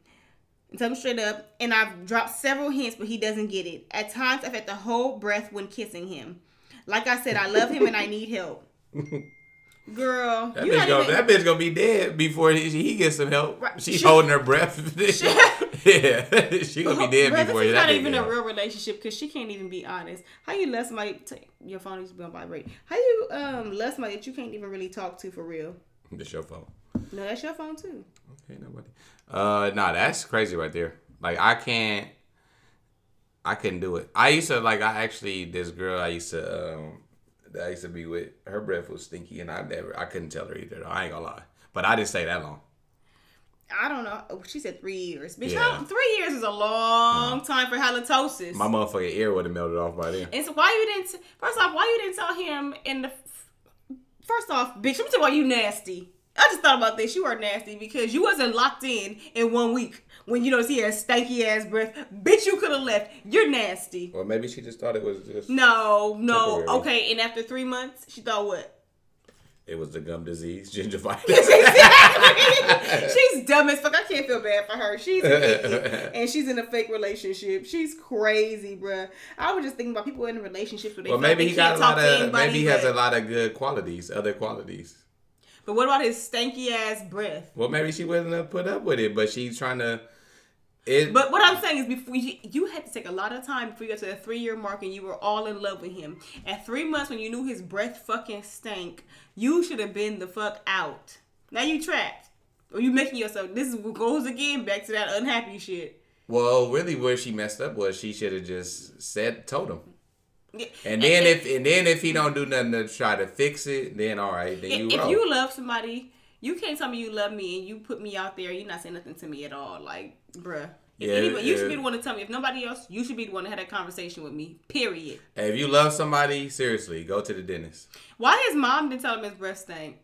and 0.70 0.80
tell 0.80 0.90
him 0.90 0.96
straight 0.96 1.20
up. 1.20 1.54
And 1.60 1.74
I've 1.74 2.06
dropped 2.06 2.32
several 2.32 2.70
hints, 2.70 2.96
but 2.98 3.08
he 3.08 3.18
doesn't 3.18 3.48
get 3.48 3.66
it. 3.66 3.86
At 3.92 4.12
times 4.12 4.44
I've 4.44 4.54
had 4.54 4.68
to 4.68 4.76
hold 4.76 5.22
breath 5.22 5.52
when 5.54 5.68
kissing 5.68 6.08
him. 6.08 6.42
Like 6.86 7.08
I 7.08 7.20
said, 7.22 7.36
I 7.36 7.48
love 7.48 7.70
him 7.70 7.88
and 7.88 7.96
I 7.96 8.06
need 8.06 8.30
help. 8.30 8.68
Girl, 9.94 10.52
That 10.56 10.64
bitch, 10.64 10.88
gonna, 10.88 11.04
even- 11.04 11.14
that 11.16 11.28
bitch 11.28 11.46
gonna 11.46 11.60
be 11.60 11.70
dead 11.70 12.18
before 12.18 12.52
he, 12.52 12.70
he 12.70 12.96
gets 12.96 13.18
some 13.18 13.30
help. 13.30 13.62
Right. 13.62 13.80
She's 13.82 14.00
She- 14.00 14.06
holding 14.08 14.32
her 14.32 14.40
breath. 14.40 14.80
yeah, 15.86 16.26
she 16.64 16.84
gonna 16.84 17.08
be 17.08 17.12
dead 17.16 17.46
before 17.46 17.60
this 17.62 17.70
is 17.70 17.76
not 17.76 17.92
even 17.92 18.14
a 18.16 18.18
help. 18.18 18.30
real 18.30 18.44
relationship 18.44 18.96
because 18.98 19.16
she 19.16 19.28
can't 19.28 19.52
even 19.52 19.70
be 19.70 19.86
honest. 19.86 20.24
How 20.44 20.54
you 20.54 20.68
let 20.72 20.88
somebody 20.88 21.14
take 21.26 21.50
your 21.64 21.80
phone 21.80 22.00
used 22.00 22.14
to 22.14 22.18
be 22.18 22.24
on 22.24 22.32
vibrate? 22.32 22.68
How 22.86 22.96
you 22.96 23.28
um 23.32 23.72
let 23.74 23.94
somebody 23.94 24.16
that 24.16 24.26
you 24.26 24.34
can't 24.34 24.54
even 24.56 24.70
really 24.72 24.90
talk 24.90 25.20
to 25.20 25.30
for 25.30 25.44
real? 25.44 25.76
Just 26.18 26.34
your 26.34 26.42
phone. 26.44 26.66
No, 27.12 27.24
that's 27.24 27.44
your 27.44 27.54
phone 27.54 27.76
too. 27.76 28.04
Okay, 28.50 28.60
nobody. 28.60 28.88
Uh, 29.30 29.70
nah, 29.76 29.92
that's 29.92 30.26
crazy 30.26 30.56
right 30.56 30.72
there. 30.72 30.96
Like 31.22 31.40
I 31.40 31.54
can't. 31.56 32.08
I 33.44 33.54
couldn't 33.54 33.82
do 33.82 33.98
it. 33.98 34.10
I 34.16 34.30
used 34.30 34.48
to 34.48 34.60
like. 34.62 34.82
I 34.82 35.04
actually 35.04 35.46
this 35.46 35.70
girl 35.70 36.00
I 36.02 36.08
used 36.08 36.32
to 36.32 36.74
um 36.76 37.02
that 37.56 37.66
I 37.66 37.70
used 37.72 37.82
to 37.84 37.90
be 37.90 38.06
with. 38.06 38.30
Her 38.46 38.62
breath 38.62 38.90
was 38.90 39.04
stinky, 39.06 39.40
and 39.40 39.50
I 39.52 39.62
never. 39.64 39.98
I 39.98 40.06
couldn't 40.06 40.30
tell 40.30 40.48
her 40.48 40.56
either. 40.56 40.80
Though. 40.80 40.90
I 40.90 41.04
ain't 41.04 41.14
gonna 41.14 41.26
lie. 41.26 41.44
But 41.74 41.86
I 41.86 41.96
didn't 41.96 42.10
stay 42.10 42.26
that 42.26 42.44
long. 42.44 42.62
I 43.82 43.90
don't 43.90 44.04
know. 44.04 44.22
Oh, 44.30 44.44
She 44.46 44.60
said 44.60 44.80
three 44.80 44.96
years. 44.98 45.36
Bitch, 45.38 45.52
Yeah. 45.52 45.84
three 45.84 46.16
years 46.20 46.34
is 46.34 46.44
a 46.44 46.50
long 46.52 47.40
uh-huh. 47.40 47.46
time 47.46 47.70
for 47.70 47.78
halitosis. 47.78 48.54
My 48.54 48.68
motherfucking 48.68 49.16
ear 49.16 49.34
would 49.34 49.46
have 49.46 49.54
melted 49.54 49.78
off 49.78 49.98
by 49.98 50.12
then. 50.12 50.28
and 50.32 50.46
so 50.46 50.54
why 50.54 50.70
you 50.72 51.04
didn't? 51.04 51.22
First 51.40 51.60
off, 51.60 51.74
why 51.74 51.84
you 51.84 52.04
didn't 52.04 52.16
tell 52.16 52.36
him 52.36 52.76
in 52.86 53.02
the? 53.02 53.12
First 54.24 54.50
off, 54.52 54.76
bitch, 54.78 54.98
let 54.98 55.06
me 55.06 55.06
tell 55.06 55.14
you 55.14 55.22
why 55.22 55.30
you 55.30 55.44
nasty. 55.44 56.10
I 56.38 56.48
just 56.50 56.62
thought 56.62 56.78
about 56.78 56.98
this. 56.98 57.16
You 57.16 57.26
are 57.26 57.38
nasty 57.38 57.76
because 57.76 58.14
you 58.14 58.22
wasn't 58.22 58.56
locked 58.56 58.84
in 58.84 59.18
in 59.34 59.54
one 59.54 59.74
week 59.74 60.06
when 60.26 60.44
you 60.44 60.52
don't 60.52 60.66
see 60.66 60.82
a 60.82 60.90
stanky 60.90 61.46
ass 61.46 61.66
breath. 61.66 61.96
Bitch, 62.14 62.46
you 62.46 62.58
could 62.58 62.72
have 62.72 62.84
left. 62.84 63.12
You're 63.24 63.50
nasty. 63.50 64.12
Or 64.14 64.26
maybe 64.26 64.48
she 64.48 64.62
just 64.62 64.80
thought 64.80 64.96
it 64.96 65.04
was 65.04 65.20
just. 65.26 65.50
No, 65.50 66.18
no. 66.20 66.58
Temporary. 66.58 66.80
Okay, 66.80 67.12
and 67.12 67.22
after 67.22 67.42
three 67.42 67.64
months, 67.64 68.06
she 68.10 68.22
thought 68.22 68.46
what? 68.46 68.72
It 69.68 69.80
was 69.80 69.90
the 69.90 70.00
gum 70.00 70.24
disease, 70.24 70.72
gingivitis. 70.72 71.26
she's 73.14 73.48
dumb 73.48 73.68
as 73.70 73.80
fuck. 73.80 73.96
I 73.96 74.04
can't 74.04 74.28
feel 74.28 74.40
bad 74.40 74.68
for 74.68 74.78
her. 74.78 75.00
She's 75.00 75.24
and 75.24 76.30
she's 76.30 76.48
in 76.48 76.60
a 76.60 76.64
fake 76.68 76.90
relationship. 76.90 77.66
She's 77.66 77.96
crazy, 77.96 78.78
bruh. 78.78 79.10
I 79.40 79.54
was 79.54 79.66
just 79.66 79.76
thinking 79.76 79.94
about 79.94 80.06
people 80.06 80.28
in 80.28 80.40
relationships 80.44 80.96
where 80.96 81.04
they 81.04 81.10
well, 81.10 81.20
maybe 81.20 81.48
he 81.48 81.56
got 81.56 81.78
a 81.78 81.80
lot 81.80 81.98
of. 81.98 82.04
anybody, 82.04 82.48
Maybe 82.48 82.60
he 82.60 82.66
has 82.66 82.84
but, 82.84 82.92
a 82.92 82.96
lot 82.96 83.16
of 83.16 83.28
good 83.28 83.56
qualities, 83.56 84.12
other 84.12 84.34
qualities. 84.34 84.96
But 85.66 85.76
what 85.76 85.86
about 85.86 86.04
his 86.04 86.18
stanky 86.18 86.72
ass 86.72 87.04
breath? 87.10 87.52
Well, 87.56 87.70
maybe 87.70 87.92
she 87.92 88.06
wasn't 88.06 88.32
gonna 88.32 88.44
put 88.44 88.68
up 88.68 88.84
with 88.84 89.00
it, 89.00 89.16
but 89.16 89.30
she's 89.30 89.58
trying 89.58 89.80
to. 89.80 90.02
It, 90.86 91.12
But 91.12 91.32
what 91.32 91.42
I'm 91.44 91.60
saying 91.64 91.80
is, 91.80 91.88
before 91.88 92.16
you, 92.16 92.36
you 92.44 92.68
had 92.68 92.86
to 92.86 92.94
take 92.94 93.10
a 93.10 93.12
lot 93.12 93.34
of 93.34 93.44
time 93.44 93.72
before 93.72 93.88
you 93.88 93.94
got 93.94 94.00
to 94.00 94.06
the 94.06 94.16
three 94.16 94.38
year 94.38 94.56
mark, 94.56 94.84
and 94.84 94.94
you 94.94 95.02
were 95.02 95.16
all 95.16 95.48
in 95.48 95.60
love 95.60 95.82
with 95.82 95.92
him. 95.92 96.20
At 96.46 96.66
three 96.66 96.84
months, 96.84 97.10
when 97.10 97.18
you 97.18 97.32
knew 97.32 97.44
his 97.44 97.62
breath 97.62 98.04
fucking 98.06 98.44
stank, 98.44 99.04
you 99.34 99.64
should 99.64 99.80
have 99.80 99.96
been 99.96 100.20
the 100.20 100.28
fuck 100.28 100.62
out. 100.68 101.18
Now 101.50 101.64
you 101.64 101.84
trapped. 101.84 102.30
Or 102.72 102.82
you 102.82 102.92
making 102.92 103.18
yourself? 103.18 103.56
This 103.56 103.74
goes 103.74 104.28
again 104.28 104.66
back 104.66 104.86
to 104.86 104.92
that 104.92 105.08
unhappy 105.16 105.58
shit. 105.58 106.04
Well, 106.28 106.70
really, 106.70 106.96
where 106.96 107.18
she 107.18 107.32
messed 107.32 107.62
up 107.62 107.76
was 107.76 107.98
she 107.98 108.12
should 108.14 108.34
have 108.34 108.46
just 108.46 109.02
said, 109.02 109.48
told 109.48 109.70
him. 109.72 109.80
Yeah. 110.58 110.68
And 110.86 111.02
then 111.02 111.24
if 111.24 111.46
and 111.46 111.66
then 111.66 111.88
if 111.88 112.02
he 112.02 112.14
don't 112.14 112.34
do 112.34 112.46
nothing 112.46 112.72
to 112.72 112.88
try 112.88 113.16
to 113.16 113.28
fix 113.28 113.68
it, 113.68 113.98
then 113.98 114.20
all 114.20 114.32
right, 114.32 114.60
then 114.62 114.72
you 114.72 114.88
if 114.90 115.00
roll. 115.00 115.10
you 115.10 115.30
love 115.30 115.52
somebody, 115.52 116.12
you 116.42 116.56
can't 116.56 116.78
tell 116.78 116.90
me 116.90 117.00
you 117.00 117.12
love 117.12 117.34
me 117.34 117.60
and 117.60 117.68
you 117.68 117.78
put 117.80 118.02
me 118.02 118.16
out 118.16 118.38
there. 118.38 118.52
You're 118.52 118.68
not 118.68 118.82
saying 118.82 118.96
nothing 118.96 119.16
to 119.16 119.28
me 119.28 119.46
at 119.46 119.54
all. 119.54 119.82
Like, 119.82 120.18
bruh. 120.34 120.70
If 120.98 121.10
Yeah, 121.10 121.16
anybody, 121.16 121.48
you 121.48 121.58
should 121.58 121.68
be 121.68 121.76
the 121.76 121.82
one 121.82 121.92
to 121.92 122.02
tell 122.02 122.16
me. 122.16 122.22
If 122.22 122.30
nobody 122.30 122.64
else, 122.64 122.86
you 122.88 123.04
should 123.04 123.18
be 123.18 123.26
the 123.26 123.34
one 123.34 123.44
to 123.44 123.50
have 123.50 123.60
that 123.60 123.70
conversation 123.70 124.24
with 124.24 124.32
me. 124.32 124.60
Period. 124.70 125.20
Hey, 125.36 125.50
if 125.50 125.58
you 125.58 125.68
love 125.68 125.92
somebody, 125.92 126.48
seriously, 126.48 127.04
go 127.04 127.20
to 127.20 127.34
the 127.34 127.42
dentist. 127.42 127.90
Why 128.18 128.42
his 128.48 128.56
mom 128.56 128.90
didn't 128.90 129.02
tell 129.02 129.18
him 129.18 129.26
his 129.26 129.34
breath 129.34 129.58
stank? 129.58 129.98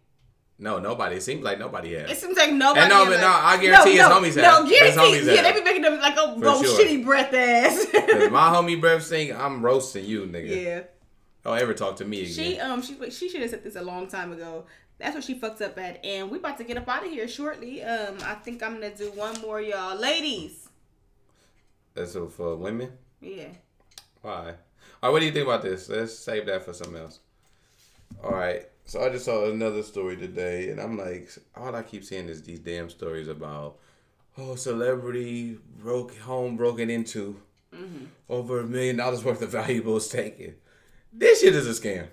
No, 0.61 0.77
nobody. 0.77 1.15
It 1.15 1.23
seems 1.23 1.43
like 1.43 1.57
nobody 1.57 1.95
It 1.95 2.07
has. 2.07 2.19
seems 2.19 2.37
like 2.37 2.53
nobody. 2.53 2.81
And 2.81 2.89
no, 2.89 3.05
but 3.05 3.19
no, 3.19 3.27
I 3.27 3.59
guarantee 3.59 3.93
his 3.93 4.01
homies 4.03 4.35
have. 4.35 4.35
No, 4.35 4.43
have. 4.43 4.69
His 4.69 4.95
guarantee. 4.95 5.01
homies 5.01 5.25
yeah, 5.25 5.41
have. 5.41 5.55
they 5.55 5.59
be 5.59 5.65
making 5.65 5.81
them 5.81 5.99
like 5.99 6.13
a 6.13 6.39
go 6.39 6.61
sure. 6.61 6.79
shitty 6.79 7.03
breath 7.03 7.33
ass. 7.33 7.87
My 8.31 8.49
homie 8.53 8.79
breath 8.79 9.03
stink, 9.03 9.33
I'm 9.35 9.65
roasting 9.65 10.05
you, 10.05 10.27
nigga. 10.27 10.63
yeah. 10.63 10.81
Don't 11.43 11.57
ever 11.57 11.73
talk 11.73 11.95
to 11.95 12.05
me 12.05 12.21
again. 12.21 12.31
She 12.31 12.59
um 12.59 12.83
she 12.83 13.09
she 13.09 13.27
should 13.27 13.41
have 13.41 13.49
said 13.49 13.63
this 13.63 13.75
a 13.75 13.81
long 13.81 14.07
time 14.07 14.31
ago. 14.31 14.65
That's 14.99 15.15
what 15.15 15.23
she 15.23 15.33
fucked 15.33 15.63
up 15.63 15.79
at, 15.79 16.05
and 16.05 16.29
we 16.29 16.37
about 16.37 16.59
to 16.59 16.63
get 16.63 16.77
up 16.77 16.87
out 16.87 17.03
of 17.03 17.09
here 17.11 17.27
shortly. 17.27 17.81
Um, 17.81 18.17
I 18.23 18.35
think 18.35 18.61
I'm 18.61 18.75
gonna 18.75 18.95
do 18.95 19.09
one 19.13 19.41
more, 19.41 19.59
y'all, 19.59 19.97
ladies. 19.99 20.69
That's 21.95 22.13
for 22.13 22.55
women. 22.55 22.91
Yeah. 23.19 23.47
Why? 24.21 24.31
All 24.31 24.43
right, 24.43 25.09
what 25.09 25.19
do 25.21 25.25
you 25.25 25.31
think 25.31 25.47
about 25.47 25.63
this? 25.63 25.89
Let's 25.89 26.13
save 26.13 26.45
that 26.45 26.63
for 26.63 26.73
something 26.73 26.97
else. 27.01 27.19
All 28.23 28.29
right. 28.29 28.67
So 28.85 29.03
I 29.03 29.09
just 29.09 29.25
saw 29.25 29.49
another 29.49 29.83
story 29.83 30.17
today, 30.17 30.69
and 30.69 30.79
I'm 30.79 30.97
like, 30.97 31.29
all 31.55 31.73
I 31.75 31.83
keep 31.83 32.03
seeing 32.03 32.27
is 32.27 32.41
these 32.43 32.59
damn 32.59 32.89
stories 32.89 33.27
about, 33.27 33.77
oh, 34.37 34.55
celebrity 34.55 35.59
broke 35.77 36.17
home 36.17 36.57
broken 36.57 36.89
into, 36.89 37.39
mm-hmm. 37.73 38.05
over 38.29 38.59
a 38.59 38.65
million 38.65 38.97
dollars 38.97 39.23
worth 39.23 39.41
of 39.41 39.49
valuables 39.51 40.09
taken. 40.09 40.55
This 41.13 41.41
shit 41.41 41.55
is 41.55 41.67
a 41.67 41.81
scam. 41.81 42.07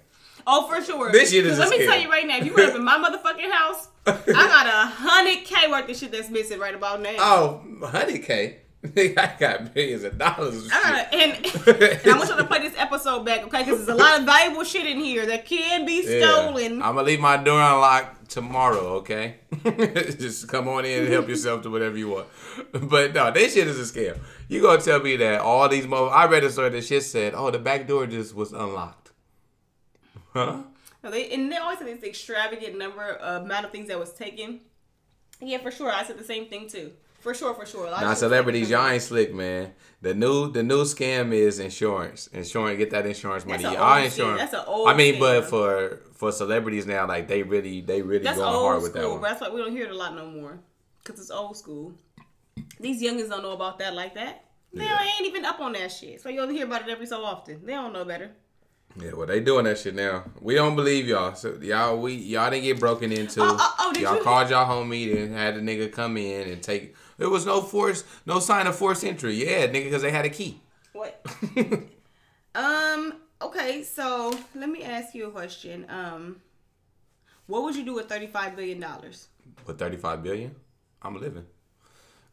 Oh, 0.47 0.67
for 0.67 0.83
sure. 0.83 1.13
This 1.13 1.31
shit 1.31 1.45
is 1.47 1.59
Let 1.59 1.69
me 1.69 1.81
scam. 1.81 1.87
tell 1.87 2.01
you 2.01 2.11
right 2.11 2.27
now, 2.27 2.39
if 2.39 2.47
you 2.47 2.55
were 2.55 2.63
up 2.63 2.75
in 2.75 2.85
my 2.85 2.97
motherfucking 2.99 3.51
house, 3.51 3.89
I 4.07 4.23
got 4.25 4.67
a 4.67 4.89
hundred 4.91 5.45
k 5.45 5.71
worth 5.71 5.91
of 5.91 5.97
shit 5.97 6.11
that's 6.11 6.31
missing 6.31 6.59
right 6.59 6.75
about 6.75 7.03
now. 7.03 7.17
Oh, 7.19 7.63
honey 7.83 8.19
K. 8.19 8.59
I 8.97 9.35
got 9.39 9.75
millions 9.75 10.05
of 10.05 10.19
dollars. 10.19 10.67
Of 10.67 10.73
I 10.73 11.09
shit. 11.11 11.11
gotta, 11.11 11.79
and, 11.81 12.01
and 12.03 12.13
I 12.13 12.17
want 12.17 12.29
y'all 12.29 12.39
to 12.39 12.45
play 12.45 12.61
this 12.61 12.75
episode 12.77 13.25
back, 13.25 13.43
okay? 13.45 13.65
Because 13.65 13.85
there's 13.85 13.89
a 13.89 14.01
lot 14.01 14.21
of 14.21 14.25
valuable 14.27 14.63
shit 14.63 14.87
in 14.87 15.01
here 15.01 15.27
that 15.27 15.47
can 15.47 15.85
be 15.85 16.03
stolen. 16.03 16.75
I'm 16.83 16.95
gonna 16.95 17.03
leave 17.03 17.19
my 17.19 17.37
door 17.39 17.61
unlocked 17.61 18.31
tomorrow, 18.31 18.99
okay? 18.99 19.37
Just 19.65 20.47
come 20.47 20.69
on 20.69 20.85
in 20.85 21.03
and 21.03 21.13
help 21.13 21.29
yourself 21.29 21.63
to 21.63 21.71
whatever 21.71 21.97
you 21.97 22.09
want. 22.09 22.29
But 22.73 23.15
no, 23.15 23.33
this 23.33 23.55
shit 23.55 23.67
is 23.67 23.81
a 23.81 23.93
scam. 23.93 24.19
You 24.49 24.63
gonna 24.63 24.81
tell 24.81 25.01
me 25.01 25.17
that 25.17 25.41
all 25.41 25.69
these 25.69 25.87
mo 25.87 26.07
I 26.07 26.27
read 26.27 26.45
a 26.45 26.51
story 26.51 26.71
that 26.71 26.85
shit 26.85 27.03
said, 27.03 27.35
oh, 27.35 27.51
the 27.51 27.59
back 27.59 27.89
door 27.89 28.07
just 28.07 28.33
was 28.33 28.53
unlocked. 28.53 29.11
Huh? 30.33 30.63
No, 31.03 31.11
they, 31.11 31.31
and 31.31 31.51
they 31.51 31.57
always 31.57 31.79
say 31.79 31.93
this 31.93 32.05
extravagant 32.05 32.79
number 32.79 33.21
uh, 33.21 33.41
amount 33.41 33.65
of 33.65 33.73
things 33.73 33.89
that 33.89 33.99
was 33.99 34.13
taken. 34.13 34.61
Yeah, 35.41 35.59
for 35.59 35.71
sure. 35.71 35.91
I 35.91 36.05
said 36.05 36.19
the 36.19 36.25
same 36.25 36.47
thing 36.47 36.69
too. 36.69 36.93
For 37.21 37.35
sure, 37.35 37.53
for 37.55 37.67
sure. 37.67 37.87
A 37.87 37.91
lot 37.91 38.03
of 38.03 38.09
Now 38.09 38.15
celebrities, 38.15 38.71
y'all 38.71 38.87
ain't 38.89 39.03
slick, 39.03 39.35
man. 39.35 39.73
The 40.01 40.15
new 40.15 40.51
the 40.53 40.63
new 40.63 40.83
scam 40.85 41.33
is 41.33 41.59
insurance. 41.59 42.29
Insurance, 42.29 42.79
get 42.79 42.91
that 42.91 43.07
insurance 43.07 43.45
money. 43.45 43.63
That's 43.65 43.75
a 43.75 43.79
Y'all 43.79 43.97
old 43.97 44.05
insurance. 44.05 44.35
scam. 44.35 44.39
That's 44.39 44.55
a 44.55 44.67
old 44.67 44.89
I 44.89 44.95
mean, 44.95 45.19
but 45.19 45.45
for 45.47 46.01
for 46.15 46.31
celebrities 46.31 46.87
now, 46.87 47.07
like 47.09 47.27
they 47.27 47.43
really 47.43 47.81
they 47.81 48.03
really 48.03 48.23
That's 48.25 48.39
going 48.39 48.53
hard 48.55 48.83
with 48.83 48.95
that 48.95 49.09
one. 49.11 49.21
that's 49.21 49.41
why 49.41 49.49
we 49.51 49.61
don't 49.61 49.73
hear 49.73 49.87
it 49.87 49.91
a 49.91 49.97
lot 49.97 50.15
no 50.15 50.27
more. 50.27 50.61
Because 51.03 51.21
it's 51.21 51.31
old 51.31 51.57
school. 51.57 51.93
These 52.81 53.03
youngins 53.03 53.29
don't 53.29 53.43
know 53.43 53.53
about 53.53 53.79
that 53.81 53.95
like 53.95 54.15
that. 54.15 54.45
They 54.73 54.85
Yeah. 54.85 55.03
ain't 55.19 55.27
even 55.27 55.45
up 55.45 55.59
on 55.61 55.73
that 55.73 55.91
shit. 55.91 56.21
So 56.21 56.29
you 56.29 56.41
only 56.41 56.55
hear 56.55 56.67
about 56.67 56.83
it 56.83 56.91
every 56.91 57.07
so 57.07 57.25
often. 57.25 57.65
They 57.67 57.73
don't 57.73 57.93
know 57.93 58.05
better. 58.05 58.31
Yeah, 58.97 59.13
well, 59.13 59.27
they 59.27 59.41
doing 59.41 59.65
that 59.65 59.79
shit 59.79 59.95
now. 59.95 60.25
We 60.41 60.55
don't 60.55 60.75
believe 60.75 61.07
y'all. 61.07 61.35
So 61.35 61.57
y'all, 61.61 61.99
we 62.01 62.15
y'all 62.15 62.51
didn't 62.51 62.65
get 62.65 62.81
broken 62.81 63.13
into. 63.13 63.41
Oh, 63.43 63.57
oh, 63.59 63.75
oh, 63.79 63.99
y'all 64.01 64.17
you- 64.17 64.23
called 64.23 64.51
y'all 64.51 64.67
homie 64.69 65.17
and 65.17 65.35
had 65.35 65.55
the 65.57 65.61
nigga 65.61 65.93
come 65.93 66.17
in 66.17 66.49
and 66.49 66.63
take. 66.63 66.95
There 67.17 67.29
was 67.29 67.47
no 67.47 67.61
force, 67.63 68.05
no 68.27 68.39
sign 68.41 68.67
of 68.67 68.75
forced 68.77 69.05
entry. 69.05 69.35
Yeah, 69.35 69.67
nigga, 69.67 69.85
because 69.85 70.03
they 70.03 70.11
had 70.11 70.25
a 70.25 70.31
key. 70.31 70.61
What? 70.93 71.25
um. 72.55 73.15
Okay. 73.41 73.83
So 73.85 74.37
let 74.55 74.69
me 74.69 74.83
ask 74.83 75.15
you 75.15 75.27
a 75.27 75.31
question. 75.31 75.87
Um. 75.89 76.41
What 77.47 77.63
would 77.63 77.77
you 77.77 77.85
do 77.85 77.95
with 77.95 78.09
thirty-five 78.09 78.57
billion 78.57 78.81
dollars? 78.81 79.29
With 79.67 79.79
thirty 79.79 79.97
five 79.97 80.23
billion, 80.23 80.55
I'm 81.03 81.19
living. 81.21 81.47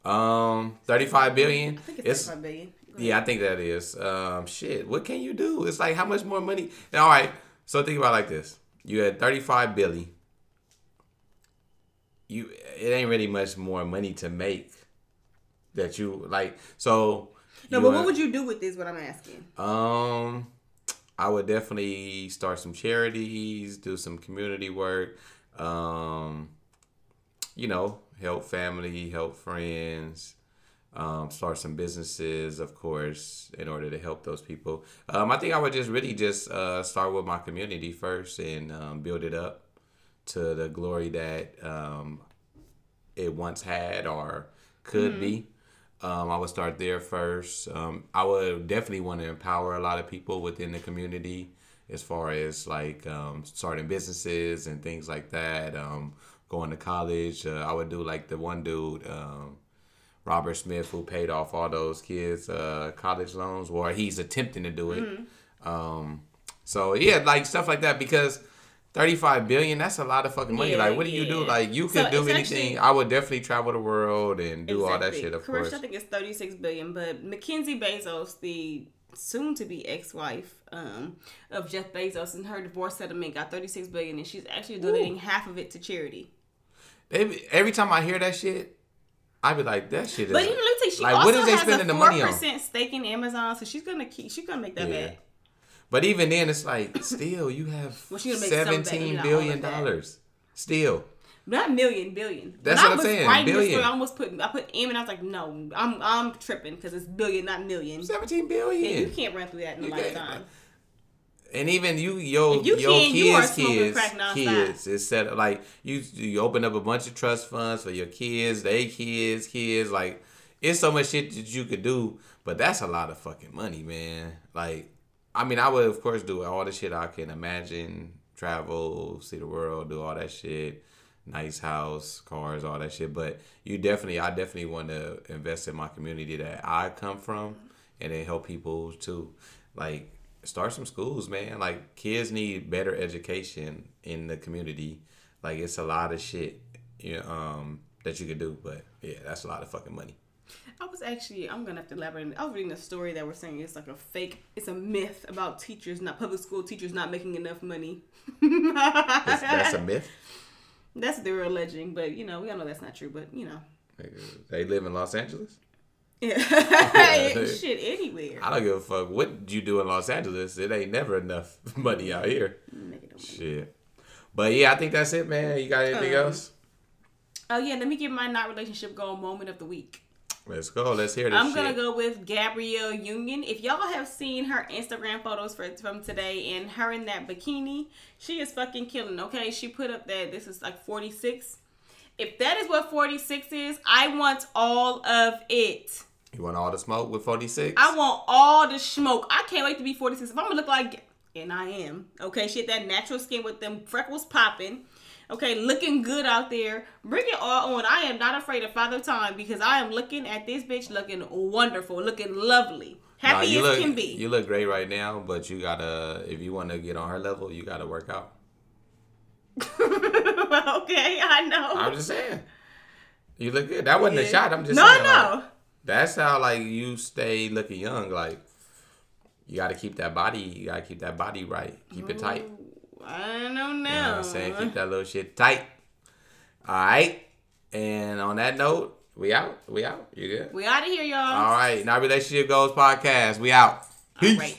Um, 0.03 0.77
thirty 0.85 1.05
five 1.05 1.35
billion. 1.35 1.77
I 1.77 1.81
think 1.81 1.99
it's 1.99 2.07
It's 2.09 2.27
thirty-five 2.27 2.43
billion. 2.43 2.73
Yeah, 2.97 3.19
I 3.19 3.21
think 3.21 3.41
that 3.41 3.59
is. 3.59 3.95
Um, 3.97 4.45
shit. 4.45 4.87
What 4.87 5.05
can 5.05 5.19
you 5.21 5.33
do? 5.33 5.65
It's 5.65 5.79
like 5.79 5.95
how 5.95 6.05
much 6.05 6.23
more 6.23 6.41
money? 6.41 6.69
All 6.93 7.07
right. 7.09 7.31
So 7.65 7.83
think 7.83 7.97
about 7.97 8.09
it 8.09 8.11
like 8.11 8.27
this: 8.29 8.57
you 8.83 9.01
had 9.01 9.19
thirty 9.19 9.39
five 9.39 9.75
billion. 9.75 10.09
You 12.27 12.49
it 12.79 12.89
ain't 12.89 13.09
really 13.09 13.27
much 13.27 13.57
more 13.57 13.85
money 13.85 14.13
to 14.13 14.29
make. 14.29 14.71
That 15.75 15.99
you 15.99 16.25
like 16.29 16.57
so. 16.77 17.29
No, 17.69 17.81
but 17.81 17.87
want- 17.87 17.95
what 17.97 18.05
would 18.05 18.17
you 18.17 18.31
do 18.31 18.43
with 18.45 18.61
this? 18.61 18.75
What 18.77 18.87
I'm 18.87 18.97
asking. 18.97 19.43
Um, 19.57 20.47
I 21.17 21.27
would 21.29 21.47
definitely 21.47 22.29
start 22.29 22.59
some 22.59 22.73
charities, 22.73 23.77
do 23.77 23.97
some 23.97 24.17
community 24.17 24.69
work. 24.69 25.17
Um, 25.57 26.49
you 27.55 27.67
know, 27.67 27.99
help 28.21 28.45
family, 28.45 29.09
help 29.09 29.35
friends. 29.35 30.35
Um, 30.95 31.29
start 31.29 31.57
some 31.57 31.75
businesses, 31.75 32.59
of 32.59 32.73
course, 32.73 33.51
in 33.57 33.67
order 33.67 33.89
to 33.89 33.99
help 33.99 34.23
those 34.23 34.41
people. 34.41 34.85
Um, 35.09 35.31
I 35.31 35.37
think 35.37 35.53
I 35.53 35.57
would 35.57 35.73
just 35.73 35.89
really 35.89 36.13
just 36.13 36.49
uh, 36.49 36.83
start 36.83 37.13
with 37.13 37.25
my 37.25 37.37
community 37.37 37.91
first 37.91 38.39
and 38.39 38.71
um, 38.71 39.01
build 39.01 39.23
it 39.23 39.33
up 39.33 39.63
to 40.27 40.55
the 40.55 40.69
glory 40.69 41.09
that 41.09 41.55
um, 41.61 42.21
it 43.15 43.33
once 43.33 43.61
had 43.61 44.07
or 44.07 44.47
could 44.83 45.19
be. 45.19 45.47
Um, 46.01 46.29
I 46.29 46.37
would 46.37 46.49
start 46.49 46.77
there 46.77 46.99
first. 46.99 47.67
Um, 47.69 48.05
I 48.13 48.23
would 48.23 48.67
definitely 48.67 49.01
want 49.01 49.21
to 49.21 49.27
empower 49.27 49.75
a 49.75 49.79
lot 49.79 49.99
of 49.99 50.07
people 50.07 50.41
within 50.41 50.71
the 50.71 50.79
community 50.79 51.51
as 51.89 52.01
far 52.01 52.31
as 52.31 52.67
like 52.67 53.07
um, 53.07 53.43
starting 53.45 53.87
businesses 53.87 54.67
and 54.67 54.81
things 54.81 55.07
like 55.07 55.29
that. 55.31 55.75
Um, 55.75 56.13
going 56.49 56.69
to 56.69 56.77
college. 56.77 57.45
Uh, 57.45 57.65
I 57.67 57.73
would 57.73 57.89
do 57.89 58.03
like 58.03 58.27
the 58.27 58.37
one 58.37 58.63
dude, 58.63 59.07
um, 59.07 59.57
Robert 60.25 60.55
Smith, 60.55 60.89
who 60.89 61.03
paid 61.03 61.29
off 61.29 61.53
all 61.53 61.69
those 61.69 62.01
kids' 62.01 62.49
uh, 62.49 62.91
college 62.95 63.33
loans, 63.35 63.69
or 63.69 63.91
he's 63.91 64.19
attempting 64.19 64.63
to 64.63 64.71
do 64.71 64.91
it. 64.91 65.19
Um, 65.63 66.21
so 66.63 66.93
yeah, 66.95 67.17
like 67.19 67.45
stuff 67.45 67.67
like 67.67 67.81
that 67.81 67.99
because. 67.99 68.39
35 68.93 69.45
billion 69.49 69.77
that's 69.77 69.99
a 69.99 70.05
lot 70.05 70.25
of 70.25 70.33
fucking 70.33 70.55
money. 70.55 70.71
Yeah, 70.71 70.77
like 70.77 70.95
what 70.95 71.05
do 71.05 71.11
you 71.11 71.25
do? 71.25 71.45
like 71.45 71.73
you 71.73 71.89
So 71.89 72.01
could 72.01 72.11
do 72.11 72.29
anything. 72.29 72.37
actually- 72.37 72.77
i 72.77 72.89
would 72.91 73.09
definitely 73.09 73.41
travel 73.41 73.73
the 73.73 73.79
world 73.79 74.39
and 74.39 74.65
do 74.65 74.85
all 74.85 74.97
that 74.97 75.13
shit 75.13 75.33
of 75.33 75.43
Commercial, 75.43 75.69
course. 75.71 75.73
I 75.73 75.81
think 75.81 75.93
it's 75.95 76.05
36 76.05 76.55
billion, 76.55 76.93
but 76.93 77.21
Mackenzie 77.21 77.77
Bezos, 77.77 78.39
the 78.39 78.87
soon 79.13 79.53
to 79.55 79.65
be 79.65 79.85
ex-wife 79.85 80.55
um, 80.71 81.17
of 81.51 81.69
Jeff 81.69 81.91
Bezos, 81.91 82.35
and 82.35 82.45
her 82.45 82.61
divorce 82.61 82.95
settlement 82.95 83.33
got 83.33 83.51
36 83.51 83.89
billion, 83.89 84.17
and 84.17 84.25
she's 84.25 84.45
actually 84.49 84.79
donating 84.79 85.17
half 85.17 85.45
of 85.47 85.57
it 85.57 85.71
to 85.71 85.79
charity. 85.79 86.31
They 87.09 87.45
every 87.51 87.73
time 87.73 87.91
I 87.91 88.01
hear 88.01 88.17
that 88.19 88.33
shit, 88.33 88.77
I 89.45 89.53
be 89.53 89.63
like, 89.63 89.89
that 89.91 90.09
shit 90.09 90.27
is. 90.27 90.33
But 90.33 90.43
you 90.43 90.49
know, 90.49 90.55
let 90.55 90.63
me 90.63 90.73
tell 90.79 90.85
you, 90.85 90.91
she 90.91 91.03
Like, 91.03 91.15
also 91.15 91.25
what 91.25 91.35
is 91.35 91.45
they 91.45 91.51
has 91.51 91.61
spending 91.61 91.81
a 91.89 91.93
the 91.93 91.99
four 91.99 92.09
money 92.09 92.21
on? 92.21 92.27
percent 92.29 92.61
stake 92.61 92.93
in 92.93 93.05
Amazon, 93.05 93.55
so 93.55 93.65
she's 93.65 93.83
gonna 93.83 94.05
keep, 94.05 94.31
she's 94.31 94.45
gonna 94.47 94.61
make 94.61 94.75
that 94.75 94.89
Yeah. 94.89 95.07
back. 95.07 95.17
but 95.91 96.03
even 96.03 96.29
then, 96.29 96.49
it's 96.49 96.65
like 96.65 97.03
still 97.03 97.49
you 97.51 97.65
have 97.65 98.01
Well, 98.09 98.17
she 98.19 98.29
gonna 98.29 98.41
make 98.41 98.49
some 98.49 98.57
back, 98.65 98.85
seventeen 98.85 99.21
billion 99.21 99.49
all 99.51 99.55
of 99.55 99.61
that. 99.61 99.71
dollars. 99.71 100.17
Still, 100.53 101.03
Not 101.45 101.71
million, 101.73 102.13
billion. 102.15 102.57
That's 102.63 102.81
when 102.81 102.83
what 102.83 102.89
I 102.89 102.91
I'm 102.93 102.97
was 102.97 103.05
saying, 103.05 103.27
writing 103.27 103.45
billion. 103.53 103.71
story, 103.73 103.83
I 103.83 103.87
almost 103.89 104.15
put 104.15 104.41
I 104.41 104.47
put 104.47 104.69
M, 104.73 104.89
and 104.89 104.97
I 104.97 105.01
was 105.01 105.07
like, 105.07 105.21
no, 105.21 105.69
I'm 105.75 106.01
I'm 106.01 106.33
tripping 106.35 106.75
because 106.75 106.93
it's 106.93 107.05
billion, 107.05 107.45
not 107.45 107.65
million. 107.65 108.03
Seventeen 108.03 108.47
billion. 108.47 108.83
Yeah, 108.93 108.99
you 109.01 109.09
can't 109.09 109.35
run 109.35 109.47
through 109.49 109.61
that 109.61 109.77
in 109.77 109.83
a 109.85 109.87
lifetime. 109.89 110.43
And 111.53 111.69
even 111.69 111.97
you, 111.97 112.17
yo, 112.17 112.61
you 112.61 112.75
yo, 112.77 112.89
can, 112.91 113.15
you 113.15 113.23
kids, 113.33 113.55
kids, 113.55 113.99
kids. 114.33 114.87
It's 114.87 115.07
set 115.07 115.37
like 115.37 115.61
you. 115.83 116.03
You 116.13 116.41
open 116.41 116.65
up 116.65 116.73
a 116.73 116.81
bunch 116.81 117.07
of 117.07 117.15
trust 117.15 117.49
funds 117.49 117.83
for 117.83 117.91
your 117.91 118.07
kids, 118.07 118.63
they 118.63 118.87
kids, 118.87 119.47
kids. 119.47 119.91
Like 119.91 120.23
it's 120.61 120.79
so 120.79 120.91
much 120.91 121.09
shit 121.09 121.31
that 121.31 121.53
you 121.53 121.65
could 121.65 121.83
do, 121.83 122.19
but 122.43 122.57
that's 122.57 122.81
a 122.81 122.87
lot 122.87 123.09
of 123.09 123.17
fucking 123.17 123.53
money, 123.53 123.83
man. 123.83 124.33
Like, 124.53 124.89
I 125.33 125.43
mean, 125.43 125.59
I 125.59 125.69
would 125.69 125.85
of 125.87 126.01
course 126.01 126.23
do 126.23 126.43
all 126.43 126.65
the 126.65 126.71
shit 126.71 126.91
I 126.91 127.07
can 127.07 127.29
imagine, 127.29 128.13
travel, 128.35 129.21
see 129.21 129.37
the 129.37 129.47
world, 129.47 129.89
do 129.89 130.01
all 130.01 130.15
that 130.15 130.31
shit, 130.31 130.83
nice 131.25 131.59
house, 131.59 132.21
cars, 132.21 132.63
all 132.63 132.79
that 132.79 132.91
shit. 132.91 133.13
But 133.13 133.39
you 133.63 133.77
definitely, 133.77 134.19
I 134.19 134.29
definitely 134.29 134.65
want 134.65 134.89
to 134.89 135.21
invest 135.29 135.67
in 135.67 135.75
my 135.75 135.87
community 135.87 136.37
that 136.37 136.61
I 136.63 136.89
come 136.89 137.19
from, 137.19 137.55
and 138.01 138.11
then 138.11 138.25
help 138.25 138.47
people 138.47 138.91
too. 138.93 139.33
Like 139.75 140.11
start 140.45 140.73
some 140.73 140.85
schools, 140.85 141.29
man. 141.29 141.59
Like 141.59 141.95
kids 141.95 142.31
need 142.31 142.69
better 142.69 142.95
education 142.95 143.89
in 144.03 144.27
the 144.27 144.37
community. 144.37 145.01
Like 145.43 145.59
it's 145.59 145.77
a 145.77 145.83
lot 145.83 146.13
of 146.13 146.21
shit, 146.21 146.61
you 146.99 147.17
know, 147.19 147.29
um, 147.29 147.79
that 148.03 148.19
you 148.19 148.27
could 148.27 148.39
do. 148.39 148.57
But 148.63 148.83
yeah, 149.01 149.19
that's 149.25 149.43
a 149.43 149.47
lot 149.47 149.61
of 149.61 149.69
fucking 149.69 149.95
money. 149.95 150.15
I 150.79 150.85
was 150.85 151.01
actually, 151.01 151.49
I'm 151.49 151.65
gonna 151.65 151.79
have 151.81 151.87
to 151.89 151.95
elaborate. 151.95 152.33
I 152.37 152.45
was 152.45 152.53
reading 152.53 152.71
a 152.71 152.77
story 152.77 153.13
that 153.13 153.25
we're 153.25 153.33
saying 153.33 153.59
it's 153.59 153.75
like 153.75 153.87
a 153.87 153.95
fake, 153.95 154.43
it's 154.55 154.67
a 154.67 154.73
myth 154.73 155.25
about 155.27 155.59
teachers, 155.59 156.01
not 156.01 156.19
public 156.19 156.39
school 156.39 156.63
teachers, 156.63 156.93
not 156.93 157.09
making 157.11 157.35
enough 157.35 157.63
money. 157.63 158.03
That's, 158.41 159.41
that's 159.41 159.73
a 159.73 159.81
myth. 159.91 160.09
That's 160.95 161.17
what 161.17 161.23
they 161.23 161.31
were 161.31 161.43
alleging, 161.43 161.93
but 161.93 162.11
you 162.11 162.25
know, 162.25 162.41
we 162.41 162.49
all 162.51 162.57
know 162.57 162.65
that's 162.65 162.81
not 162.81 162.95
true. 162.95 163.09
But 163.09 163.33
you 163.33 163.45
know, 163.45 163.59
They 164.49 164.65
live 164.65 164.85
in 164.85 164.93
Los 164.93 165.15
Angeles. 165.15 165.55
Yeah, 166.21 166.37
shit, 167.45 167.79
anywhere. 167.81 168.39
I 168.41 168.49
don't 168.51 168.63
give 168.63 168.75
a 168.77 168.79
fuck 168.79 169.09
what 169.09 169.49
you 169.49 169.61
do 169.61 169.81
in 169.81 169.87
Los 169.87 170.09
Angeles. 170.09 170.57
It 170.57 170.71
ain't 170.71 170.91
never 170.91 171.17
enough 171.17 171.57
money 171.77 172.11
out 172.13 172.25
here. 172.25 172.57
Shit. 173.17 173.75
But 174.33 174.53
yeah, 174.53 174.73
I 174.73 174.75
think 174.75 174.91
that's 174.91 175.13
it, 175.13 175.27
man. 175.27 175.59
You 175.59 175.69
got 175.69 175.85
anything 175.85 176.13
Um, 176.15 176.25
else? 176.27 176.51
Oh 177.49 177.57
yeah, 177.57 177.75
let 177.75 177.87
me 177.87 177.95
give 177.95 178.11
my 178.11 178.27
not 178.27 178.49
relationship 178.49 178.95
goal 178.95 179.17
moment 179.17 179.49
of 179.49 179.59
the 179.59 179.65
week. 179.65 180.01
Let's 180.47 180.69
go. 180.69 180.93
Let's 180.93 181.15
hear 181.15 181.29
this 181.29 181.39
I'm 181.39 181.55
gonna 181.55 181.73
go 181.73 181.95
with 181.95 182.25
Gabrielle 182.25 182.93
Union. 182.93 183.43
If 183.43 183.61
y'all 183.61 183.81
have 183.81 184.07
seen 184.07 184.45
her 184.45 184.67
Instagram 184.71 185.23
photos 185.23 185.55
for, 185.55 185.67
from 185.77 186.03
today 186.03 186.53
and 186.55 186.69
her 186.71 186.91
in 186.91 187.05
that 187.05 187.27
bikini, 187.27 187.87
she 188.19 188.39
is 188.39 188.51
fucking 188.51 188.85
killing. 188.87 189.19
Okay, 189.19 189.49
she 189.51 189.67
put 189.67 189.89
up 189.89 190.05
that 190.07 190.31
this 190.31 190.45
is 190.47 190.61
like 190.61 190.85
46. 190.85 191.57
If 192.17 192.37
that 192.39 192.57
is 192.57 192.69
what 192.69 192.89
46 192.89 193.51
is, 193.51 193.79
I 193.85 194.07
want 194.15 194.45
all 194.55 195.05
of 195.05 195.33
it. 195.49 196.03
You 196.33 196.43
want 196.43 196.55
all 196.55 196.71
the 196.71 196.77
smoke 196.77 197.09
with 197.09 197.23
46? 197.23 197.73
I 197.77 197.95
want 197.95 198.23
all 198.27 198.69
the 198.69 198.79
smoke. 198.79 199.27
I 199.29 199.43
can't 199.47 199.65
wait 199.65 199.77
to 199.77 199.83
be 199.83 199.93
46. 199.93 200.31
If 200.31 200.37
I'm 200.37 200.45
gonna 200.45 200.55
look 200.55 200.67
like, 200.67 201.05
and 201.35 201.51
I 201.51 201.67
am, 201.69 202.07
okay, 202.21 202.47
she 202.47 202.59
had 202.59 202.69
that 202.69 202.87
natural 202.87 203.19
skin 203.19 203.43
with 203.43 203.59
them 203.59 203.81
freckles 203.85 204.25
popping. 204.25 204.85
Okay, 205.29 205.55
looking 205.55 206.03
good 206.03 206.25
out 206.25 206.49
there. 206.49 206.85
Bring 207.03 207.25
it 207.27 207.37
all 207.39 207.75
on. 207.75 207.85
I 207.85 208.01
am 208.01 208.19
not 208.19 208.37
afraid 208.37 208.63
of 208.63 208.71
Father 208.71 208.99
Time 208.99 209.35
because 209.35 209.59
I 209.59 209.79
am 209.79 209.91
looking 209.91 210.27
at 210.27 210.45
this 210.45 210.63
bitch 210.63 210.89
looking 210.89 211.25
wonderful, 211.29 212.01
looking 212.01 212.35
lovely. 212.35 212.97
Nah, 213.23 213.29
Happy 213.29 213.47
you 213.47 213.59
as 213.59 213.63
look, 213.63 213.79
can 213.79 213.95
be. 213.95 214.13
You 214.13 214.29
look 214.29 214.45
great 214.45 214.65
right 214.65 214.87
now, 214.87 215.19
but 215.19 215.49
you 215.49 215.59
gotta, 215.59 216.23
if 216.27 216.41
you 216.41 216.53
want 216.53 216.69
to 216.69 216.77
get 216.77 216.95
on 216.95 217.09
her 217.09 217.17
level, 217.17 217.51
you 217.51 217.63
gotta 217.63 217.87
work 217.87 218.07
out. 218.09 218.33
okay, 220.83 221.19
I 221.21 221.47
know. 221.47 221.71
I'm 221.75 221.93
just 221.93 222.07
saying. 222.07 222.41
You 223.37 223.51
look 223.51 223.67
good. 223.67 223.85
That 223.85 223.99
wasn't 223.99 224.19
a 224.19 224.25
shot. 224.25 224.53
I'm 224.53 224.63
just 224.63 224.75
no, 224.77 224.87
saying. 224.87 225.03
no. 225.03 225.31
like, 225.35 225.43
that's 225.83 226.15
how 226.15 226.39
like 226.39 226.61
you 226.61 226.97
stay 226.97 227.49
looking 227.49 227.79
young. 227.81 228.09
Like 228.09 228.39
you 229.47 229.57
gotta 229.57 229.75
keep 229.75 229.95
that 229.97 230.13
body. 230.15 230.39
You 230.39 230.65
gotta 230.67 230.81
keep 230.81 230.99
that 230.99 231.17
body 231.17 231.43
right. 231.43 231.77
Keep 231.93 232.09
it 232.09 232.19
tight. 232.19 232.49
I 233.03 233.39
don't 233.43 233.53
know 233.53 233.67
You 233.67 233.73
know 233.73 233.83
now. 233.83 234.09
what 234.11 234.17
I'm 234.19 234.23
saying? 234.23 234.55
Keep 234.55 234.73
that 234.73 234.89
little 234.89 235.05
shit 235.05 235.35
tight. 235.35 235.61
All 236.67 236.75
right. 236.75 237.21
And 237.71 238.19
on 238.19 238.37
that 238.37 238.57
note, 238.57 238.99
we 239.15 239.33
out. 239.33 239.59
We 239.67 239.85
out. 239.85 240.07
You 240.15 240.27
good? 240.29 240.53
We 240.53 240.65
out 240.65 240.81
of 240.81 240.87
here, 240.87 241.03
y'all. 241.03 241.19
All 241.19 241.51
right. 241.51 241.85
Now 241.85 241.99
relationship 241.99 242.47
goals 242.47 242.71
podcast. 242.71 243.37
We 243.37 243.51
out. 243.51 243.85
Peace. 244.19 244.39
right. 244.39 244.57